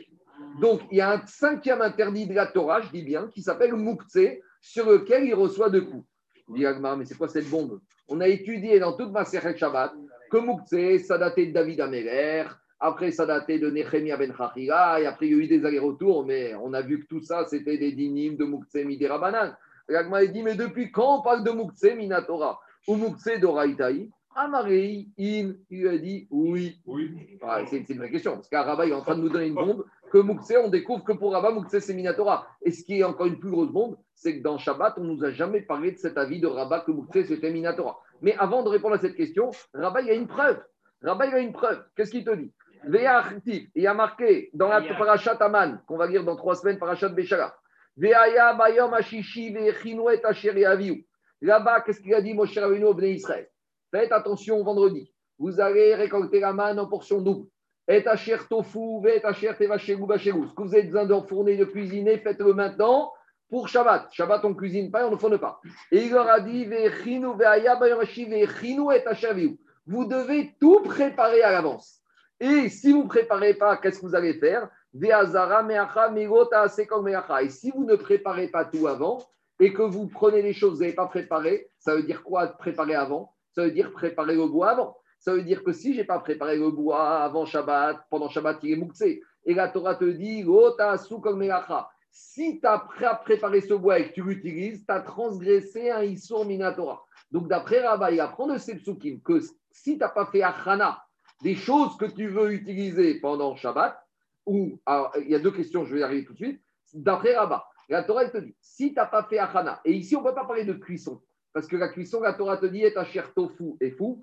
Donc, 0.59 0.81
il 0.91 0.97
y 0.97 1.01
a 1.01 1.13
un 1.13 1.25
cinquième 1.25 1.81
interdit 1.81 2.27
de 2.27 2.33
la 2.33 2.47
Torah, 2.47 2.81
je 2.81 2.89
dis 2.89 3.03
bien, 3.03 3.27
qui 3.29 3.41
s'appelle 3.41 3.73
Mukse, 3.73 4.19
sur 4.61 4.89
lequel 4.89 5.23
il 5.23 5.33
reçoit 5.33 5.69
deux 5.69 5.85
coups. 5.85 6.05
Il 6.49 6.55
dit 6.55 6.65
mais 6.97 7.05
c'est 7.05 7.17
quoi 7.17 7.27
cette 7.27 7.49
bombe? 7.49 7.79
On 8.07 8.21
a 8.21 8.27
étudié 8.27 8.79
dans 8.79 8.93
toute 8.93 9.11
ma 9.11 9.25
Seret 9.25 9.57
Shabbat 9.57 9.93
que 10.29 10.37
Mukse, 10.37 11.05
ça 11.05 11.17
datait 11.17 11.47
de 11.47 11.53
David 11.53 11.81
Améler, 11.81 12.43
après 12.79 13.11
ça 13.11 13.25
datait 13.25 13.59
de 13.59 13.69
Nehemia 13.69 14.17
Ben 14.17 14.33
Chachira, 14.35 15.01
et 15.01 15.05
après 15.05 15.27
il 15.27 15.31
y 15.31 15.35
a 15.35 15.43
eu 15.43 15.47
des 15.47 15.65
allers-retours, 15.65 16.25
mais 16.25 16.53
on 16.55 16.73
a 16.73 16.81
vu 16.81 16.99
que 16.99 17.07
tout 17.07 17.21
ça, 17.21 17.45
c'était 17.45 17.77
des 17.77 17.91
dynimes 17.93 18.37
de 18.37 18.45
Mukse 18.45 18.75
Midera 18.75 19.17
Banan. 19.17 19.53
Agmar 19.89 20.21
dit, 20.27 20.43
mais 20.43 20.55
depuis 20.55 20.91
quand 20.91 21.19
on 21.19 21.21
parle 21.21 21.43
de 21.43 21.51
Mukse 21.51 21.95
Minatora? 21.95 22.59
Ou 22.87 22.95
Mukse 22.95 23.39
Doraitaï 23.39 24.09
Amarei, 24.35 25.07
in, 25.17 25.53
il 25.69 25.79
lui 25.79 25.87
a 25.87 25.97
dit 25.97 26.27
oui. 26.29 26.77
Oui. 26.85 27.37
Ah, 27.41 27.61
c'est 27.65 27.83
c'est 27.87 27.93
une 27.93 27.99
vraie 27.99 28.11
question, 28.11 28.33
parce 28.33 28.49
qu'Araba 28.49 28.85
est 28.85 28.91
en 28.91 29.01
train 29.01 29.15
de 29.15 29.21
nous 29.21 29.29
donner 29.29 29.47
une 29.47 29.53
bombe, 29.53 29.85
que 30.15 30.21
Moukse, 30.21 30.53
on 30.63 30.69
découvre 30.69 31.03
que 31.03 31.11
pour 31.11 31.33
Rabat, 31.33 31.51
Moukse, 31.51 31.77
c'est 31.79 31.93
Minatora. 31.93 32.47
Et 32.61 32.71
ce 32.71 32.85
qui 32.85 33.01
est 33.01 33.03
encore 33.03 33.25
une 33.25 33.37
plus 33.37 33.51
grosse 33.51 33.69
bombe, 33.69 33.97
c'est 34.13 34.37
que 34.37 34.43
dans 34.43 34.57
Shabbat, 34.57 34.93
on 34.95 35.03
ne 35.03 35.13
nous 35.13 35.25
a 35.25 35.31
jamais 35.31 35.59
parlé 35.59 35.91
de 35.91 35.97
cet 35.97 36.17
avis 36.17 36.39
de 36.39 36.47
Rabat 36.47 36.85
que 36.85 36.91
Moukse, 36.91 37.25
c'était 37.27 37.51
Minatora. 37.51 37.99
Mais 38.21 38.33
avant 38.37 38.63
de 38.63 38.69
répondre 38.69 38.95
à 38.95 38.97
cette 38.97 39.17
question, 39.17 39.51
Rabat, 39.73 40.03
il 40.03 40.07
y 40.07 40.11
a 40.11 40.13
une 40.13 40.27
preuve. 40.27 40.63
Rabat, 41.03 41.25
il 41.25 41.31
y 41.33 41.35
a 41.35 41.39
une 41.39 41.51
preuve. 41.51 41.83
Qu'est-ce 41.97 42.11
qu'il 42.11 42.23
te 42.23 42.33
dit? 42.33 42.53
Il 42.87 43.81
y 43.81 43.87
a 43.87 43.93
marqué 43.93 44.51
dans 44.53 44.69
la 44.69 44.81
parachat 44.81 45.33
Aman, 45.41 45.81
qu'on 45.85 45.97
va 45.97 46.07
lire 46.07 46.23
dans 46.23 46.37
trois 46.37 46.55
semaines, 46.55 46.79
parachat 46.79 47.09
Béchala. 47.09 47.53
Là-bas, 51.41 51.81
qu'est-ce 51.81 51.99
qu'il 51.99 52.13
a 52.13 52.21
dit, 52.21 52.33
Moshe 52.33 52.57
Rabbeinu 52.57 52.85
au 52.85 52.97
Israël? 53.01 53.49
Faites 53.91 54.13
attention 54.13 54.63
vendredi. 54.63 55.13
Vous 55.37 55.59
allez 55.59 55.93
récolter 55.93 56.39
la 56.39 56.53
manne 56.53 56.79
en 56.79 56.87
portion 56.87 57.19
double. 57.19 57.49
Et 57.87 58.07
acher 58.07 58.37
tofu, 58.49 59.07
et 59.07 59.23
acher 59.23 59.53
tevachegou 59.57 60.07
bachegou. 60.07 60.47
Ce 60.47 60.53
que 60.53 60.63
vous 60.63 60.73
avez 60.73 60.83
besoin 60.83 61.05
d'enfourner, 61.05 61.55
de 61.55 61.65
cuisiner, 61.65 62.17
faites-le 62.17 62.53
maintenant 62.53 63.13
pour 63.47 63.67
Shabbat. 63.67 64.07
Shabbat, 64.11 64.43
on 64.43 64.49
ne 64.49 64.55
cuisine 64.55 64.89
pas 64.89 65.01
et 65.01 65.03
on 65.03 65.11
ne 65.11 65.17
fourne 65.17 65.37
pas. 65.37 65.61
Et 65.91 66.03
il 66.05 66.11
leur 66.11 66.27
a 66.27 66.39
dit 66.39 66.67
et. 66.71 66.89
Vous 69.87 70.05
devez 70.05 70.55
tout 70.59 70.81
préparer 70.81 71.43
à 71.43 71.51
l'avance. 71.51 72.01
Et 72.39 72.69
si 72.69 72.91
vous 72.91 73.03
ne 73.03 73.07
préparez 73.07 73.53
pas, 73.53 73.77
qu'est-ce 73.77 73.99
que 73.99 74.07
vous 74.07 74.15
allez 74.15 74.33
faire? 74.33 74.67
Et 74.95 75.09
si 77.49 77.71
vous 77.71 77.85
ne 77.85 77.95
préparez 77.95 78.47
pas 78.47 78.65
tout 78.65 78.87
avant 78.87 79.19
et 79.59 79.71
que 79.73 79.83
vous 79.83 80.07
prenez 80.07 80.41
les 80.41 80.53
choses 80.53 80.71
que 80.71 80.77
vous 80.77 80.81
n'avez 80.81 80.95
pas 80.95 81.05
préparées, 81.05 81.69
ça 81.77 81.95
veut 81.95 82.03
dire 82.03 82.23
quoi? 82.23 82.47
Préparer 82.47 82.95
avant? 82.95 83.31
Ça 83.53 83.63
veut 83.63 83.71
dire 83.71 83.91
préparer 83.91 84.35
le 84.35 84.47
bois 84.47 84.71
avant. 84.71 84.97
Ça 85.25 85.33
veut 85.33 85.41
dire 85.41 85.63
que 85.63 85.71
si 85.71 85.91
je 85.91 86.01
n'ai 86.01 86.03
pas 86.03 86.19
préparé 86.19 86.55
le 86.55 86.69
bois 86.69 87.23
avant 87.23 87.47
Shabbat, 87.47 88.05
pendant 88.11 88.29
Shabbat, 88.29 88.59
il 88.61 88.73
est 88.73 88.75
mouxé. 88.75 89.23
Et 89.43 89.55
la 89.55 89.69
Torah 89.69 89.95
te 89.95 90.05
dit, 90.05 90.43
me'acha. 90.43 91.89
Si 92.11 92.59
tu 92.59 92.67
as 92.67 93.15
préparé 93.23 93.61
ce 93.61 93.73
bois 93.73 93.97
et 93.97 94.09
que 94.09 94.13
tu 94.13 94.21
l'utilises, 94.21 94.85
tu 94.85 94.93
as 94.93 95.01
transgressé 95.01 95.89
un 95.89 96.03
Issour 96.03 96.45
Minatora. 96.45 97.03
Donc, 97.31 97.47
d'après 97.47 97.79
Rabba, 97.79 98.11
il 98.11 98.19
apprend 98.19 98.45
de 98.45 98.59
ces 98.59 98.75
psukim 98.75 99.19
que 99.21 99.39
si 99.71 99.93
tu 99.93 99.97
n'as 99.97 100.09
pas 100.09 100.27
fait 100.27 100.43
achana, 100.43 101.03
des 101.41 101.55
choses 101.55 101.97
que 101.97 102.05
tu 102.05 102.27
veux 102.27 102.53
utiliser 102.53 103.19
pendant 103.19 103.55
Shabbat, 103.55 103.99
ou 104.45 104.79
alors, 104.85 105.11
il 105.19 105.31
y 105.31 105.33
a 105.33 105.39
deux 105.39 105.49
questions, 105.49 105.85
je 105.85 105.95
vais 105.95 106.01
y 106.01 106.03
arriver 106.03 106.25
tout 106.25 106.33
de 106.33 106.37
suite. 106.37 106.61
D'après 106.93 107.35
Rabba, 107.35 107.65
la 107.89 108.03
Torah 108.03 108.29
te 108.29 108.37
dit 108.37 108.55
si 108.61 108.89
tu 108.89 108.95
n'as 108.95 109.07
pas 109.07 109.23
fait 109.23 109.39
achana, 109.39 109.81
et 109.85 109.93
ici 109.93 110.15
on 110.15 110.21
ne 110.21 110.27
peut 110.27 110.35
pas 110.35 110.45
parler 110.45 110.65
de 110.65 110.73
cuisson, 110.73 111.19
parce 111.51 111.65
que 111.65 111.77
la 111.77 111.89
cuisson, 111.89 112.21
la 112.21 112.33
Torah 112.33 112.57
te 112.57 112.67
dit 112.67 112.83
est 112.83 113.05
cher 113.05 113.33
tofu 113.33 113.73
et 113.81 113.89
fou, 113.89 114.21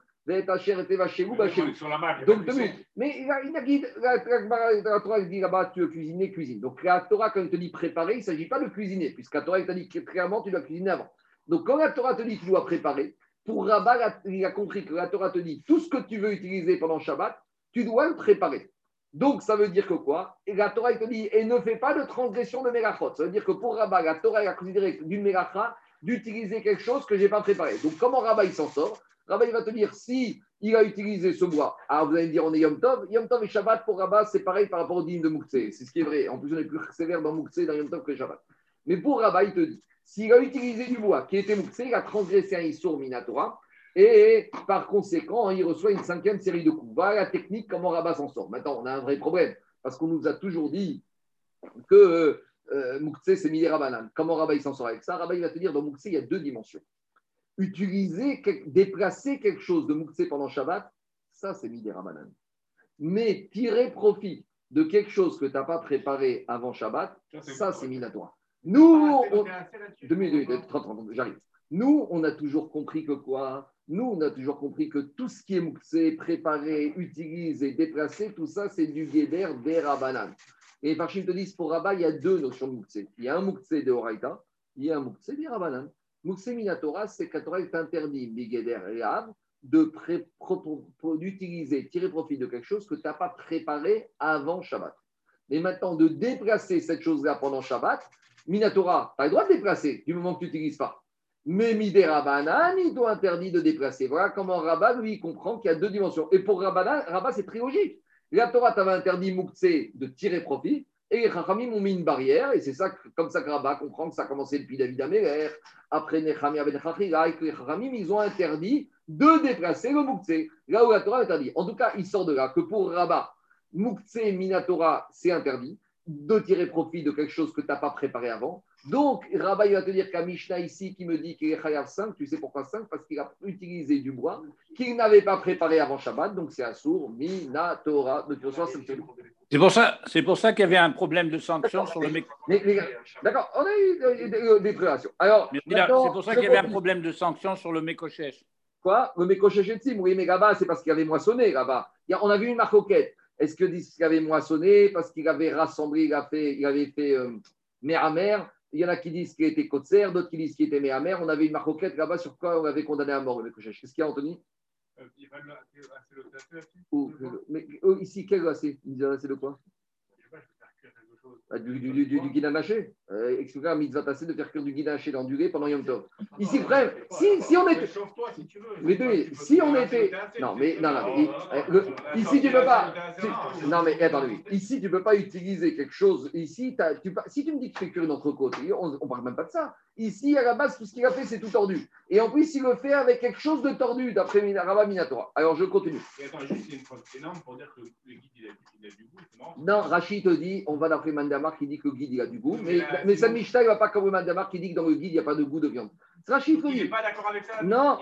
Sur 1.74 1.88
la 1.88 1.98
marque. 1.98 2.24
Donc, 2.24 2.44
deux 2.44 2.52
minutes. 2.62 2.86
Mais 2.96 3.24
la, 3.26 3.42
la- 3.42 4.82
la 4.82 5.00
Torah 5.00 5.20
dit 5.22 5.40
là-bas, 5.40 5.72
tu 5.74 5.80
veux 5.80 5.88
cuisiner, 5.88 6.30
cuisine. 6.30 6.60
Donc, 6.60 6.82
la 6.84 7.00
Torah, 7.00 7.30
quand 7.30 7.40
elle 7.40 7.50
te 7.50 7.56
dit 7.56 7.70
préparer, 7.70 8.14
il 8.14 8.18
ne 8.18 8.22
s'agit 8.22 8.46
pas 8.46 8.60
de 8.60 8.68
cuisiner, 8.68 9.10
puisque 9.10 9.34
la 9.34 9.42
Torah, 9.42 9.58
elle 9.58 9.66
t'a 9.66 9.74
dit 9.74 9.88
que 9.88 9.98
clairement, 9.98 10.42
tu 10.42 10.50
dois 10.50 10.60
cuisiner 10.62 10.90
avant. 10.90 11.10
Donc, 11.48 11.66
quand 11.66 11.76
la 11.76 11.90
Torah 11.90 12.14
te 12.14 12.22
dit 12.22 12.36
que 12.36 12.44
tu 12.44 12.50
dois 12.50 12.64
préparer, 12.64 13.16
pour 13.44 13.66
Rabat, 13.66 14.20
il 14.26 14.44
a 14.44 14.52
compris 14.52 14.84
que 14.84 14.94
la 14.94 15.08
Torah 15.08 15.30
te 15.30 15.40
dit 15.40 15.64
tout 15.66 15.80
ce 15.80 15.88
que 15.88 16.00
tu 16.06 16.18
veux 16.18 16.32
utiliser 16.32 16.76
pendant 16.78 17.00
Shabbat, 17.00 17.36
tu 17.72 17.84
dois 17.84 18.08
le 18.08 18.14
préparer. 18.14 18.70
Donc, 19.12 19.42
ça 19.42 19.56
veut 19.56 19.68
dire 19.68 19.86
que 19.86 19.94
quoi? 19.94 20.38
Et 20.46 20.54
la 20.54 20.70
Torah, 20.70 20.92
elle 20.92 21.00
te 21.00 21.04
dit, 21.04 21.28
et 21.32 21.44
ne 21.44 21.58
fais 21.58 21.76
pas 21.76 21.94
de 21.94 22.04
transgression 22.06 22.62
de 22.62 22.70
Mélachot. 22.70 23.12
Ça 23.16 23.24
veut 23.24 23.30
dire 23.30 23.44
que 23.44 23.52
pour 23.52 23.76
Rabat, 23.76 24.02
la 24.02 24.14
Torah, 24.14 24.42
elle 24.42 24.48
a 24.48 24.54
considéré 24.54 25.00
d'une 25.02 25.22
Mélacha 25.22 25.76
d'utiliser 26.00 26.62
quelque 26.62 26.82
chose 26.82 27.04
que 27.06 27.16
je 27.16 27.22
n'ai 27.22 27.28
pas 27.28 27.40
préparé. 27.42 27.74
Donc, 27.82 27.96
comment 27.98 28.20
Rabat, 28.20 28.44
il 28.44 28.52
s'en 28.52 28.68
sort? 28.68 29.00
Il 29.28 29.52
va 29.52 29.62
te 29.62 29.70
dire, 29.70 29.94
si 29.94 30.42
il 30.60 30.76
a 30.76 30.84
utilisé 30.84 31.32
ce 31.32 31.44
bois, 31.44 31.76
alors 31.88 32.08
vous 32.08 32.16
allez 32.16 32.26
me 32.26 32.32
dire, 32.32 32.44
on 32.44 32.52
est 32.54 32.60
Yom 32.60 32.78
Tov. 32.80 33.06
Yom 33.10 33.28
Tov 33.28 33.42
et 33.44 33.48
Shabbat, 33.48 33.84
pour 33.84 33.98
Rabat, 33.98 34.26
c'est 34.26 34.44
pareil 34.44 34.68
par 34.68 34.80
rapport 34.80 34.98
au 34.98 35.02
dîme 35.02 35.22
de 35.22 35.28
Moukse. 35.28 35.50
C'est 35.50 35.84
ce 35.84 35.92
qui 35.92 36.00
est 36.00 36.04
vrai. 36.04 36.28
En 36.28 36.38
plus, 36.38 36.54
on 36.54 36.58
est 36.58 36.64
plus 36.64 36.78
sévère 36.92 37.22
dans 37.22 37.32
Moukse, 37.32 37.58
dans 37.58 37.72
Yom 37.72 37.88
Tov 37.88 38.02
que 38.02 38.14
Shabbat. 38.14 38.40
Mais 38.86 38.96
pour 38.96 39.20
Rabat, 39.20 39.44
il 39.44 39.54
te 39.54 39.60
dit, 39.60 39.82
s'il 40.04 40.32
a 40.32 40.38
utilisé 40.40 40.86
du 40.86 40.98
bois 40.98 41.22
qui 41.22 41.36
était 41.36 41.56
Moukse, 41.56 41.80
il 41.80 41.94
a 41.94 42.02
transgressé 42.02 42.56
un 42.56 42.62
Issour 42.62 42.98
Minatora. 42.98 43.60
Et 43.94 44.50
par 44.66 44.86
conséquent, 44.86 45.50
il 45.50 45.64
reçoit 45.64 45.92
une 45.92 46.02
cinquième 46.02 46.40
série 46.40 46.64
de 46.64 46.70
coups. 46.70 46.92
Voilà 46.94 47.24
la 47.24 47.26
technique, 47.26 47.68
comment 47.68 47.90
Rabat 47.90 48.14
s'en 48.14 48.28
sort. 48.28 48.48
Maintenant, 48.50 48.80
on 48.80 48.86
a 48.86 48.92
un 48.94 49.00
vrai 49.00 49.18
problème, 49.18 49.54
parce 49.82 49.96
qu'on 49.96 50.06
nous 50.06 50.26
a 50.26 50.34
toujours 50.34 50.70
dit 50.70 51.04
que 51.88 52.40
euh, 52.72 53.10
c'est 53.22 53.50
Midera 53.50 53.78
Banane. 53.78 54.10
Comment 54.14 54.36
Rabat 54.36 54.58
s'en 54.60 54.72
sort 54.72 54.86
avec 54.86 55.04
ça? 55.04 55.16
Rabat, 55.16 55.34
il 55.34 55.42
va 55.42 55.50
te 55.50 55.58
dire, 55.58 55.72
dans 55.72 55.82
Moukse, 55.82 56.06
il 56.06 56.14
y 56.14 56.16
a 56.16 56.22
deux 56.22 56.40
dimensions. 56.40 56.80
Utiliser, 57.62 58.42
déplacer 58.66 59.38
quelque 59.38 59.60
chose 59.60 59.86
de 59.86 59.94
Moukse 59.94 60.28
pendant 60.28 60.48
Shabbat, 60.48 60.90
ça, 61.30 61.54
c'est 61.54 61.68
Midera 61.68 62.02
Banane. 62.02 62.32
Mais 62.98 63.48
tirer 63.52 63.92
profit 63.92 64.44
de 64.70 64.82
quelque 64.82 65.10
chose 65.10 65.38
que 65.38 65.46
tu 65.46 65.52
n'as 65.52 65.64
pas 65.64 65.78
préparé 65.78 66.44
avant 66.48 66.72
Shabbat, 66.72 67.16
ça, 67.42 67.72
c'est 67.72 67.86
Minatoire. 67.88 68.36
Nous, 68.64 68.80
on- 69.32 69.44
30, 70.66 70.66
30, 70.68 71.08
j'arrive. 71.12 71.38
Nous, 71.70 72.06
on 72.10 72.22
a 72.24 72.32
toujours 72.32 72.70
compris 72.70 73.04
que 73.04 73.12
quoi? 73.12 73.72
Nous, 73.88 74.04
on 74.04 74.20
a 74.20 74.30
toujours 74.30 74.58
compris 74.58 74.88
que 74.88 74.98
tout 74.98 75.28
ce 75.28 75.42
qui 75.44 75.56
est 75.56 75.60
mouxé, 75.60 76.12
préparé, 76.12 76.92
utilisé, 76.96 77.72
déplacé, 77.72 78.32
tout 78.34 78.46
ça, 78.46 78.68
c'est 78.68 78.86
du 78.86 79.06
guéber 79.06 79.46
des 79.64 79.80
rabanan. 79.80 80.30
Et 80.82 80.94
Farshim 80.96 81.24
te 81.24 81.30
disent, 81.32 81.54
pour 81.54 81.70
Rabat, 81.70 81.94
il 81.94 82.00
y 82.00 82.04
a 82.04 82.12
deux 82.12 82.38
notions 82.40 82.66
de 82.66 82.72
mouxé. 82.74 83.08
Il 83.18 83.24
y 83.24 83.28
a 83.28 83.36
un 83.36 83.40
mouxé 83.40 83.82
de 83.82 83.92
Horaïta, 83.92 84.42
il 84.76 84.84
y 84.84 84.90
a 84.90 84.96
un 84.98 85.00
mouxé 85.00 85.36
des 85.36 85.46
rabanan. 85.48 85.88
Mouxé 86.24 86.54
minatora, 86.54 87.08
c'est 87.08 87.28
quand 87.28 87.42
Torah 87.42 87.60
est 87.60 87.74
interdit, 87.74 88.28
Bigéder 88.28 88.78
et 88.88 89.02
d'utiliser, 91.18 91.88
tirer 91.88 92.08
profit 92.08 92.38
de 92.38 92.46
quelque 92.46 92.66
chose 92.66 92.86
que 92.86 92.94
tu 92.94 93.02
n'as 93.04 93.14
pas 93.14 93.28
préparé 93.28 94.08
avant 94.18 94.60
Shabbat. 94.62 94.94
Mais 95.48 95.60
maintenant, 95.60 95.94
de 95.94 96.08
déplacer 96.08 96.80
cette 96.80 97.02
chose-là 97.02 97.36
pendant 97.36 97.60
Shabbat, 97.60 98.02
Minatora, 98.46 99.14
tu 99.16 99.22
as 99.22 99.26
le 99.26 99.30
droit 99.30 99.46
de 99.46 99.54
déplacer 99.54 100.02
du 100.06 100.14
moment 100.14 100.34
que 100.34 100.40
tu 100.40 100.46
n'utilises 100.46 100.76
pas. 100.76 101.02
Mais 101.44 101.74
Midera 101.74 102.22
Banan, 102.22 102.76
il 102.78 102.94
doit 102.94 103.12
interdit 103.12 103.50
de 103.50 103.60
déplacer. 103.60 104.06
Voilà 104.06 104.30
comment 104.30 104.58
Rabat, 104.58 104.94
lui, 105.00 105.18
comprend 105.18 105.58
qu'il 105.58 105.70
y 105.70 105.74
a 105.74 105.76
deux 105.76 105.90
dimensions. 105.90 106.28
Et 106.30 106.38
pour 106.38 106.60
Rabat, 106.60 107.04
Rabat 107.08 107.32
c'est 107.32 107.46
très 107.46 107.58
logique. 107.58 108.00
La 108.30 108.48
Torah 108.48 108.72
t'avait 108.72 108.92
interdit 108.92 109.32
Mouktsé 109.32 109.92
de 109.94 110.06
tirer 110.06 110.42
profit, 110.42 110.86
et 111.12 111.20
les 111.20 111.30
Chachamim 111.30 111.70
ont 111.72 111.80
mis 111.80 111.92
une 111.92 112.04
barrière, 112.04 112.52
et 112.52 112.60
c'est 112.62 112.72
ça, 112.72 112.90
comme 113.14 113.28
ça 113.28 113.42
que 113.42 113.50
Rabat 113.50 113.76
comprend 113.76 114.08
que 114.08 114.14
ça 114.14 114.22
a 114.22 114.26
commencé 114.26 114.58
depuis 114.58 114.78
David 114.78 114.98
Améler, 115.02 115.50
après 115.90 116.22
Nechemia 116.22 116.64
Ben 116.64 116.80
Chachira, 116.80 117.28
et 117.28 117.36
que 117.36 117.44
les 117.44 117.52
Chachamim, 117.52 117.92
ils 117.92 118.10
ont 118.10 118.18
interdit 118.18 118.88
de 119.06 119.42
déplacer 119.42 119.92
le 119.92 120.02
Mouktsé. 120.02 120.48
Là 120.68 120.86
où 120.86 120.90
la 120.90 121.02
Torah 121.02 121.20
interdit. 121.20 121.52
En 121.54 121.66
tout 121.66 121.76
cas, 121.76 121.92
il 121.98 122.06
sort 122.06 122.24
de 122.24 122.32
là 122.32 122.48
que 122.48 122.60
pour 122.60 122.90
Rabat, 122.90 123.34
Mouktsé 123.74 124.32
Minatora, 124.32 125.06
c'est 125.12 125.30
interdit. 125.30 125.78
de 126.06 126.38
tirer 126.40 126.66
profit 126.66 127.02
de 127.04 127.12
quelque 127.12 127.30
chose 127.30 127.52
que 127.52 127.60
tu 127.60 127.68
n'as 127.68 127.76
pas 127.76 127.90
préparé 127.90 128.30
avant. 128.30 128.64
Donc, 128.88 129.24
Rabat, 129.34 129.66
il 129.66 129.74
va 129.74 129.82
te 129.82 129.90
dire 129.90 130.10
qu'à 130.10 130.24
Mishnah 130.24 130.58
ici, 130.58 130.94
qui 130.94 131.04
me 131.04 131.16
dit 131.16 131.36
qu'il 131.36 131.52
est 131.52 131.62
Chayav 131.62 131.86
5, 131.86 132.16
tu 132.16 132.26
sais 132.26 132.38
pourquoi 132.38 132.64
5 132.64 132.88
Parce 132.88 133.04
qu'il 133.06 133.18
a 133.18 133.32
utilisé 133.44 134.00
du 134.00 134.10
bois 134.10 134.42
qu'il 134.76 134.96
n'avait 134.96 135.22
pas 135.22 135.36
préparé 135.36 135.78
avant 135.78 135.98
Shabbat, 135.98 136.34
donc 136.34 136.50
c'est 136.50 136.64
Assour, 136.64 137.10
Mina, 137.10 137.80
Torah, 137.84 138.26
c'est 139.50 139.58
pour 139.58 139.70
ça, 139.70 140.00
c'est 140.06 140.22
pour 140.22 140.38
ça 140.38 140.54
qu'il 140.54 140.62
y 140.62 140.64
avait 140.64 140.78
un 140.78 140.90
problème 140.90 141.28
de 141.28 141.38
sanction 141.38 141.84
sur 141.84 142.00
le 142.00 142.08
gars, 142.08 142.86
D'accord, 143.22 143.50
on 143.54 143.60
a 143.60 143.78
eu 143.78 144.60
des, 144.60 144.72
prépations. 144.72 145.10
Alors, 145.18 145.52
C'est 145.52 145.86
pour 145.86 146.24
ça 146.24 146.34
qu'il 146.34 146.44
y 146.44 146.46
avait 146.46 146.56
un 146.56 146.70
problème 146.70 147.02
de 147.02 147.12
sanction 147.12 147.54
sur 147.54 147.70
le 147.70 147.82
Mekochesh. 147.82 148.42
Quoi? 148.82 149.12
Le 149.16 149.26
Mekoshechetzim, 149.26 150.00
oui, 150.00 150.14
mais 150.14 150.24
là-bas, 150.24 150.54
c'est 150.54 150.66
parce 150.66 150.82
qu'il 150.82 150.90
avait 150.90 151.04
moissonné, 151.04 151.52
là-bas. 151.52 151.88
On 152.20 152.30
a 152.30 152.36
vu 152.36 152.48
une 152.48 152.56
marcoquette. 152.56 153.14
Est-ce 153.38 153.54
que 153.54 153.64
qu'il 153.64 154.04
avait 154.04 154.20
moissonné 154.20 154.88
parce 154.88 155.12
qu'il 155.12 155.28
avait 155.28 155.52
rassemblé, 155.52 156.04
il, 156.04 156.14
a 156.14 156.24
fait, 156.24 156.56
il 156.56 156.66
avait 156.66 156.86
fait 156.86 157.12
euh, 157.12 157.30
mer 157.82 158.04
à 158.04 158.10
mer? 158.10 158.50
Il 158.72 158.80
y 158.80 158.84
en 158.84 158.88
a 158.88 158.96
qui 158.96 159.10
disent 159.10 159.34
qu'il 159.34 159.44
était 159.46 159.68
Kotser, 159.68 160.10
d'autres 160.12 160.30
qui 160.30 160.38
disent 160.38 160.56
qu'il 160.56 160.66
était 160.66 160.80
mer 160.80 160.96
à 160.96 161.00
mer. 161.00 161.20
On 161.22 161.28
avait 161.28 161.46
une 161.46 161.52
marcoquette 161.52 161.96
là-bas 161.96 162.16
sur 162.18 162.36
quoi 162.38 162.60
on 162.60 162.64
avait 162.64 162.84
condamné 162.84 163.12
à 163.12 163.20
mort 163.20 163.38
le 163.42 163.44
Mekoshesh. 163.50 163.80
Qu'est-ce 163.80 163.92
qu'il 163.94 164.02
y 164.02 164.06
a, 164.06 164.10
Anthony 164.10 164.40
Euh, 164.98 165.04
il 165.18 165.28
va 165.28 165.38
le- 165.40 165.52
le 166.12 166.22
là-dessus. 166.52 166.68
Ou- 166.92 167.12
mais, 167.48 167.66
euh, 167.84 167.98
Ici, 168.00 168.26
quel 168.26 168.46
assez 168.48 168.78
Ils 168.84 168.94
disent 168.94 169.04
assez 169.04 169.28
de 169.28 169.34
quoi 169.34 169.58
Je 170.18 170.24
sais 170.24 170.30
pas, 170.30 170.38
je 170.40 170.46
peux 170.46 170.54
faire 170.58 170.68
cuire 170.76 170.92
quelque 170.92 171.06
chose. 171.06 171.08
Ah, 171.11 171.11
Du, 171.60 171.78
du, 171.78 171.92
du, 171.92 172.06
du, 172.06 172.20
du 172.30 172.46
haché. 172.46 172.94
Euh, 173.10 173.38
expliquer 173.38 173.68
à 173.68 173.74
mitzvah 173.74 174.02
tassé 174.02 174.24
de 174.26 174.32
faire 174.32 174.50
cuire 174.50 174.62
du 174.62 174.72
guidon 174.72 174.92
haché 174.92 175.12
dans 175.12 175.22
du 175.24 175.36
lait 175.36 175.50
pendant 175.50 175.66
Yom 175.66 175.84
Tov. 175.84 176.04
Ici, 176.38 176.58
frère, 176.60 176.92
si, 177.10 177.42
si 177.42 177.56
on 177.56 177.68
était. 177.68 177.86
Chauffe-toi 177.86 178.30
si 178.34 178.46
tu 178.46 178.58
veux. 178.58 178.66
Mais 178.82 178.94
deux, 178.96 179.26
si 179.34 179.60
on 179.62 179.74
était. 179.76 180.10
Non, 180.40 180.54
mais 180.56 180.78
non, 180.80 180.92
non, 180.92 181.14
mais, 181.16 181.28
euh, 181.52 181.62
le- 181.68 181.86
ici, 182.18 182.40
tu 182.40 182.50
peux 182.50 182.64
pas. 182.64 182.94
tu- 183.20 183.66
non, 183.68 183.82
mais 183.82 184.00
attendez, 184.02 184.42
ici, 184.50 184.80
tu 184.80 184.90
peux 184.90 185.02
pas 185.02 185.14
utiliser 185.14 185.76
quelque 185.76 185.92
chose. 185.92 186.30
Ici, 186.32 186.76
tu, 187.02 187.14
si 187.28 187.44
tu 187.44 187.52
me 187.52 187.60
dis 187.60 187.70
que 187.70 187.78
tu 187.78 187.84
fais 187.84 187.90
cuire 187.90 188.04
une 188.04 188.10
entrecôte, 188.12 188.54
on 188.78 188.88
ne 188.92 188.96
parle 188.96 189.22
même 189.22 189.36
pas 189.36 189.44
de 189.44 189.50
ça. 189.50 189.76
Ici, 189.98 190.38
à 190.38 190.42
la 190.42 190.54
base, 190.54 190.78
tout 190.78 190.86
ce 190.86 190.94
qu'il 190.94 191.04
a 191.04 191.10
fait, 191.10 191.24
c'est 191.26 191.38
tout 191.38 191.50
tordu. 191.50 191.86
Et 192.08 192.18
en 192.20 192.30
plus, 192.30 192.54
il 192.54 192.62
le 192.62 192.74
fait 192.76 192.94
avec 192.94 193.20
quelque 193.20 193.38
chose 193.38 193.62
de 193.62 193.72
tordu, 193.74 194.14
d'après 194.14 194.40
Rabbah 194.58 194.86
Minatora. 194.86 195.30
Alors, 195.34 195.54
je 195.54 195.64
continue. 195.66 196.00
Et 196.18 196.24
attends, 196.24 196.40
juste, 196.40 196.64
il 196.66 196.70
y 196.72 196.76
a 196.76 196.78
une 196.78 196.84
preuve 196.84 197.02
énorme 197.18 197.38
pour 197.44 197.56
dire 197.56 197.70
que 197.76 197.82
le 197.82 198.14
guide, 198.14 198.30
il 198.36 198.46
a, 198.46 198.52
il 198.80 198.86
a 198.86 198.90
du 198.90 199.04
goût, 199.04 199.18
c'est 199.30 199.38
marrant. 199.38 199.54
Non, 199.58 199.80
Rachid 199.82 200.24
te 200.24 200.30
dit, 200.30 200.64
on 200.66 200.76
va 200.76 200.88
d'après 200.88 201.11
Mandamar 201.12 201.56
qui 201.58 201.66
dit 201.66 201.78
que 201.78 201.88
le 201.88 201.94
guide, 201.94 202.12
il 202.12 202.20
a 202.20 202.26
du 202.26 202.38
goût. 202.38 202.56
Mais, 202.62 202.78
Mais, 202.78 202.80
euh, 202.82 203.16
mais. 203.22 203.28
Mishnah, 203.32 203.62
il 203.62 203.66
va 203.66 203.76
pas 203.76 203.88
comme 203.88 204.10
Mandamar 204.10 204.48
qui 204.50 204.58
dit 204.60 204.70
que 204.70 204.74
dans 204.76 204.86
le 204.88 204.94
guide, 204.94 205.10
il 205.10 205.12
n'y 205.12 205.18
a 205.18 205.22
pas 205.22 205.34
de 205.34 205.44
goût 205.44 205.60
de 205.60 205.68
viande. 205.68 205.90
Rachid 206.28 206.62
te 206.62 206.66
Il 206.68 206.74
n'est 206.76 206.82
dit. 206.84 206.88
pas 206.88 207.02
d'accord 207.02 207.28
avec 207.30 207.44
ça 207.44 207.62
Non, 207.62 207.98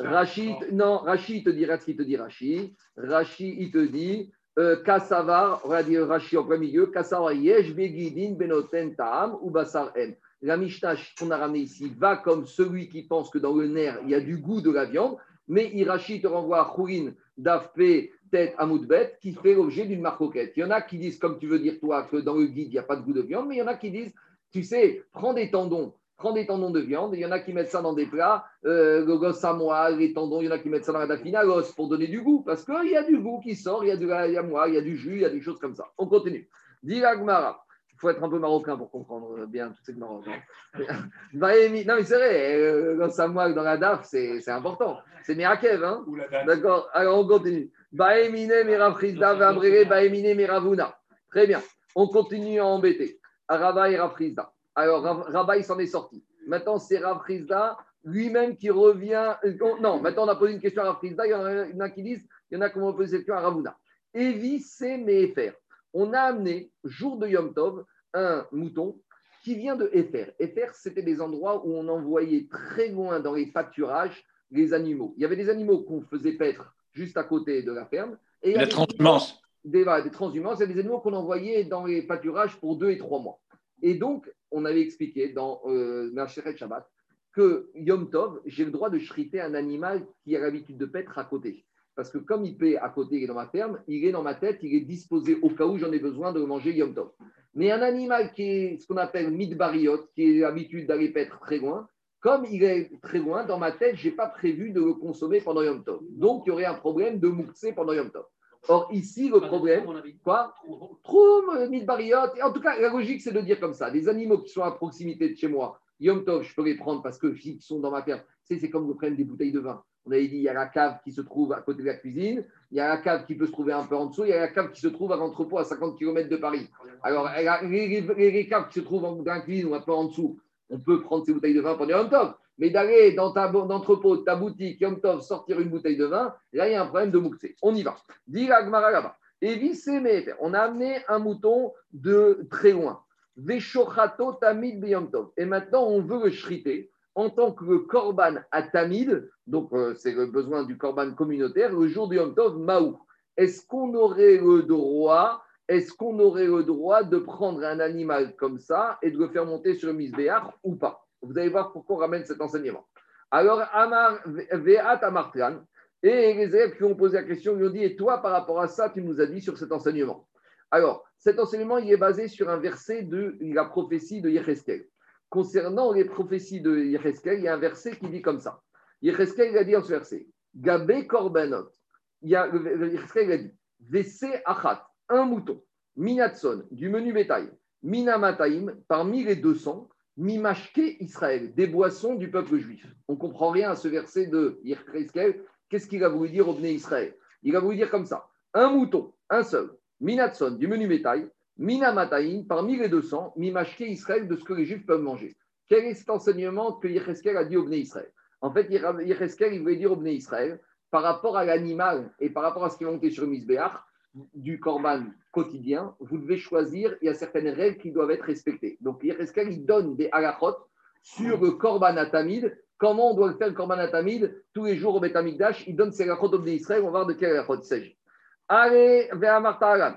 Rachid- 0.00 0.70
non, 0.72 0.98
Rachid 0.98 1.44
te 1.44 1.50
dira 1.50 1.78
ce 1.78 1.84
qu'il 1.84 1.96
te 1.96 2.02
dit, 2.02 2.16
Rachid. 2.16 2.72
Rachid, 2.96 3.54
il 3.58 3.70
te 3.70 3.78
dit, 3.86 4.32
euh, 4.58 4.76
Kassavar, 4.82 5.60
on 5.64 5.68
va 5.68 5.82
dire 5.82 6.06
Rachid 6.06 6.38
en 6.38 6.44
plein 6.44 6.58
milieu, 6.58 6.86
Kassavar 6.86 7.32
yesh 7.32 7.74
begidin 7.74 8.34
benoten 8.34 8.94
ta'am 8.94 9.36
ou 9.42 9.50
basar 9.50 9.92
em. 9.96 10.14
La 10.42 10.56
Mishnah 10.56 10.94
qu'on 11.18 11.30
a 11.30 11.36
ramené 11.38 11.60
ici 11.60 11.92
va 11.98 12.16
comme 12.16 12.46
celui 12.46 12.88
qui 12.88 13.02
pense 13.02 13.30
que 13.30 13.38
dans 13.38 13.54
le 13.54 13.66
nerf, 13.66 13.98
il 14.04 14.10
y 14.10 14.14
a 14.14 14.20
du 14.20 14.36
goût 14.36 14.60
de 14.60 14.70
la 14.70 14.84
viande, 14.84 15.16
mais 15.48 15.70
il 15.74 15.88
Rachid 15.88 16.22
te 16.22 16.26
renvoie 16.26 16.60
à 16.60 16.72
Khourin, 16.74 17.12
Dafpe, 17.36 18.10
tête 18.30 18.54
Amoudbet, 18.58 19.16
qui 19.20 19.32
fait 19.32 19.54
l'objet 19.54 19.84
d'une 19.86 20.00
marcoquette. 20.00 20.52
Il 20.56 20.60
y 20.60 20.64
en 20.64 20.70
a 20.70 20.80
qui 20.82 20.98
disent, 20.98 21.18
comme 21.18 21.38
tu 21.38 21.46
veux 21.46 21.58
dire 21.58 21.78
toi, 21.80 22.04
que 22.04 22.16
dans 22.16 22.34
le 22.34 22.46
guide, 22.46 22.68
il 22.68 22.72
n'y 22.72 22.78
a 22.78 22.82
pas 22.82 22.96
de 22.96 23.02
goût 23.02 23.12
de 23.12 23.22
viande, 23.22 23.46
mais 23.48 23.56
il 23.56 23.58
y 23.58 23.62
en 23.62 23.66
a 23.66 23.74
qui 23.74 23.90
disent, 23.90 24.12
tu 24.52 24.62
sais, 24.62 25.04
prends 25.12 25.32
des 25.34 25.50
tendons, 25.50 25.94
prends 26.16 26.32
des 26.32 26.46
tendons 26.46 26.70
de 26.70 26.80
viande, 26.80 27.12
il 27.14 27.20
y 27.20 27.26
en 27.26 27.30
a 27.32 27.38
qui 27.40 27.52
mettent 27.52 27.68
ça 27.70 27.82
dans 27.82 27.92
des 27.92 28.06
plats, 28.06 28.44
euh, 28.64 29.04
le 29.04 29.16
gosse 29.18 29.44
à 29.44 29.52
moelle, 29.52 29.98
les 29.98 30.12
tendons, 30.12 30.40
il 30.40 30.46
y 30.46 30.48
en 30.48 30.52
a 30.52 30.58
qui 30.58 30.68
mettent 30.68 30.84
ça 30.84 30.92
dans 30.92 30.98
la 30.98 31.06
dafina 31.06 31.42
l'os 31.44 31.72
pour 31.72 31.88
donner 31.88 32.06
du 32.06 32.20
goût, 32.22 32.42
parce 32.42 32.64
qu'il 32.64 32.90
y 32.90 32.96
a 32.96 33.02
du 33.04 33.18
goût 33.18 33.40
qui 33.40 33.54
sort, 33.54 33.84
il 33.84 33.88
y 33.88 33.90
a 33.90 33.96
de 33.96 34.06
la 34.06 34.26
il 34.28 34.34
y 34.34 34.38
a 34.38 34.42
moelle, 34.42 34.70
il 34.70 34.74
y 34.74 34.78
a 34.78 34.82
du 34.82 34.96
jus, 34.96 35.14
il 35.16 35.20
y 35.22 35.24
a 35.24 35.30
des 35.30 35.40
choses 35.40 35.58
comme 35.58 35.74
ça. 35.74 35.86
On 35.98 36.06
continue. 36.06 36.48
Dis 36.82 37.04
Agmara. 37.04 37.62
Il 37.92 37.98
faut 37.98 38.10
être 38.10 38.22
un 38.22 38.28
peu 38.28 38.38
marocain 38.38 38.76
pour 38.76 38.90
comprendre 38.90 39.46
bien 39.46 39.70
tout 39.70 39.82
cette 39.82 39.96
Maroc. 39.96 40.24
hein. 40.28 40.82
Bahémi- 41.34 41.86
non, 41.86 41.94
mais 41.96 42.02
c'est 42.04 42.16
vrai, 42.16 42.60
euh, 42.60 42.92
le 42.92 42.96
gosse 42.98 43.18
à 43.18 43.26
dans 43.26 43.62
la 43.62 43.78
daf, 43.78 44.04
c'est 44.04 44.48
important. 44.50 44.98
C'est 45.24 45.34
Mirakev, 45.34 45.82
hein. 45.82 46.04
D'accord, 46.46 46.90
alors 46.92 47.18
on 47.20 47.26
continue. 47.26 47.70
Très 51.30 51.46
bien, 51.46 51.62
on 51.94 52.08
continue 52.08 52.58
à 52.60 52.66
embêter. 52.66 53.20
Araba 53.48 53.90
et 53.90 53.96
Rafrizda. 53.96 54.52
Alors, 54.74 55.02
Rabba, 55.02 55.56
il 55.56 55.64
s'en 55.64 55.78
est 55.78 55.86
sorti. 55.86 56.24
Maintenant, 56.46 56.78
c'est 56.78 56.98
Rafrizda 56.98 57.76
lui-même 58.04 58.56
qui 58.56 58.70
revient. 58.70 59.34
euh, 59.44 59.56
on- 59.60 59.80
Non, 59.80 60.00
maintenant, 60.00 60.24
on 60.26 60.28
a 60.28 60.36
posé 60.36 60.52
une 60.54 60.60
question 60.60 60.82
à 60.82 60.92
Rafrizda. 60.92 61.26
Il 61.26 61.30
y 61.30 61.34
en 61.34 61.80
a, 61.80 61.90
qui 61.90 62.02
disent 62.02 62.26
il 62.50 62.54
y 62.54 62.58
en 62.58 62.60
a 62.60 62.70
qui 62.70 62.78
vont 62.78 62.92
poser 62.92 63.10
cette 63.10 63.20
question 63.20 63.34
à 63.34 63.40
Ravuna. 63.40 63.76
Evi, 64.14 64.60
c'est 64.60 64.98
Mefer. 64.98 65.52
On 65.92 66.12
a 66.12 66.20
amené, 66.20 66.70
jour 66.84 67.16
de 67.18 67.26
Yom 67.26 67.52
Tov, 67.54 67.84
un 68.14 68.46
mouton 68.52 69.00
qui 69.42 69.54
vient 69.56 69.76
de 69.76 69.90
Efer. 69.92 70.32
Efer, 70.38 70.68
c'était 70.74 71.02
des 71.02 71.20
endroits 71.20 71.66
où 71.66 71.74
on 71.74 71.88
envoyait 71.88 72.46
très 72.50 72.88
loin 72.88 73.18
dans 73.20 73.34
les 73.34 73.46
pâturages 73.46 74.24
les 74.50 74.72
animaux. 74.74 75.14
Il 75.16 75.22
y 75.22 75.24
avait 75.24 75.36
des 75.36 75.50
animaux 75.50 75.82
qu'on 75.82 76.02
faisait 76.02 76.32
paître 76.36 76.75
juste 76.96 77.16
à 77.16 77.24
côté 77.24 77.62
de 77.62 77.72
la 77.72 77.86
ferme. 77.86 78.16
Et 78.42 78.54
La 78.54 78.62
avait 78.62 78.66
des 78.66 79.84
des, 79.84 80.10
transhumances, 80.10 80.58
c'est 80.58 80.66
des 80.66 80.78
animaux 80.78 81.00
qu'on 81.00 81.12
envoyait 81.12 81.64
dans 81.64 81.84
les 81.84 82.02
pâturages 82.02 82.56
pour 82.56 82.76
deux 82.76 82.90
et 82.90 82.98
trois 82.98 83.20
mois. 83.20 83.40
Et 83.82 83.94
donc, 83.94 84.30
on 84.50 84.64
avait 84.64 84.80
expliqué 84.80 85.32
dans 85.32 85.60
euh, 85.66 86.26
Shabbat 86.26 86.88
que 87.32 87.68
Yom 87.74 88.08
Tov, 88.08 88.40
j'ai 88.46 88.64
le 88.64 88.70
droit 88.70 88.88
de 88.88 88.98
shriter 88.98 89.40
un 89.40 89.54
animal 89.54 90.06
qui 90.24 90.34
a 90.36 90.40
l'habitude 90.40 90.78
de 90.78 90.86
paître 90.86 91.18
à 91.18 91.24
côté. 91.24 91.66
Parce 91.94 92.10
que 92.10 92.18
comme 92.18 92.44
il 92.44 92.56
paie 92.56 92.76
à 92.78 92.88
côté, 92.88 93.16
il 93.16 93.24
est 93.24 93.26
dans 93.26 93.34
ma 93.34 93.48
ferme, 93.48 93.78
il 93.88 94.04
est 94.04 94.12
dans 94.12 94.22
ma 94.22 94.34
tête, 94.34 94.58
il 94.62 94.74
est 94.74 94.80
disposé 94.80 95.36
au 95.42 95.50
cas 95.50 95.66
où 95.66 95.76
j'en 95.78 95.92
ai 95.92 95.98
besoin 95.98 96.32
de 96.32 96.40
manger 96.40 96.72
Yom 96.72 96.94
Tov. 96.94 97.10
Mais 97.54 97.70
un 97.70 97.82
animal 97.82 98.32
qui 98.32 98.42
est 98.42 98.80
ce 98.80 98.86
qu'on 98.86 98.96
appelle 98.96 99.30
midbariot, 99.30 100.08
qui 100.14 100.42
a 100.42 100.48
l'habitude 100.48 100.86
d'aller 100.86 101.10
paître 101.10 101.38
très 101.40 101.58
loin, 101.58 101.88
comme 102.20 102.44
il 102.50 102.62
est 102.64 102.90
très 103.02 103.18
loin, 103.18 103.44
dans 103.44 103.58
ma 103.58 103.72
tête, 103.72 103.96
je 103.96 104.08
n'ai 104.08 104.14
pas 104.14 104.26
prévu 104.28 104.70
de 104.70 104.80
le 104.80 104.94
consommer 104.94 105.40
pendant 105.40 105.62
Yom 105.62 105.84
Tov. 105.84 106.00
Donc, 106.10 106.42
il 106.46 106.48
y 106.48 106.52
aurait 106.52 106.64
un 106.64 106.74
problème 106.74 107.18
de 107.18 107.28
mouktsé 107.28 107.72
pendant 107.72 107.92
Yom 107.92 108.10
Tov. 108.10 108.24
Or, 108.68 108.88
ici, 108.92 109.28
le 109.28 109.38
problème, 109.40 109.84
quoi 110.24 110.54
Troum, 111.04 111.68
Midbariot. 111.68 112.16
En 112.42 112.52
tout 112.52 112.60
cas, 112.60 112.78
la 112.80 112.88
logique, 112.88 113.20
c'est 113.20 113.32
de 113.32 113.40
dire 113.40 113.60
comme 113.60 113.74
ça 113.74 113.90
des 113.90 114.08
animaux 114.08 114.38
qui 114.38 114.48
sont 114.50 114.62
à 114.62 114.72
proximité 114.72 115.28
de 115.28 115.36
chez 115.36 115.46
moi, 115.48 115.78
Yom 116.00 116.24
Tov, 116.24 116.42
je 116.42 116.54
peux 116.54 116.64
les 116.64 116.74
prendre 116.76 117.02
parce 117.02 117.18
que 117.18 117.34
s'ils 117.36 117.60
sont 117.62 117.78
dans 117.80 117.90
ma 117.90 118.02
ferme, 118.02 118.20
sais, 118.44 118.58
c'est 118.58 118.70
comme 118.70 118.84
vous 118.86 118.94
prennent 118.94 119.16
des 119.16 119.24
bouteilles 119.24 119.52
de 119.52 119.60
vin. 119.60 119.82
On 120.04 120.10
avait 120.12 120.28
dit, 120.28 120.36
il 120.36 120.42
y 120.42 120.48
a 120.48 120.52
la 120.52 120.66
cave 120.66 120.98
qui 121.02 121.10
se 121.12 121.20
trouve 121.20 121.52
à 121.52 121.60
côté 121.62 121.82
de 121.82 121.86
la 121.86 121.94
cuisine, 121.94 122.44
il 122.70 122.76
y 122.76 122.80
a 122.80 122.88
la 122.88 122.98
cave 122.98 123.24
qui 123.26 123.34
peut 123.34 123.46
se 123.46 123.50
trouver 123.52 123.72
un 123.72 123.84
peu 123.84 123.96
en 123.96 124.06
dessous, 124.06 124.24
il 124.24 124.30
y 124.30 124.32
a 124.32 124.38
la 124.40 124.48
cave 124.48 124.70
qui 124.70 124.80
se 124.80 124.86
trouve 124.88 125.10
à 125.12 125.16
l'entrepôt 125.16 125.58
à 125.58 125.64
50 125.64 125.96
km 125.98 126.28
de 126.28 126.36
Paris. 126.36 126.68
Alors, 127.02 127.28
les, 127.64 127.88
les- 128.00 128.30
les 128.30 128.46
caves 128.46 128.68
qui 128.68 128.74
se 128.80 128.84
trouvent 128.84 129.04
en- 129.04 129.16
dans 129.16 129.32
la 129.32 129.40
cuisine 129.40 129.66
ou 129.66 129.74
un 129.74 129.80
peu 129.80 129.92
en 129.92 130.04
dessous, 130.04 130.38
on 130.70 130.78
peut 130.78 131.00
prendre 131.00 131.24
ces 131.24 131.32
bouteilles 131.32 131.54
de 131.54 131.60
vin 131.60 131.74
pendant 131.74 131.98
Yom 131.98 132.10
Tov. 132.10 132.34
Mais 132.58 132.70
d'aller 132.70 133.12
dans 133.12 133.32
ta 133.32 133.50
entrepôt, 133.54 134.16
ta 134.18 134.34
boutique, 134.34 134.80
Yom 134.80 135.00
Tov, 135.00 135.20
sortir 135.20 135.60
une 135.60 135.68
bouteille 135.68 135.96
de 135.96 136.06
vin, 136.06 136.34
là, 136.52 136.68
il 136.68 136.72
y 136.72 136.74
a 136.74 136.82
un 136.82 136.86
problème 136.86 137.10
de 137.10 137.18
mouktsé. 137.18 137.54
On 137.62 137.74
y 137.74 137.82
va. 137.82 137.96
Dis 138.26 138.46
là-bas. 138.46 139.16
Et 139.42 139.72
on 140.40 140.54
a 140.54 140.60
amené 140.60 140.98
un 141.08 141.18
mouton 141.18 141.72
de 141.92 142.46
très 142.50 142.72
loin. 142.72 143.02
Veshochato 143.36 144.32
tamid 144.40 144.80
beyom 144.80 145.10
tov. 145.10 145.30
Et 145.36 145.44
maintenant, 145.44 145.84
on 145.84 146.00
veut 146.00 146.24
le 146.24 146.30
shriter 146.30 146.90
en 147.14 147.28
tant 147.30 147.52
que 147.52 147.64
le 147.64 147.80
korban 147.80 148.36
à 148.50 148.62
tamid, 148.62 149.28
donc 149.46 149.72
euh, 149.72 149.94
c'est 149.94 150.12
le 150.12 150.26
besoin 150.26 150.64
du 150.64 150.76
korban 150.78 151.12
communautaire, 151.12 151.72
le 151.72 151.86
jour 151.88 152.08
du 152.08 152.16
yom 152.16 152.34
tov, 152.34 152.58
maou. 152.58 152.98
Est-ce 153.36 153.66
qu'on 153.66 153.92
aurait 153.94 154.38
le 154.38 154.62
droit, 154.62 155.42
est-ce 155.68 155.92
qu'on 155.92 156.18
aurait 156.20 156.46
le 156.46 156.62
droit 156.62 157.02
de 157.02 157.18
prendre 157.18 157.64
un 157.64 157.80
animal 157.80 158.36
comme 158.36 158.58
ça 158.58 158.98
et 159.02 159.10
de 159.10 159.18
le 159.18 159.28
faire 159.28 159.44
monter 159.44 159.74
sur 159.74 159.88
le 159.88 159.94
misbéach 159.94 160.44
ou 160.62 160.76
pas? 160.76 161.06
Vous 161.22 161.36
allez 161.36 161.48
voir 161.48 161.72
pourquoi 161.72 161.96
on 161.96 161.98
ramène 161.98 162.24
cet 162.24 162.40
enseignement. 162.40 162.86
Alors, 163.30 163.62
Amar 163.72 164.20
Ve'at 164.26 165.04
Amartran, 165.04 165.58
et 166.02 166.34
les 166.34 166.54
élèves 166.54 166.76
qui 166.76 166.84
ont 166.84 166.94
posé 166.94 167.16
la 167.16 167.24
question 167.24 167.56
lui 167.56 167.66
ont 167.66 167.70
dit 167.70 167.82
Et 167.82 167.96
toi, 167.96 168.22
par 168.22 168.30
rapport 168.30 168.60
à 168.60 168.68
ça, 168.68 168.90
tu 168.90 169.02
nous 169.02 169.20
as 169.20 169.26
dit 169.26 169.40
sur 169.40 169.58
cet 169.58 169.72
enseignement 169.72 170.28
Alors, 170.70 171.04
cet 171.18 171.40
enseignement, 171.40 171.78
il 171.78 171.90
est 171.90 171.96
basé 171.96 172.28
sur 172.28 172.48
un 172.48 172.58
verset 172.58 173.02
de 173.02 173.36
la 173.40 173.64
prophétie 173.64 174.20
de 174.20 174.30
Yecheskel. 174.30 174.86
Concernant 175.28 175.92
les 175.92 176.04
prophéties 176.04 176.60
de 176.60 176.78
Yecheskel, 176.78 177.38
il 177.38 177.44
y 177.44 177.48
a 177.48 177.54
un 177.54 177.58
verset 177.58 177.96
qui 177.96 178.08
dit 178.08 178.22
comme 178.22 178.38
ça 178.38 178.62
Yecheskel, 179.02 179.50
il 179.50 179.58
a 179.58 179.64
dit 179.64 179.74
en 179.74 179.82
ce 179.82 179.88
verset 179.88 180.28
Gabé 180.54 181.06
Korbanot. 181.08 181.68
Il 182.22 182.36
a, 182.36 182.42
a 182.44 183.36
dit 183.36 183.54
Vese 183.80 184.26
Achat, 184.44 184.86
un 185.08 185.24
mouton, 185.24 185.62
Minatson, 185.96 186.64
du 186.70 186.88
menu 186.88 187.12
bétail, 187.12 187.48
Minamataim, 187.82 188.74
parmi 188.88 189.24
les 189.24 189.36
200, 189.36 189.88
Mimashke 190.16 190.96
Israël, 191.00 191.54
des 191.54 191.66
boissons 191.66 192.14
du 192.14 192.30
peuple 192.30 192.56
juif. 192.56 192.86
On 193.06 193.12
ne 193.12 193.18
comprend 193.18 193.50
rien 193.50 193.70
à 193.70 193.76
ce 193.76 193.88
verset 193.88 194.26
de 194.26 194.58
Yecheskel. 194.64 195.42
Qu'est-ce 195.68 195.86
qu'il 195.86 196.02
a 196.04 196.08
voulu 196.08 196.30
dire 196.30 196.48
au 196.48 196.58
Israël? 196.58 197.14
Il 197.42 197.54
a 197.54 197.60
voulu 197.60 197.76
dire 197.76 197.90
comme 197.90 198.06
ça 198.06 198.28
un 198.54 198.70
mouton, 198.70 199.12
un 199.28 199.42
seul, 199.42 199.70
Minatson, 200.00 200.52
du 200.52 200.66
menu 200.66 200.88
bétail, 200.88 201.28
Minamataim, 201.58 202.44
parmi 202.48 202.76
les 202.76 202.88
200, 202.88 203.34
Mimashke 203.36 203.80
Israël, 203.80 204.26
de 204.26 204.36
ce 204.36 204.44
que 204.44 204.54
les 204.54 204.64
juifs 204.64 204.86
peuvent 204.86 205.02
manger. 205.02 205.36
Quel 205.68 205.84
est 205.84 205.94
cet 205.94 206.10
enseignement 206.10 206.72
que 206.72 206.88
Yecheskel 206.88 207.36
a 207.36 207.44
dit 207.44 207.56
au 207.56 207.68
Israël? 207.68 208.10
En 208.40 208.50
fait, 208.50 208.70
Yecheskel, 208.70 209.54
il 209.54 209.60
voulait 209.60 209.76
dire 209.76 209.92
au 209.92 210.02
Israël, 210.04 210.60
par 210.90 211.02
rapport 211.02 211.36
à 211.36 211.44
l'animal 211.44 212.10
et 212.20 212.30
par 212.30 212.42
rapport 212.42 212.64
à 212.64 212.70
ce 212.70 212.78
qui 212.78 212.84
est 212.84 212.86
monté 212.86 213.10
sur 213.10 213.26
Misbéach, 213.26 213.82
du 214.34 214.58
korban 214.58 215.04
quotidien, 215.32 215.94
vous 216.00 216.18
devez 216.18 216.38
choisir, 216.38 216.96
il 217.02 217.06
y 217.06 217.08
a 217.08 217.14
certaines 217.14 217.48
règles 217.48 217.78
qui 217.78 217.90
doivent 217.90 218.10
être 218.10 218.24
respectées. 218.24 218.78
Donc, 218.80 219.02
Yereskel, 219.02 219.52
il 219.52 219.66
donne 219.66 219.96
des 219.96 220.08
halachot 220.12 220.56
sur 221.02 221.40
le 221.40 221.52
korban 221.52 221.96
atamid, 221.96 222.56
comment 222.78 223.12
on 223.12 223.14
doit 223.14 223.34
faire 223.34 223.48
le 223.48 223.54
korban 223.54 223.78
atamid? 223.78 224.42
Tous 224.52 224.64
les 224.64 224.76
jours 224.76 224.94
au 224.96 225.00
Beth 225.00 225.16
Amikdash. 225.16 225.66
Il 225.66 225.76
donne 225.76 225.92
ses 225.92 226.04
halachot 226.04 226.28
au 226.28 226.44
Israël, 226.46 226.82
on 226.82 226.86
va 226.86 226.90
voir 226.90 227.06
de 227.06 227.12
quel 227.12 227.30
halachot 227.30 227.56
il 227.56 227.64
s'agit. 227.64 227.96
Allez, 228.48 229.08
vers 229.12 229.36
Amartaran. 229.36 229.96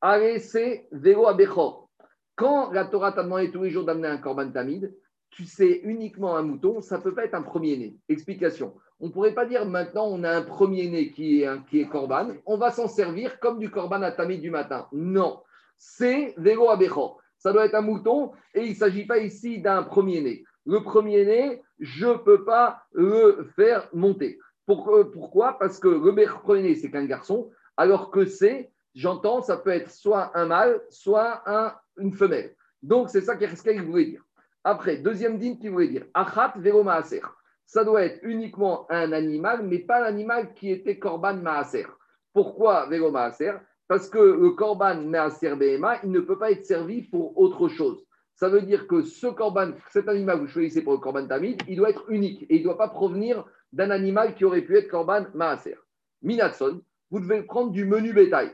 Allez, 0.00 0.38
c'est 0.38 0.88
vélo 0.92 1.26
à 1.26 1.34
Bechor. 1.34 1.88
Quand 2.34 2.70
la 2.72 2.86
Torah 2.86 3.12
t'a 3.12 3.22
demandé 3.22 3.50
tous 3.50 3.62
les 3.62 3.70
jours 3.70 3.84
d'amener 3.84 4.08
un 4.08 4.16
korban 4.16 4.50
tamid, 4.50 4.94
tu 5.30 5.44
sais 5.44 5.80
uniquement 5.84 6.36
un 6.36 6.42
mouton, 6.42 6.80
ça 6.80 6.98
ne 6.98 7.02
peut 7.02 7.14
pas 7.14 7.24
être 7.24 7.34
un 7.34 7.42
premier-né. 7.42 7.96
Explication. 8.08 8.74
On 8.98 9.06
ne 9.06 9.12
pourrait 9.12 9.34
pas 9.34 9.46
dire 9.46 9.64
maintenant 9.64 10.06
on 10.08 10.22
a 10.24 10.30
un 10.30 10.42
premier-né 10.42 11.12
qui 11.12 11.42
est, 11.42 11.46
un, 11.46 11.58
qui 11.58 11.80
est 11.80 11.88
korban, 11.88 12.28
on 12.46 12.58
va 12.58 12.70
s'en 12.70 12.88
servir 12.88 13.40
comme 13.40 13.58
du 13.58 13.70
korban 13.70 14.02
à 14.02 14.12
tamid 14.12 14.40
du 14.40 14.50
matin. 14.50 14.86
Non, 14.92 15.40
c'est 15.78 16.34
vélo 16.36 16.68
à 16.68 16.76
Bechor. 16.76 17.18
Ça 17.38 17.52
doit 17.52 17.64
être 17.64 17.74
un 17.74 17.80
mouton 17.80 18.32
et 18.54 18.64
il 18.64 18.70
ne 18.70 18.74
s'agit 18.74 19.06
pas 19.06 19.18
ici 19.18 19.60
d'un 19.60 19.82
premier-né. 19.82 20.44
Le 20.66 20.82
premier-né, 20.82 21.62
je 21.78 22.06
ne 22.06 22.14
peux 22.14 22.44
pas 22.44 22.82
le 22.92 23.48
faire 23.56 23.88
monter. 23.94 24.38
Pour- 24.66 24.92
pourquoi? 25.12 25.58
Parce 25.58 25.78
que 25.78 25.88
le 25.88 26.38
premier-né, 26.42 26.74
c'est 26.74 26.90
qu'un 26.90 27.06
garçon, 27.06 27.50
alors 27.78 28.10
que 28.10 28.26
c'est, 28.26 28.70
j'entends, 28.94 29.40
ça 29.40 29.56
peut 29.56 29.70
être 29.70 29.90
soit 29.90 30.36
un 30.36 30.46
mâle, 30.46 30.82
soit 30.90 31.42
un- 31.46 31.74
une 31.96 32.12
femelle. 32.12 32.54
Donc, 32.82 33.08
c'est 33.08 33.22
ça 33.22 33.36
qu'il 33.36 33.82
voulait 33.82 34.04
dire. 34.04 34.22
Après, 34.64 34.98
deuxième 34.98 35.38
dîme 35.38 35.58
qu'il 35.58 35.70
voulait 35.70 35.88
dire, 35.88 36.04
Achat 36.12 36.52
vero 36.56 36.82
maaser. 36.82 37.22
Ça 37.64 37.84
doit 37.84 38.04
être 38.04 38.20
uniquement 38.22 38.86
un 38.90 39.12
animal, 39.12 39.66
mais 39.66 39.78
pas 39.78 40.00
l'animal 40.00 40.52
qui 40.54 40.70
était 40.70 40.98
korban 40.98 41.34
maaser. 41.34 41.86
Pourquoi 42.32 42.86
vero 42.86 43.10
maaser? 43.10 43.52
Parce 43.88 44.10
que 44.10 44.18
le 44.18 44.50
korban 44.50 45.02
maaser 45.02 45.56
behema, 45.56 45.98
il 46.04 46.10
ne 46.10 46.20
peut 46.20 46.38
pas 46.38 46.50
être 46.50 46.66
servi 46.66 47.02
pour 47.02 47.38
autre 47.38 47.68
chose. 47.68 48.04
Ça 48.34 48.48
veut 48.48 48.62
dire 48.62 48.86
que 48.86 49.02
ce 49.02 49.26
korban, 49.28 49.72
cet 49.90 50.08
animal 50.08 50.36
que 50.36 50.40
vous 50.42 50.48
choisissez 50.48 50.82
pour 50.82 50.92
le 50.92 50.98
korban 50.98 51.26
tamid, 51.26 51.62
il 51.68 51.76
doit 51.76 51.90
être 51.90 52.10
unique 52.10 52.42
et 52.44 52.56
il 52.56 52.58
ne 52.58 52.64
doit 52.64 52.78
pas 52.78 52.88
provenir 52.88 53.44
d'un 53.72 53.90
animal 53.90 54.34
qui 54.34 54.44
aurait 54.44 54.62
pu 54.62 54.76
être 54.76 54.88
korban 54.88 55.26
maaser. 55.34 55.76
Minatson, 56.22 56.82
vous 57.10 57.20
devez 57.20 57.42
prendre 57.42 57.70
du 57.70 57.84
menu 57.84 58.12
bétail. 58.12 58.52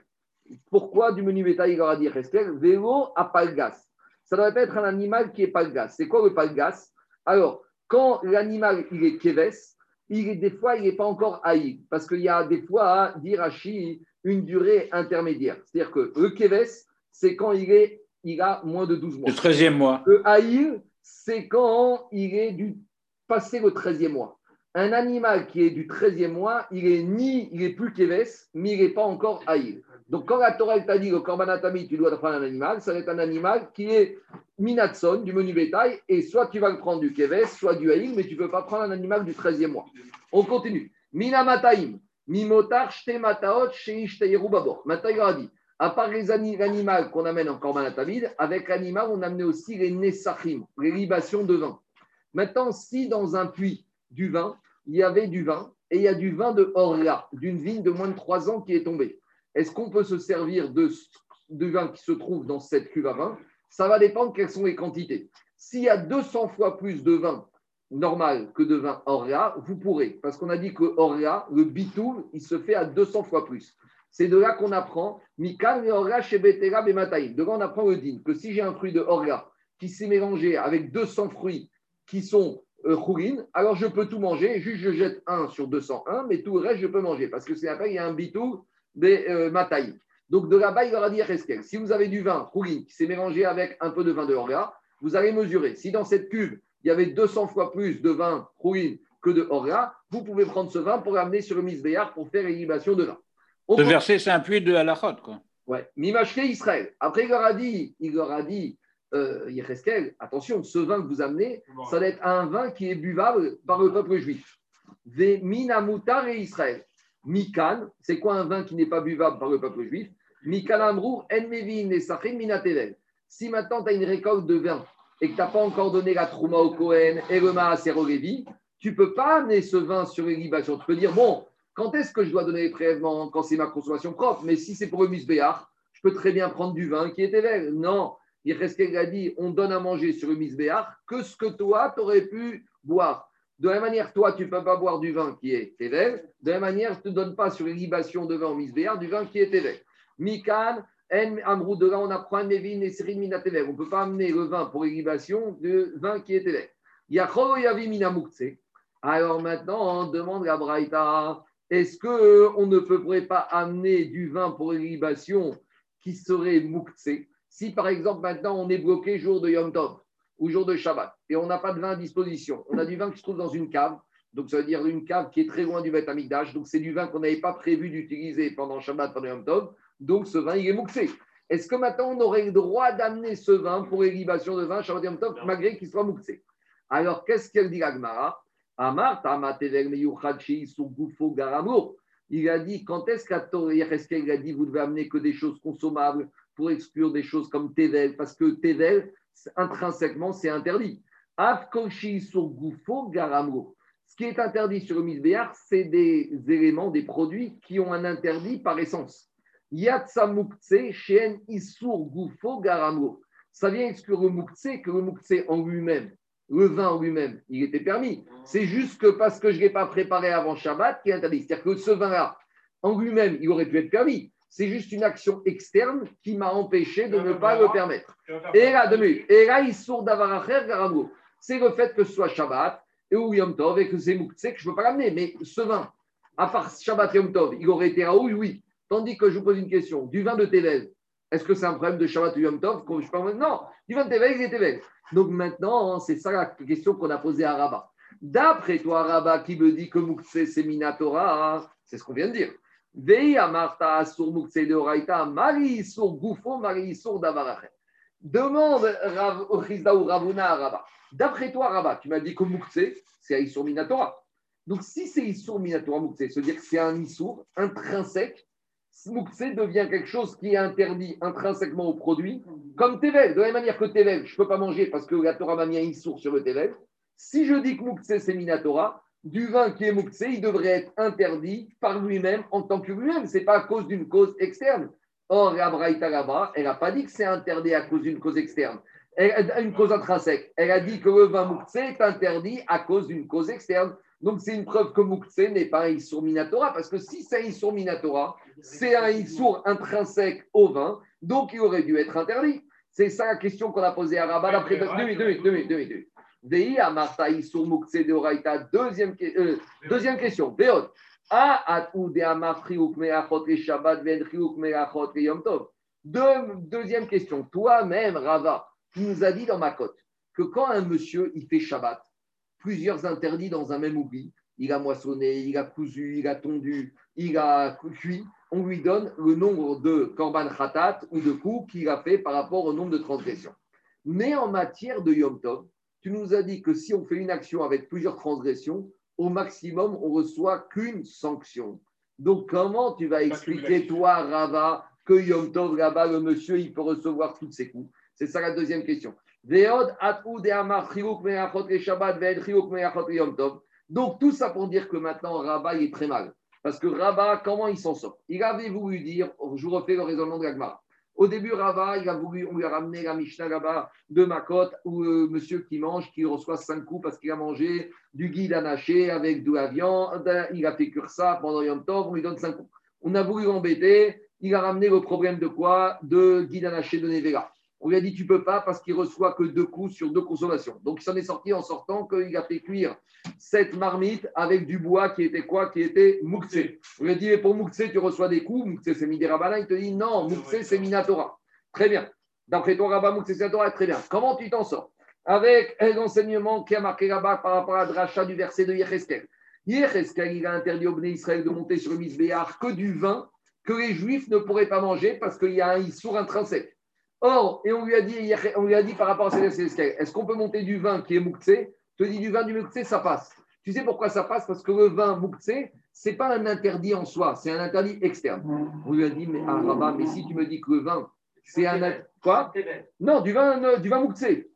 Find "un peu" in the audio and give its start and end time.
93.80-94.03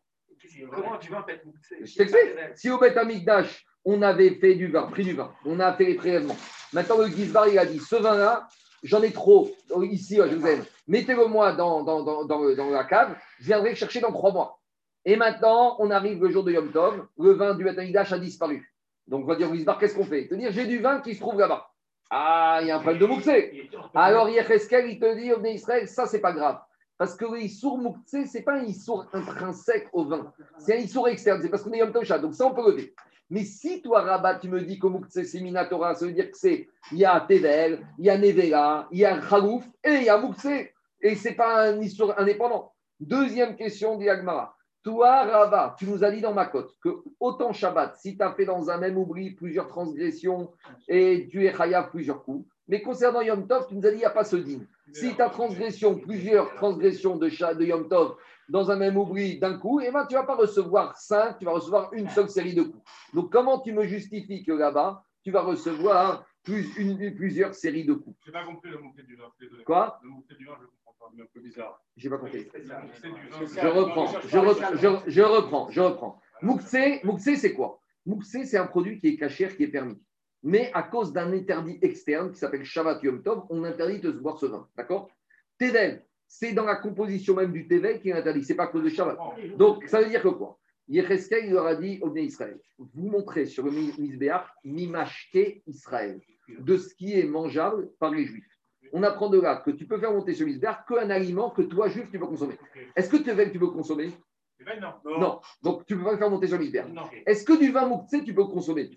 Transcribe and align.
Comment 0.72 0.98
tu 0.98 1.10
vas 1.10 1.24
être 1.28 1.44
Je 1.82 1.94
t'explique. 1.94 2.22
Si 2.56 2.70
au 2.70 2.78
Beth 2.78 2.96
Amikdash, 2.96 3.64
on 3.84 4.02
avait 4.02 4.34
fait 4.34 4.54
du 4.54 4.68
vin, 4.68 4.82
pris 4.88 5.04
du 5.04 5.14
vin, 5.14 5.32
on 5.44 5.58
a 5.60 5.72
fait 5.72 5.84
les 5.84 5.94
prélèvements. 5.94 6.36
Maintenant, 6.72 6.98
le 6.98 7.06
Gizbar, 7.06 7.48
il 7.48 7.58
a 7.58 7.66
dit 7.66 7.78
ce 7.78 7.96
vin-là, 7.96 8.46
j'en 8.82 9.02
ai 9.02 9.12
trop 9.12 9.50
euh, 9.76 9.86
ici 9.86 10.20
à 10.20 10.28
Jérusalem. 10.28 10.64
Mettez-le 10.88 11.26
moi 11.26 11.52
dans, 11.52 11.82
dans, 11.82 12.02
dans, 12.02 12.24
dans, 12.24 12.70
la 12.70 12.84
cave, 12.84 13.16
je 13.38 13.46
viendrai 13.46 13.70
le 13.70 13.76
chercher 13.76 14.00
dans 14.00 14.12
trois 14.12 14.32
mois. 14.32 14.60
Et 15.04 15.16
maintenant, 15.16 15.76
on 15.78 15.90
arrive 15.90 16.22
le 16.22 16.30
jour 16.30 16.44
de 16.44 16.52
Yom 16.52 16.70
Tov, 16.72 17.06
le 17.18 17.32
vin 17.32 17.54
du 17.54 17.64
Beth 17.64 17.78
Amikdash 17.78 18.12
a 18.12 18.18
disparu. 18.18 18.70
Donc, 19.06 19.24
on 19.24 19.26
va 19.26 19.36
dire 19.36 19.50
au 19.50 19.54
Gizbar, 19.54 19.78
qu'est-ce 19.78 19.94
qu'on 19.94 20.04
fait? 20.04 20.28
Te 20.28 20.34
dire, 20.34 20.52
j'ai 20.52 20.66
du 20.66 20.78
vin 20.78 21.00
qui 21.00 21.14
se 21.14 21.20
trouve 21.20 21.38
là-bas. 21.38 21.70
Ah, 22.10 22.58
il 22.60 22.68
y 22.68 22.70
a 22.70 22.76
un 22.76 22.80
problème 22.80 23.00
de 23.00 23.06
Mouxé. 23.06 23.70
Alors, 23.94 24.28
Yecheskel, 24.28 24.90
il 24.90 24.98
te 24.98 25.14
dit, 25.16 25.30
Bnei 25.30 25.54
Israël, 25.54 25.88
ça, 25.88 26.06
c'est 26.06 26.20
pas 26.20 26.32
grave. 26.32 26.60
Parce 26.98 27.16
que 27.16 27.24
le 27.24 27.40
Issour 27.40 27.78
Mouktsé, 27.78 28.26
ce 28.26 28.38
n'est 28.38 28.44
pas 28.44 28.54
un 28.54 28.64
Issour 28.64 29.06
intrinsèque 29.12 29.88
au 29.92 30.04
vin. 30.04 30.32
C'est 30.58 30.76
un 30.76 30.80
Issour 30.80 31.08
externe. 31.08 31.40
C'est 31.40 31.48
parce 31.48 31.62
qu'on 31.62 31.72
est 31.72 31.78
Yom 31.78 31.92
Tov 31.92 32.04
Shad. 32.04 32.20
Donc, 32.20 32.34
ça, 32.34 32.46
on 32.46 32.54
peut 32.54 32.70
lever. 32.70 32.94
Mais 33.30 33.44
si 33.44 33.80
toi, 33.80 34.02
Rabat, 34.02 34.40
tu 34.40 34.48
me 34.48 34.60
dis 34.60 34.78
que 34.78 34.88
Mouktsé, 34.88 35.24
c'est 35.24 35.40
Minatora, 35.40 35.94
ça 35.94 36.04
veut 36.04 36.12
dire 36.12 36.30
que 36.30 36.36
c'est, 36.36 36.68
il 36.90 36.98
y 36.98 37.04
a 37.04 37.20
Tevel, 37.20 37.86
il 37.98 38.06
y 38.06 38.10
a 38.10 38.18
Nevela, 38.18 38.88
il 38.90 38.98
y 38.98 39.04
a 39.04 39.18
Khalouf 39.18 39.64
et 39.84 39.94
il 39.94 40.04
y 40.04 40.08
a 40.08 40.18
Mouktsé. 40.18 40.72
Et 41.00 41.14
ce 41.14 41.28
n'est 41.28 41.34
pas 41.34 41.68
un 41.68 41.80
Issour 41.80 42.12
indépendant. 42.18 42.72
Deuxième 42.98 43.56
question 43.56 43.96
d'Iagmara. 43.96 44.56
Toi, 44.82 45.24
Rabat, 45.24 45.76
tu 45.78 45.86
nous 45.86 46.02
as 46.02 46.10
dit 46.10 46.20
dans 46.20 46.32
ma 46.32 46.46
cote 46.46 46.74
que 46.82 46.88
autant 47.20 47.52
Shabbat, 47.52 47.96
si 47.96 48.16
tu 48.16 48.22
as 48.22 48.32
fait 48.32 48.46
dans 48.46 48.70
un 48.70 48.78
même 48.78 48.96
oubli 48.96 49.30
plusieurs 49.30 49.68
transgressions 49.68 50.50
et 50.88 51.28
tu 51.30 51.46
es 51.46 51.54
chayav 51.54 51.90
plusieurs 51.90 52.24
coups, 52.24 52.46
mais 52.66 52.80
concernant 52.80 53.20
Yom 53.20 53.46
Tov, 53.46 53.66
tu 53.68 53.74
nous 53.74 53.86
as 53.86 53.90
dit 53.90 53.96
qu'il 53.96 53.98
n'y 53.98 54.04
a 54.04 54.10
pas 54.10 54.24
ce 54.24 54.36
din. 54.36 54.60
Si 54.92 55.14
ta 55.14 55.28
transgression, 55.28 55.96
plusieurs 55.96 56.54
transgressions 56.54 57.16
de, 57.16 57.28
de 57.28 57.64
Yom 57.64 57.88
Tov 57.88 58.16
dans 58.50 58.70
un 58.70 58.76
même 58.76 58.96
oubli 58.96 59.38
d'un 59.38 59.58
coup, 59.58 59.80
eh 59.80 59.90
ben, 59.90 60.04
tu 60.06 60.14
ne 60.14 60.20
vas 60.20 60.26
pas 60.26 60.34
recevoir 60.34 60.96
cinq, 60.96 61.38
tu 61.38 61.44
vas 61.44 61.52
recevoir 61.52 61.92
une 61.92 62.08
seule 62.08 62.28
série 62.28 62.54
de 62.54 62.62
coups. 62.64 62.82
Donc, 63.14 63.32
comment 63.32 63.60
tu 63.60 63.72
me 63.72 63.84
justifies 63.84 64.42
que 64.42 64.52
là-bas, 64.52 65.04
tu 65.22 65.30
vas 65.30 65.42
recevoir 65.42 66.26
plus, 66.42 66.76
une, 66.76 67.14
plusieurs 67.14 67.54
séries 67.54 67.84
de 67.84 67.94
coups? 67.94 68.16
Je 68.24 68.30
n'ai 68.30 68.32
pas 68.32 68.44
compris 68.44 68.70
le 68.70 68.78
montée 68.78 69.02
du 69.04 69.16
vin. 69.16 69.30
je. 69.38 69.62
Quoi? 69.62 70.00
Le 70.02 70.08
montée 70.10 70.34
du 70.34 70.44
vin, 70.44 70.54
je 70.58 70.64
ne 70.64 70.68
comprends 70.68 70.94
pas. 70.98 71.12
C'est 71.14 71.22
un 71.22 71.26
peu 71.32 71.40
bizarre. 71.40 71.80
J'ai 71.96 72.10
pas 72.10 72.18
compris. 72.18 72.48
Je 72.52 73.66
reprends, 73.66 74.06
je 74.26 74.38
reprends, 74.38 74.76
je, 74.76 75.10
je 75.10 75.22
reprends, 75.22 75.70
je 75.70 75.80
reprends. 75.80 76.20
Mouktsé, 76.42 77.36
c'est 77.36 77.54
quoi? 77.54 77.80
Mouktsé, 78.04 78.44
c'est 78.44 78.58
un 78.58 78.66
produit 78.66 78.98
qui 78.98 79.08
est 79.08 79.16
cachère, 79.16 79.56
qui 79.56 79.64
est 79.64 79.68
permis. 79.68 80.00
Mais 80.42 80.70
à 80.72 80.82
cause 80.82 81.12
d'un 81.12 81.32
interdit 81.32 81.78
externe 81.82 82.32
qui 82.32 82.38
s'appelle 82.38 82.64
Shabbat 82.64 83.02
Yom 83.02 83.22
Tov, 83.22 83.44
on 83.50 83.62
interdit 83.62 84.00
de 84.00 84.10
se 84.10 84.16
boire 84.16 84.38
ce 84.38 84.46
vin. 84.46 84.66
D'accord? 84.76 85.10
Tevel, 85.58 86.04
c'est 86.32 86.52
dans 86.52 86.64
la 86.64 86.76
composition 86.76 87.34
même 87.34 87.52
du 87.52 87.66
Tevel 87.66 88.00
qui 88.00 88.10
est 88.10 88.12
interdit. 88.12 88.44
C'est 88.44 88.54
pas 88.54 88.62
à 88.62 88.66
cause 88.68 88.84
de 88.84 88.88
Shabbat. 88.88 89.18
Donc, 89.56 89.84
ça 89.88 90.00
veut 90.00 90.08
dire 90.08 90.22
que 90.22 90.28
quoi? 90.28 90.58
Yecheskel, 90.88 91.46
il 91.46 91.52
leur 91.52 91.66
a 91.66 91.74
dit 91.74 91.98
au 92.02 92.14
Israël 92.16 92.58
vous 92.78 93.08
montrez 93.08 93.46
sur 93.46 93.64
le 93.64 93.72
Misbéach, 93.72 94.46
Mimashke 94.64 95.62
Israël, 95.66 96.20
de 96.48 96.76
ce 96.76 96.94
qui 96.94 97.18
est 97.18 97.24
mangeable 97.24 97.90
par 97.98 98.12
les 98.12 98.24
Juifs. 98.24 98.46
On 98.92 99.02
apprend 99.02 99.28
de 99.28 99.40
là 99.40 99.56
que 99.56 99.72
tu 99.72 99.86
peux 99.86 99.98
faire 99.98 100.12
monter 100.12 100.32
sur 100.34 100.46
Misbéach 100.46 100.86
qu'un 100.88 101.10
aliment 101.10 101.50
que 101.50 101.62
toi, 101.62 101.88
juif, 101.88 102.08
tu 102.10 102.18
peux 102.18 102.26
consommer. 102.26 102.54
Est-ce 102.96 103.10
que 103.10 103.16
Tevel, 103.16 103.50
tu 103.52 103.58
peux 103.58 103.70
consommer? 103.70 104.10
Non. 104.80 105.18
Non. 105.18 105.40
Donc, 105.62 105.84
tu 105.86 105.94
ne 105.94 105.98
peux 105.98 106.04
pas 106.04 106.12
le 106.12 106.18
faire 106.18 106.30
monter 106.30 106.46
sur 106.46 106.58
Misbéach. 106.58 106.88
Non. 106.88 107.04
Est-ce 107.26 107.44
que 107.44 107.58
du 107.58 107.72
vin 107.72 107.86
mouktsé, 107.86 108.22
tu 108.22 108.34
peux 108.34 108.44
consommer? 108.44 108.90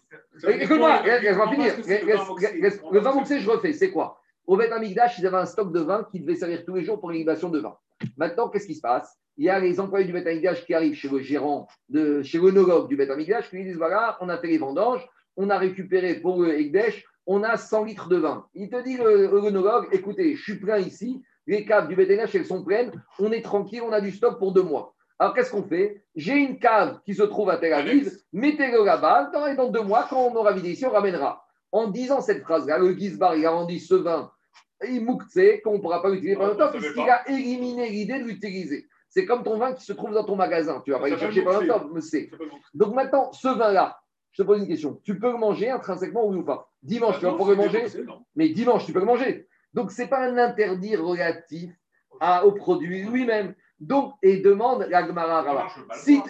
Écoute-moi, 0.48 1.02
laisse-moi 1.04 1.50
il- 1.52 1.56
finir. 1.56 1.76
que 1.78 2.94
le 2.94 3.00
vin 3.00 3.10
Le 3.12 3.16
mouktsé, 3.16 3.40
je 3.40 3.50
refais. 3.50 3.74
C'est 3.74 3.92
quoi? 3.92 4.23
Au 4.46 4.58
Beth 4.58 4.72
Amikdash, 4.72 5.20
ils 5.20 5.28
avaient 5.28 5.38
un 5.38 5.46
stock 5.46 5.72
de 5.72 5.80
vin 5.80 6.06
qui 6.12 6.20
devait 6.20 6.36
servir 6.36 6.66
tous 6.66 6.76
les 6.76 6.84
jours 6.84 7.00
pour 7.00 7.12
l'élevation 7.12 7.50
de 7.50 7.60
vin. 7.60 7.78
Maintenant, 8.18 8.50
qu'est-ce 8.50 8.68
qui 8.68 8.76
se 8.76 8.82
passe? 8.82 9.18
Il 9.38 9.46
y 9.46 9.50
a 9.50 9.60
les 9.60 9.80
employés 9.80 10.06
du 10.06 10.12
Beth 10.12 10.28
Amikdash 10.28 10.66
qui 10.66 10.74
arrivent 10.74 10.96
chez 10.96 11.08
le 11.08 11.20
gérant, 11.20 11.68
de, 11.90 12.22
chez 12.22 12.38
l'onologue 12.38 12.90
du 12.90 12.98
Beth 12.98 13.10
Amikdash, 13.10 13.50
qui 13.50 13.56
lui 13.56 13.64
disent 13.64 13.78
voilà, 13.78 14.18
on 14.20 14.30
a 14.30 14.38
fait 14.38 14.48
les 14.48 14.58
vendanges, 14.58 15.08
on 15.38 15.50
a 15.50 15.58
récupéré 15.58 16.16
pour 16.16 16.42
le 16.42 16.60
Ekdesh, 16.60 17.06
on 17.26 17.42
a 17.44 17.56
100 17.56 17.86
litres 17.86 18.10
de 18.10 18.18
vin. 18.18 18.46
Il 18.54 18.70
te 18.70 18.84
dit, 18.84 18.98
le 18.98 19.28
l'onologue, 19.28 19.88
écoutez, 19.92 20.36
je 20.36 20.42
suis 20.44 20.60
plein 20.60 20.78
ici, 20.78 21.24
les 21.48 21.66
caves 21.66 21.88
du 21.88 21.96
Beth 21.96 22.10
Amikdash, 22.10 22.36
elles 22.36 22.46
sont 22.46 22.64
pleines, 22.64 22.92
on 23.20 23.32
est 23.32 23.42
tranquille, 23.42 23.82
on 23.82 23.94
a 23.94 24.02
du 24.02 24.12
stock 24.12 24.38
pour 24.40 24.52
deux 24.52 24.64
mois. 24.64 24.94
Alors, 25.20 25.34
qu'est-ce 25.34 25.52
qu'on 25.52 25.64
fait? 25.64 26.04
J'ai 26.16 26.36
une 26.36 26.60
cave 26.60 27.00
qui 27.06 27.14
se 27.14 27.24
trouve 27.24 27.50
à 27.50 27.58
Tel 27.58 27.74
Aviv, 27.74 28.12
mettez-le 28.34 28.84
là-bas, 28.84 29.32
dans, 29.34 29.48
et 29.48 29.56
dans 29.56 29.70
deux 29.70 29.84
mois, 29.84 30.06
quand 30.10 30.22
on 30.22 30.36
aura 30.36 30.52
vidé 30.52 30.72
ici, 30.72 30.86
on 30.86 30.92
ramènera. 30.92 31.46
En 31.74 31.88
disant 31.88 32.22
cette 32.22 32.44
phrase-là, 32.44 32.78
le 32.78 32.94
Gizbar, 32.96 33.36
il 33.36 33.46
a 33.46 33.52
rendu 33.52 33.80
ce 33.80 33.96
vin 33.96 34.32
Mouktsé, 34.88 35.62
qu'on 35.62 35.74
ne 35.74 35.80
pourra 35.80 36.02
pas 36.02 36.10
l'utiliser 36.10 36.36
pendant 36.36 36.50
longtemps, 36.52 36.72
puisqu'il 36.72 37.10
a 37.10 37.28
éliminé 37.30 37.90
l'idée 37.90 38.20
de 38.20 38.26
l'utiliser. 38.26 38.88
C'est 39.10 39.26
comme 39.26 39.44
ton 39.44 39.58
vin 39.58 39.74
qui 39.74 39.84
se 39.84 39.94
trouve 39.94 40.12
dans 40.14 40.24
ton 40.24 40.36
magasin. 40.36 40.82
Tu 40.86 40.92
vas 40.92 41.00
pas 41.00 41.06
s'appelle 41.10 41.20
chercher 41.20 41.42
pendant 41.44 41.62
longtemps, 41.62 41.90
mais 41.94 42.02
c'est. 42.02 42.30
Donc 42.74 42.94
maintenant, 42.94 43.32
ce 43.32 43.48
vin-là, 43.48 44.00
je 44.34 44.42
te 44.44 44.46
pose 44.48 44.60
une 44.60 44.68
question. 44.68 45.00
Tu 45.04 45.18
peux 45.20 45.32
le 45.32 45.38
manger 45.38 45.70
intrinsèquement 45.70 46.26
oui 46.28 46.38
ou 46.38 46.44
pas? 46.44 46.70
Dimanche, 46.82 47.18
tu 47.20 47.26
vas 47.26 47.32
Ah 47.32 47.38
pouvoir 47.38 47.58
le 47.58 47.64
manger 47.64 47.86
mais 48.36 48.50
dimanche, 48.50 48.86
tu 48.86 48.94
peux 48.94 49.00
le 49.00 49.06
manger. 49.06 49.48
Donc, 49.74 49.92
ce 49.92 50.02
n'est 50.04 50.08
pas 50.08 50.20
un 50.20 50.38
interdit 50.38 50.96
relatif 50.96 51.72
à- 52.20 52.46
au 52.46 52.52
produit 52.52 53.04
lui-même. 53.04 53.56
Donc, 53.80 54.14
et 54.22 54.38
demande 54.42 54.86
la 54.90 55.08
Gemara 55.08 55.42
le 55.42 55.96
Si. 55.96 56.22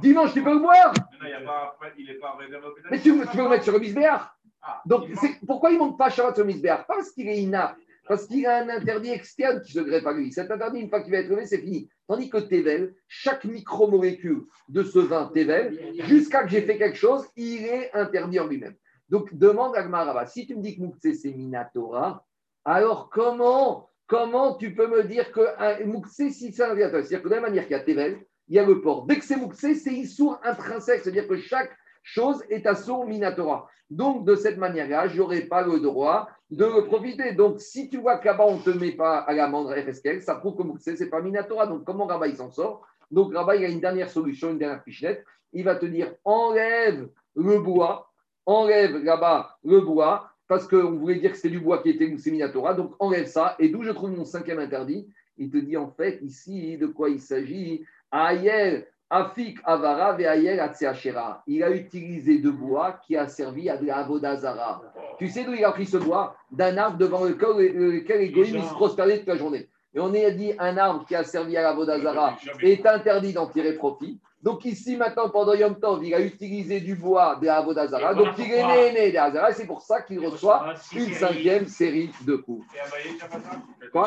Dimanche. 0.00 0.32
tu 0.32 0.42
peux 0.42 0.52
le 0.52 0.58
boire, 0.58 0.92
Mais 0.94 1.18
non, 1.18 1.24
il 1.26 1.30
y 1.30 1.32
a 1.34 1.40
pas- 1.46 1.76
il 1.96 2.06
n'est 2.06 2.14
pas 2.14 2.32
réservé 2.36 2.66
au 2.66 2.70
pétard. 2.72 2.90
mais 2.90 2.98
tu, 2.98 3.12
tu 3.30 3.36
peux 3.36 3.42
le 3.44 3.48
mettre 3.48 3.64
sur 3.64 3.72
le 3.72 3.78
misbéach. 3.78 4.22
Ah, 4.62 4.82
Donc, 4.86 5.08
pourquoi 5.46 5.70
il 5.70 5.74
ne 5.74 5.78
monte 5.80 5.98
pas 5.98 6.10
Shabbat 6.10 6.34
sur 6.34 6.44
le 6.44 6.52
misbéach 6.52 6.86
Parce 6.86 7.10
qu'il 7.10 7.28
est 7.28 7.38
inapte. 7.38 7.80
Parce 8.08 8.26
qu'il 8.26 8.46
a 8.46 8.58
un 8.58 8.68
interdit 8.68 9.10
externe 9.10 9.60
qui 9.62 9.72
se 9.72 9.80
greffe 9.80 10.06
à 10.06 10.12
lui. 10.12 10.32
Cet 10.32 10.50
interdit, 10.50 10.80
une 10.80 10.88
fois 10.88 11.00
qu'il 11.00 11.12
va 11.12 11.18
être 11.18 11.28
levé, 11.28 11.44
c'est 11.46 11.58
fini. 11.58 11.88
Tandis 12.06 12.30
que 12.30 12.38
Tevel, 12.38 12.94
chaque 13.08 13.44
micromolécule 13.44 14.42
de 14.68 14.82
ce 14.84 15.00
vin 15.00 15.30
Tevel, 15.34 15.92
jusqu'à 16.04 16.44
que 16.44 16.50
j'ai 16.50 16.62
fait 16.62 16.78
quelque 16.78 16.96
chose, 16.96 17.26
il 17.34 17.64
est 17.64 17.92
interdit 17.94 18.38
en 18.38 18.46
lui-même. 18.46 18.76
Donc, 19.08 19.34
demande 19.34 19.76
à 19.76 19.82
Gmarava, 19.82 20.26
si 20.26 20.46
tu 20.46 20.56
me 20.56 20.62
dis 20.62 20.76
que 20.76 20.82
Mouktsé, 20.82 21.14
c'est 21.14 21.32
Minatora, 21.32 22.24
alors 22.64 23.10
comment, 23.10 23.88
comment 24.06 24.54
tu 24.54 24.74
peux 24.74 24.88
me 24.88 25.04
dire 25.04 25.30
que 25.32 25.84
Mouktsé, 25.84 26.30
si 26.30 26.52
c'est 26.52 26.62
un 26.62 26.76
C'est-à-dire 26.76 27.22
que 27.22 27.28
de 27.28 27.34
la 27.34 27.40
même 27.40 27.50
manière 27.50 27.64
qu'il 27.64 27.76
y 27.76 27.80
a 27.80 27.80
Tevel, 27.80 28.18
il 28.48 28.54
y 28.54 28.58
a 28.58 28.64
le 28.64 28.80
port. 28.80 29.06
Dès 29.06 29.18
que 29.18 29.24
c'est 29.24 29.36
Mouktsé, 29.36 29.74
c'est 29.74 29.92
Issour 29.92 30.40
intrinsèque, 30.44 31.00
c'est-à-dire 31.02 31.26
que 31.26 31.36
chaque 31.36 31.70
chose 32.06 32.42
est 32.48 32.66
Assour 32.66 33.04
Minatora. 33.04 33.68
Donc, 33.90 34.24
de 34.24 34.34
cette 34.36 34.58
manière-là, 34.58 35.08
je 35.08 35.18
n'aurai 35.18 35.42
pas 35.42 35.62
le 35.62 35.80
droit 35.80 36.28
de 36.50 36.80
profiter. 36.82 37.32
Donc, 37.32 37.60
si 37.60 37.88
tu 37.88 37.98
vois 37.98 38.18
que 38.18 38.26
là-bas, 38.26 38.46
on 38.46 38.56
ne 38.58 38.62
te 38.62 38.70
met 38.70 38.92
pas 38.92 39.18
à 39.18 39.32
l'amende 39.32 39.74
FSKL, 39.74 40.22
ça 40.22 40.36
prouve 40.36 40.56
que 40.56 40.80
ce 40.80 41.02
n'est 41.02 41.10
pas 41.10 41.20
Minatora. 41.20 41.66
Donc, 41.66 41.84
comment 41.84 42.06
Rabat, 42.06 42.28
il 42.28 42.36
s'en 42.36 42.50
sort? 42.50 42.86
Donc, 43.10 43.34
Rabat, 43.34 43.56
il 43.56 43.64
a 43.64 43.68
une 43.68 43.80
dernière 43.80 44.08
solution, 44.08 44.50
une 44.50 44.58
dernière 44.58 44.82
pichenette. 44.84 45.24
Il 45.52 45.64
va 45.64 45.74
te 45.74 45.86
dire 45.86 46.12
enlève 46.24 47.08
le 47.34 47.58
bois, 47.58 48.10
enlève 48.44 49.02
là-bas 49.02 49.58
le 49.64 49.80
bois, 49.80 50.30
parce 50.48 50.68
qu'on 50.68 50.92
voulait 50.92 51.16
dire 51.16 51.32
que 51.32 51.36
c'était 51.36 51.50
du 51.50 51.60
bois 51.60 51.82
qui 51.82 51.90
était 51.90 52.06
Moussé 52.06 52.30
Minatora. 52.30 52.74
Donc, 52.74 52.94
enlève 53.00 53.26
ça. 53.26 53.56
Et 53.58 53.68
d'où 53.68 53.82
je 53.82 53.90
trouve 53.90 54.10
mon 54.10 54.24
cinquième 54.24 54.60
interdit? 54.60 55.08
Il 55.38 55.50
te 55.50 55.58
dit 55.58 55.76
en 55.76 55.90
fait 55.90 56.20
ici 56.22 56.78
de 56.78 56.86
quoi 56.86 57.10
il 57.10 57.20
s'agit? 57.20 57.84
Ayer, 58.12 58.86
Afik 59.10 59.58
Avara. 59.64 60.16
Il 61.46 61.62
a 61.62 61.70
utilisé 61.70 62.38
de 62.38 62.50
bois 62.50 62.98
qui 63.06 63.16
a 63.16 63.28
servi 63.28 63.70
à 63.70 63.76
de 63.76 63.86
la 63.86 63.98
Avodazara. 63.98 64.82
Tu 65.18 65.28
sais 65.28 65.44
d'où 65.44 65.54
il 65.54 65.64
a 65.64 65.72
pris 65.72 65.86
ce 65.86 65.96
bois? 65.96 66.36
D'un 66.50 66.76
arbre 66.76 66.98
devant 66.98 67.24
lequel, 67.24 67.72
lequel 67.72 68.20
les 68.20 68.30
goïms, 68.30 68.62
se 68.62 68.74
prosternaient 68.74 69.18
toute 69.18 69.28
la 69.28 69.36
journée. 69.36 69.68
Et 69.94 70.00
on 70.00 70.12
a 70.12 70.30
dit 70.30 70.52
un 70.58 70.76
arbre 70.76 71.06
qui 71.06 71.14
a 71.14 71.24
servi 71.24 71.56
à 71.56 71.62
la 71.62 71.72
Vodazara 71.72 72.36
est 72.60 72.84
interdit 72.86 73.32
d'en 73.32 73.46
tirer 73.46 73.74
profit. 73.74 74.20
Donc 74.42 74.64
ici, 74.64 74.96
maintenant, 74.96 75.28
pendant 75.28 75.54
Yom 75.54 75.80
Tov, 75.80 76.04
il 76.04 76.14
a 76.14 76.20
utilisé 76.20 76.80
du 76.80 76.94
bois 76.94 77.36
de 77.40 77.46
la 77.46 77.62
Donc 77.62 78.28
il 78.38 78.52
est 78.52 78.64
né, 78.64 78.92
né 78.92 79.08
de 79.10 79.14
la. 79.14 79.52
C'est 79.52 79.66
pour 79.66 79.82
ça 79.82 80.02
qu'il 80.02 80.24
reçoit 80.24 80.74
une 80.94 81.12
cinquième 81.14 81.66
série 81.66 82.10
de 82.24 82.36
coups. 82.36 82.64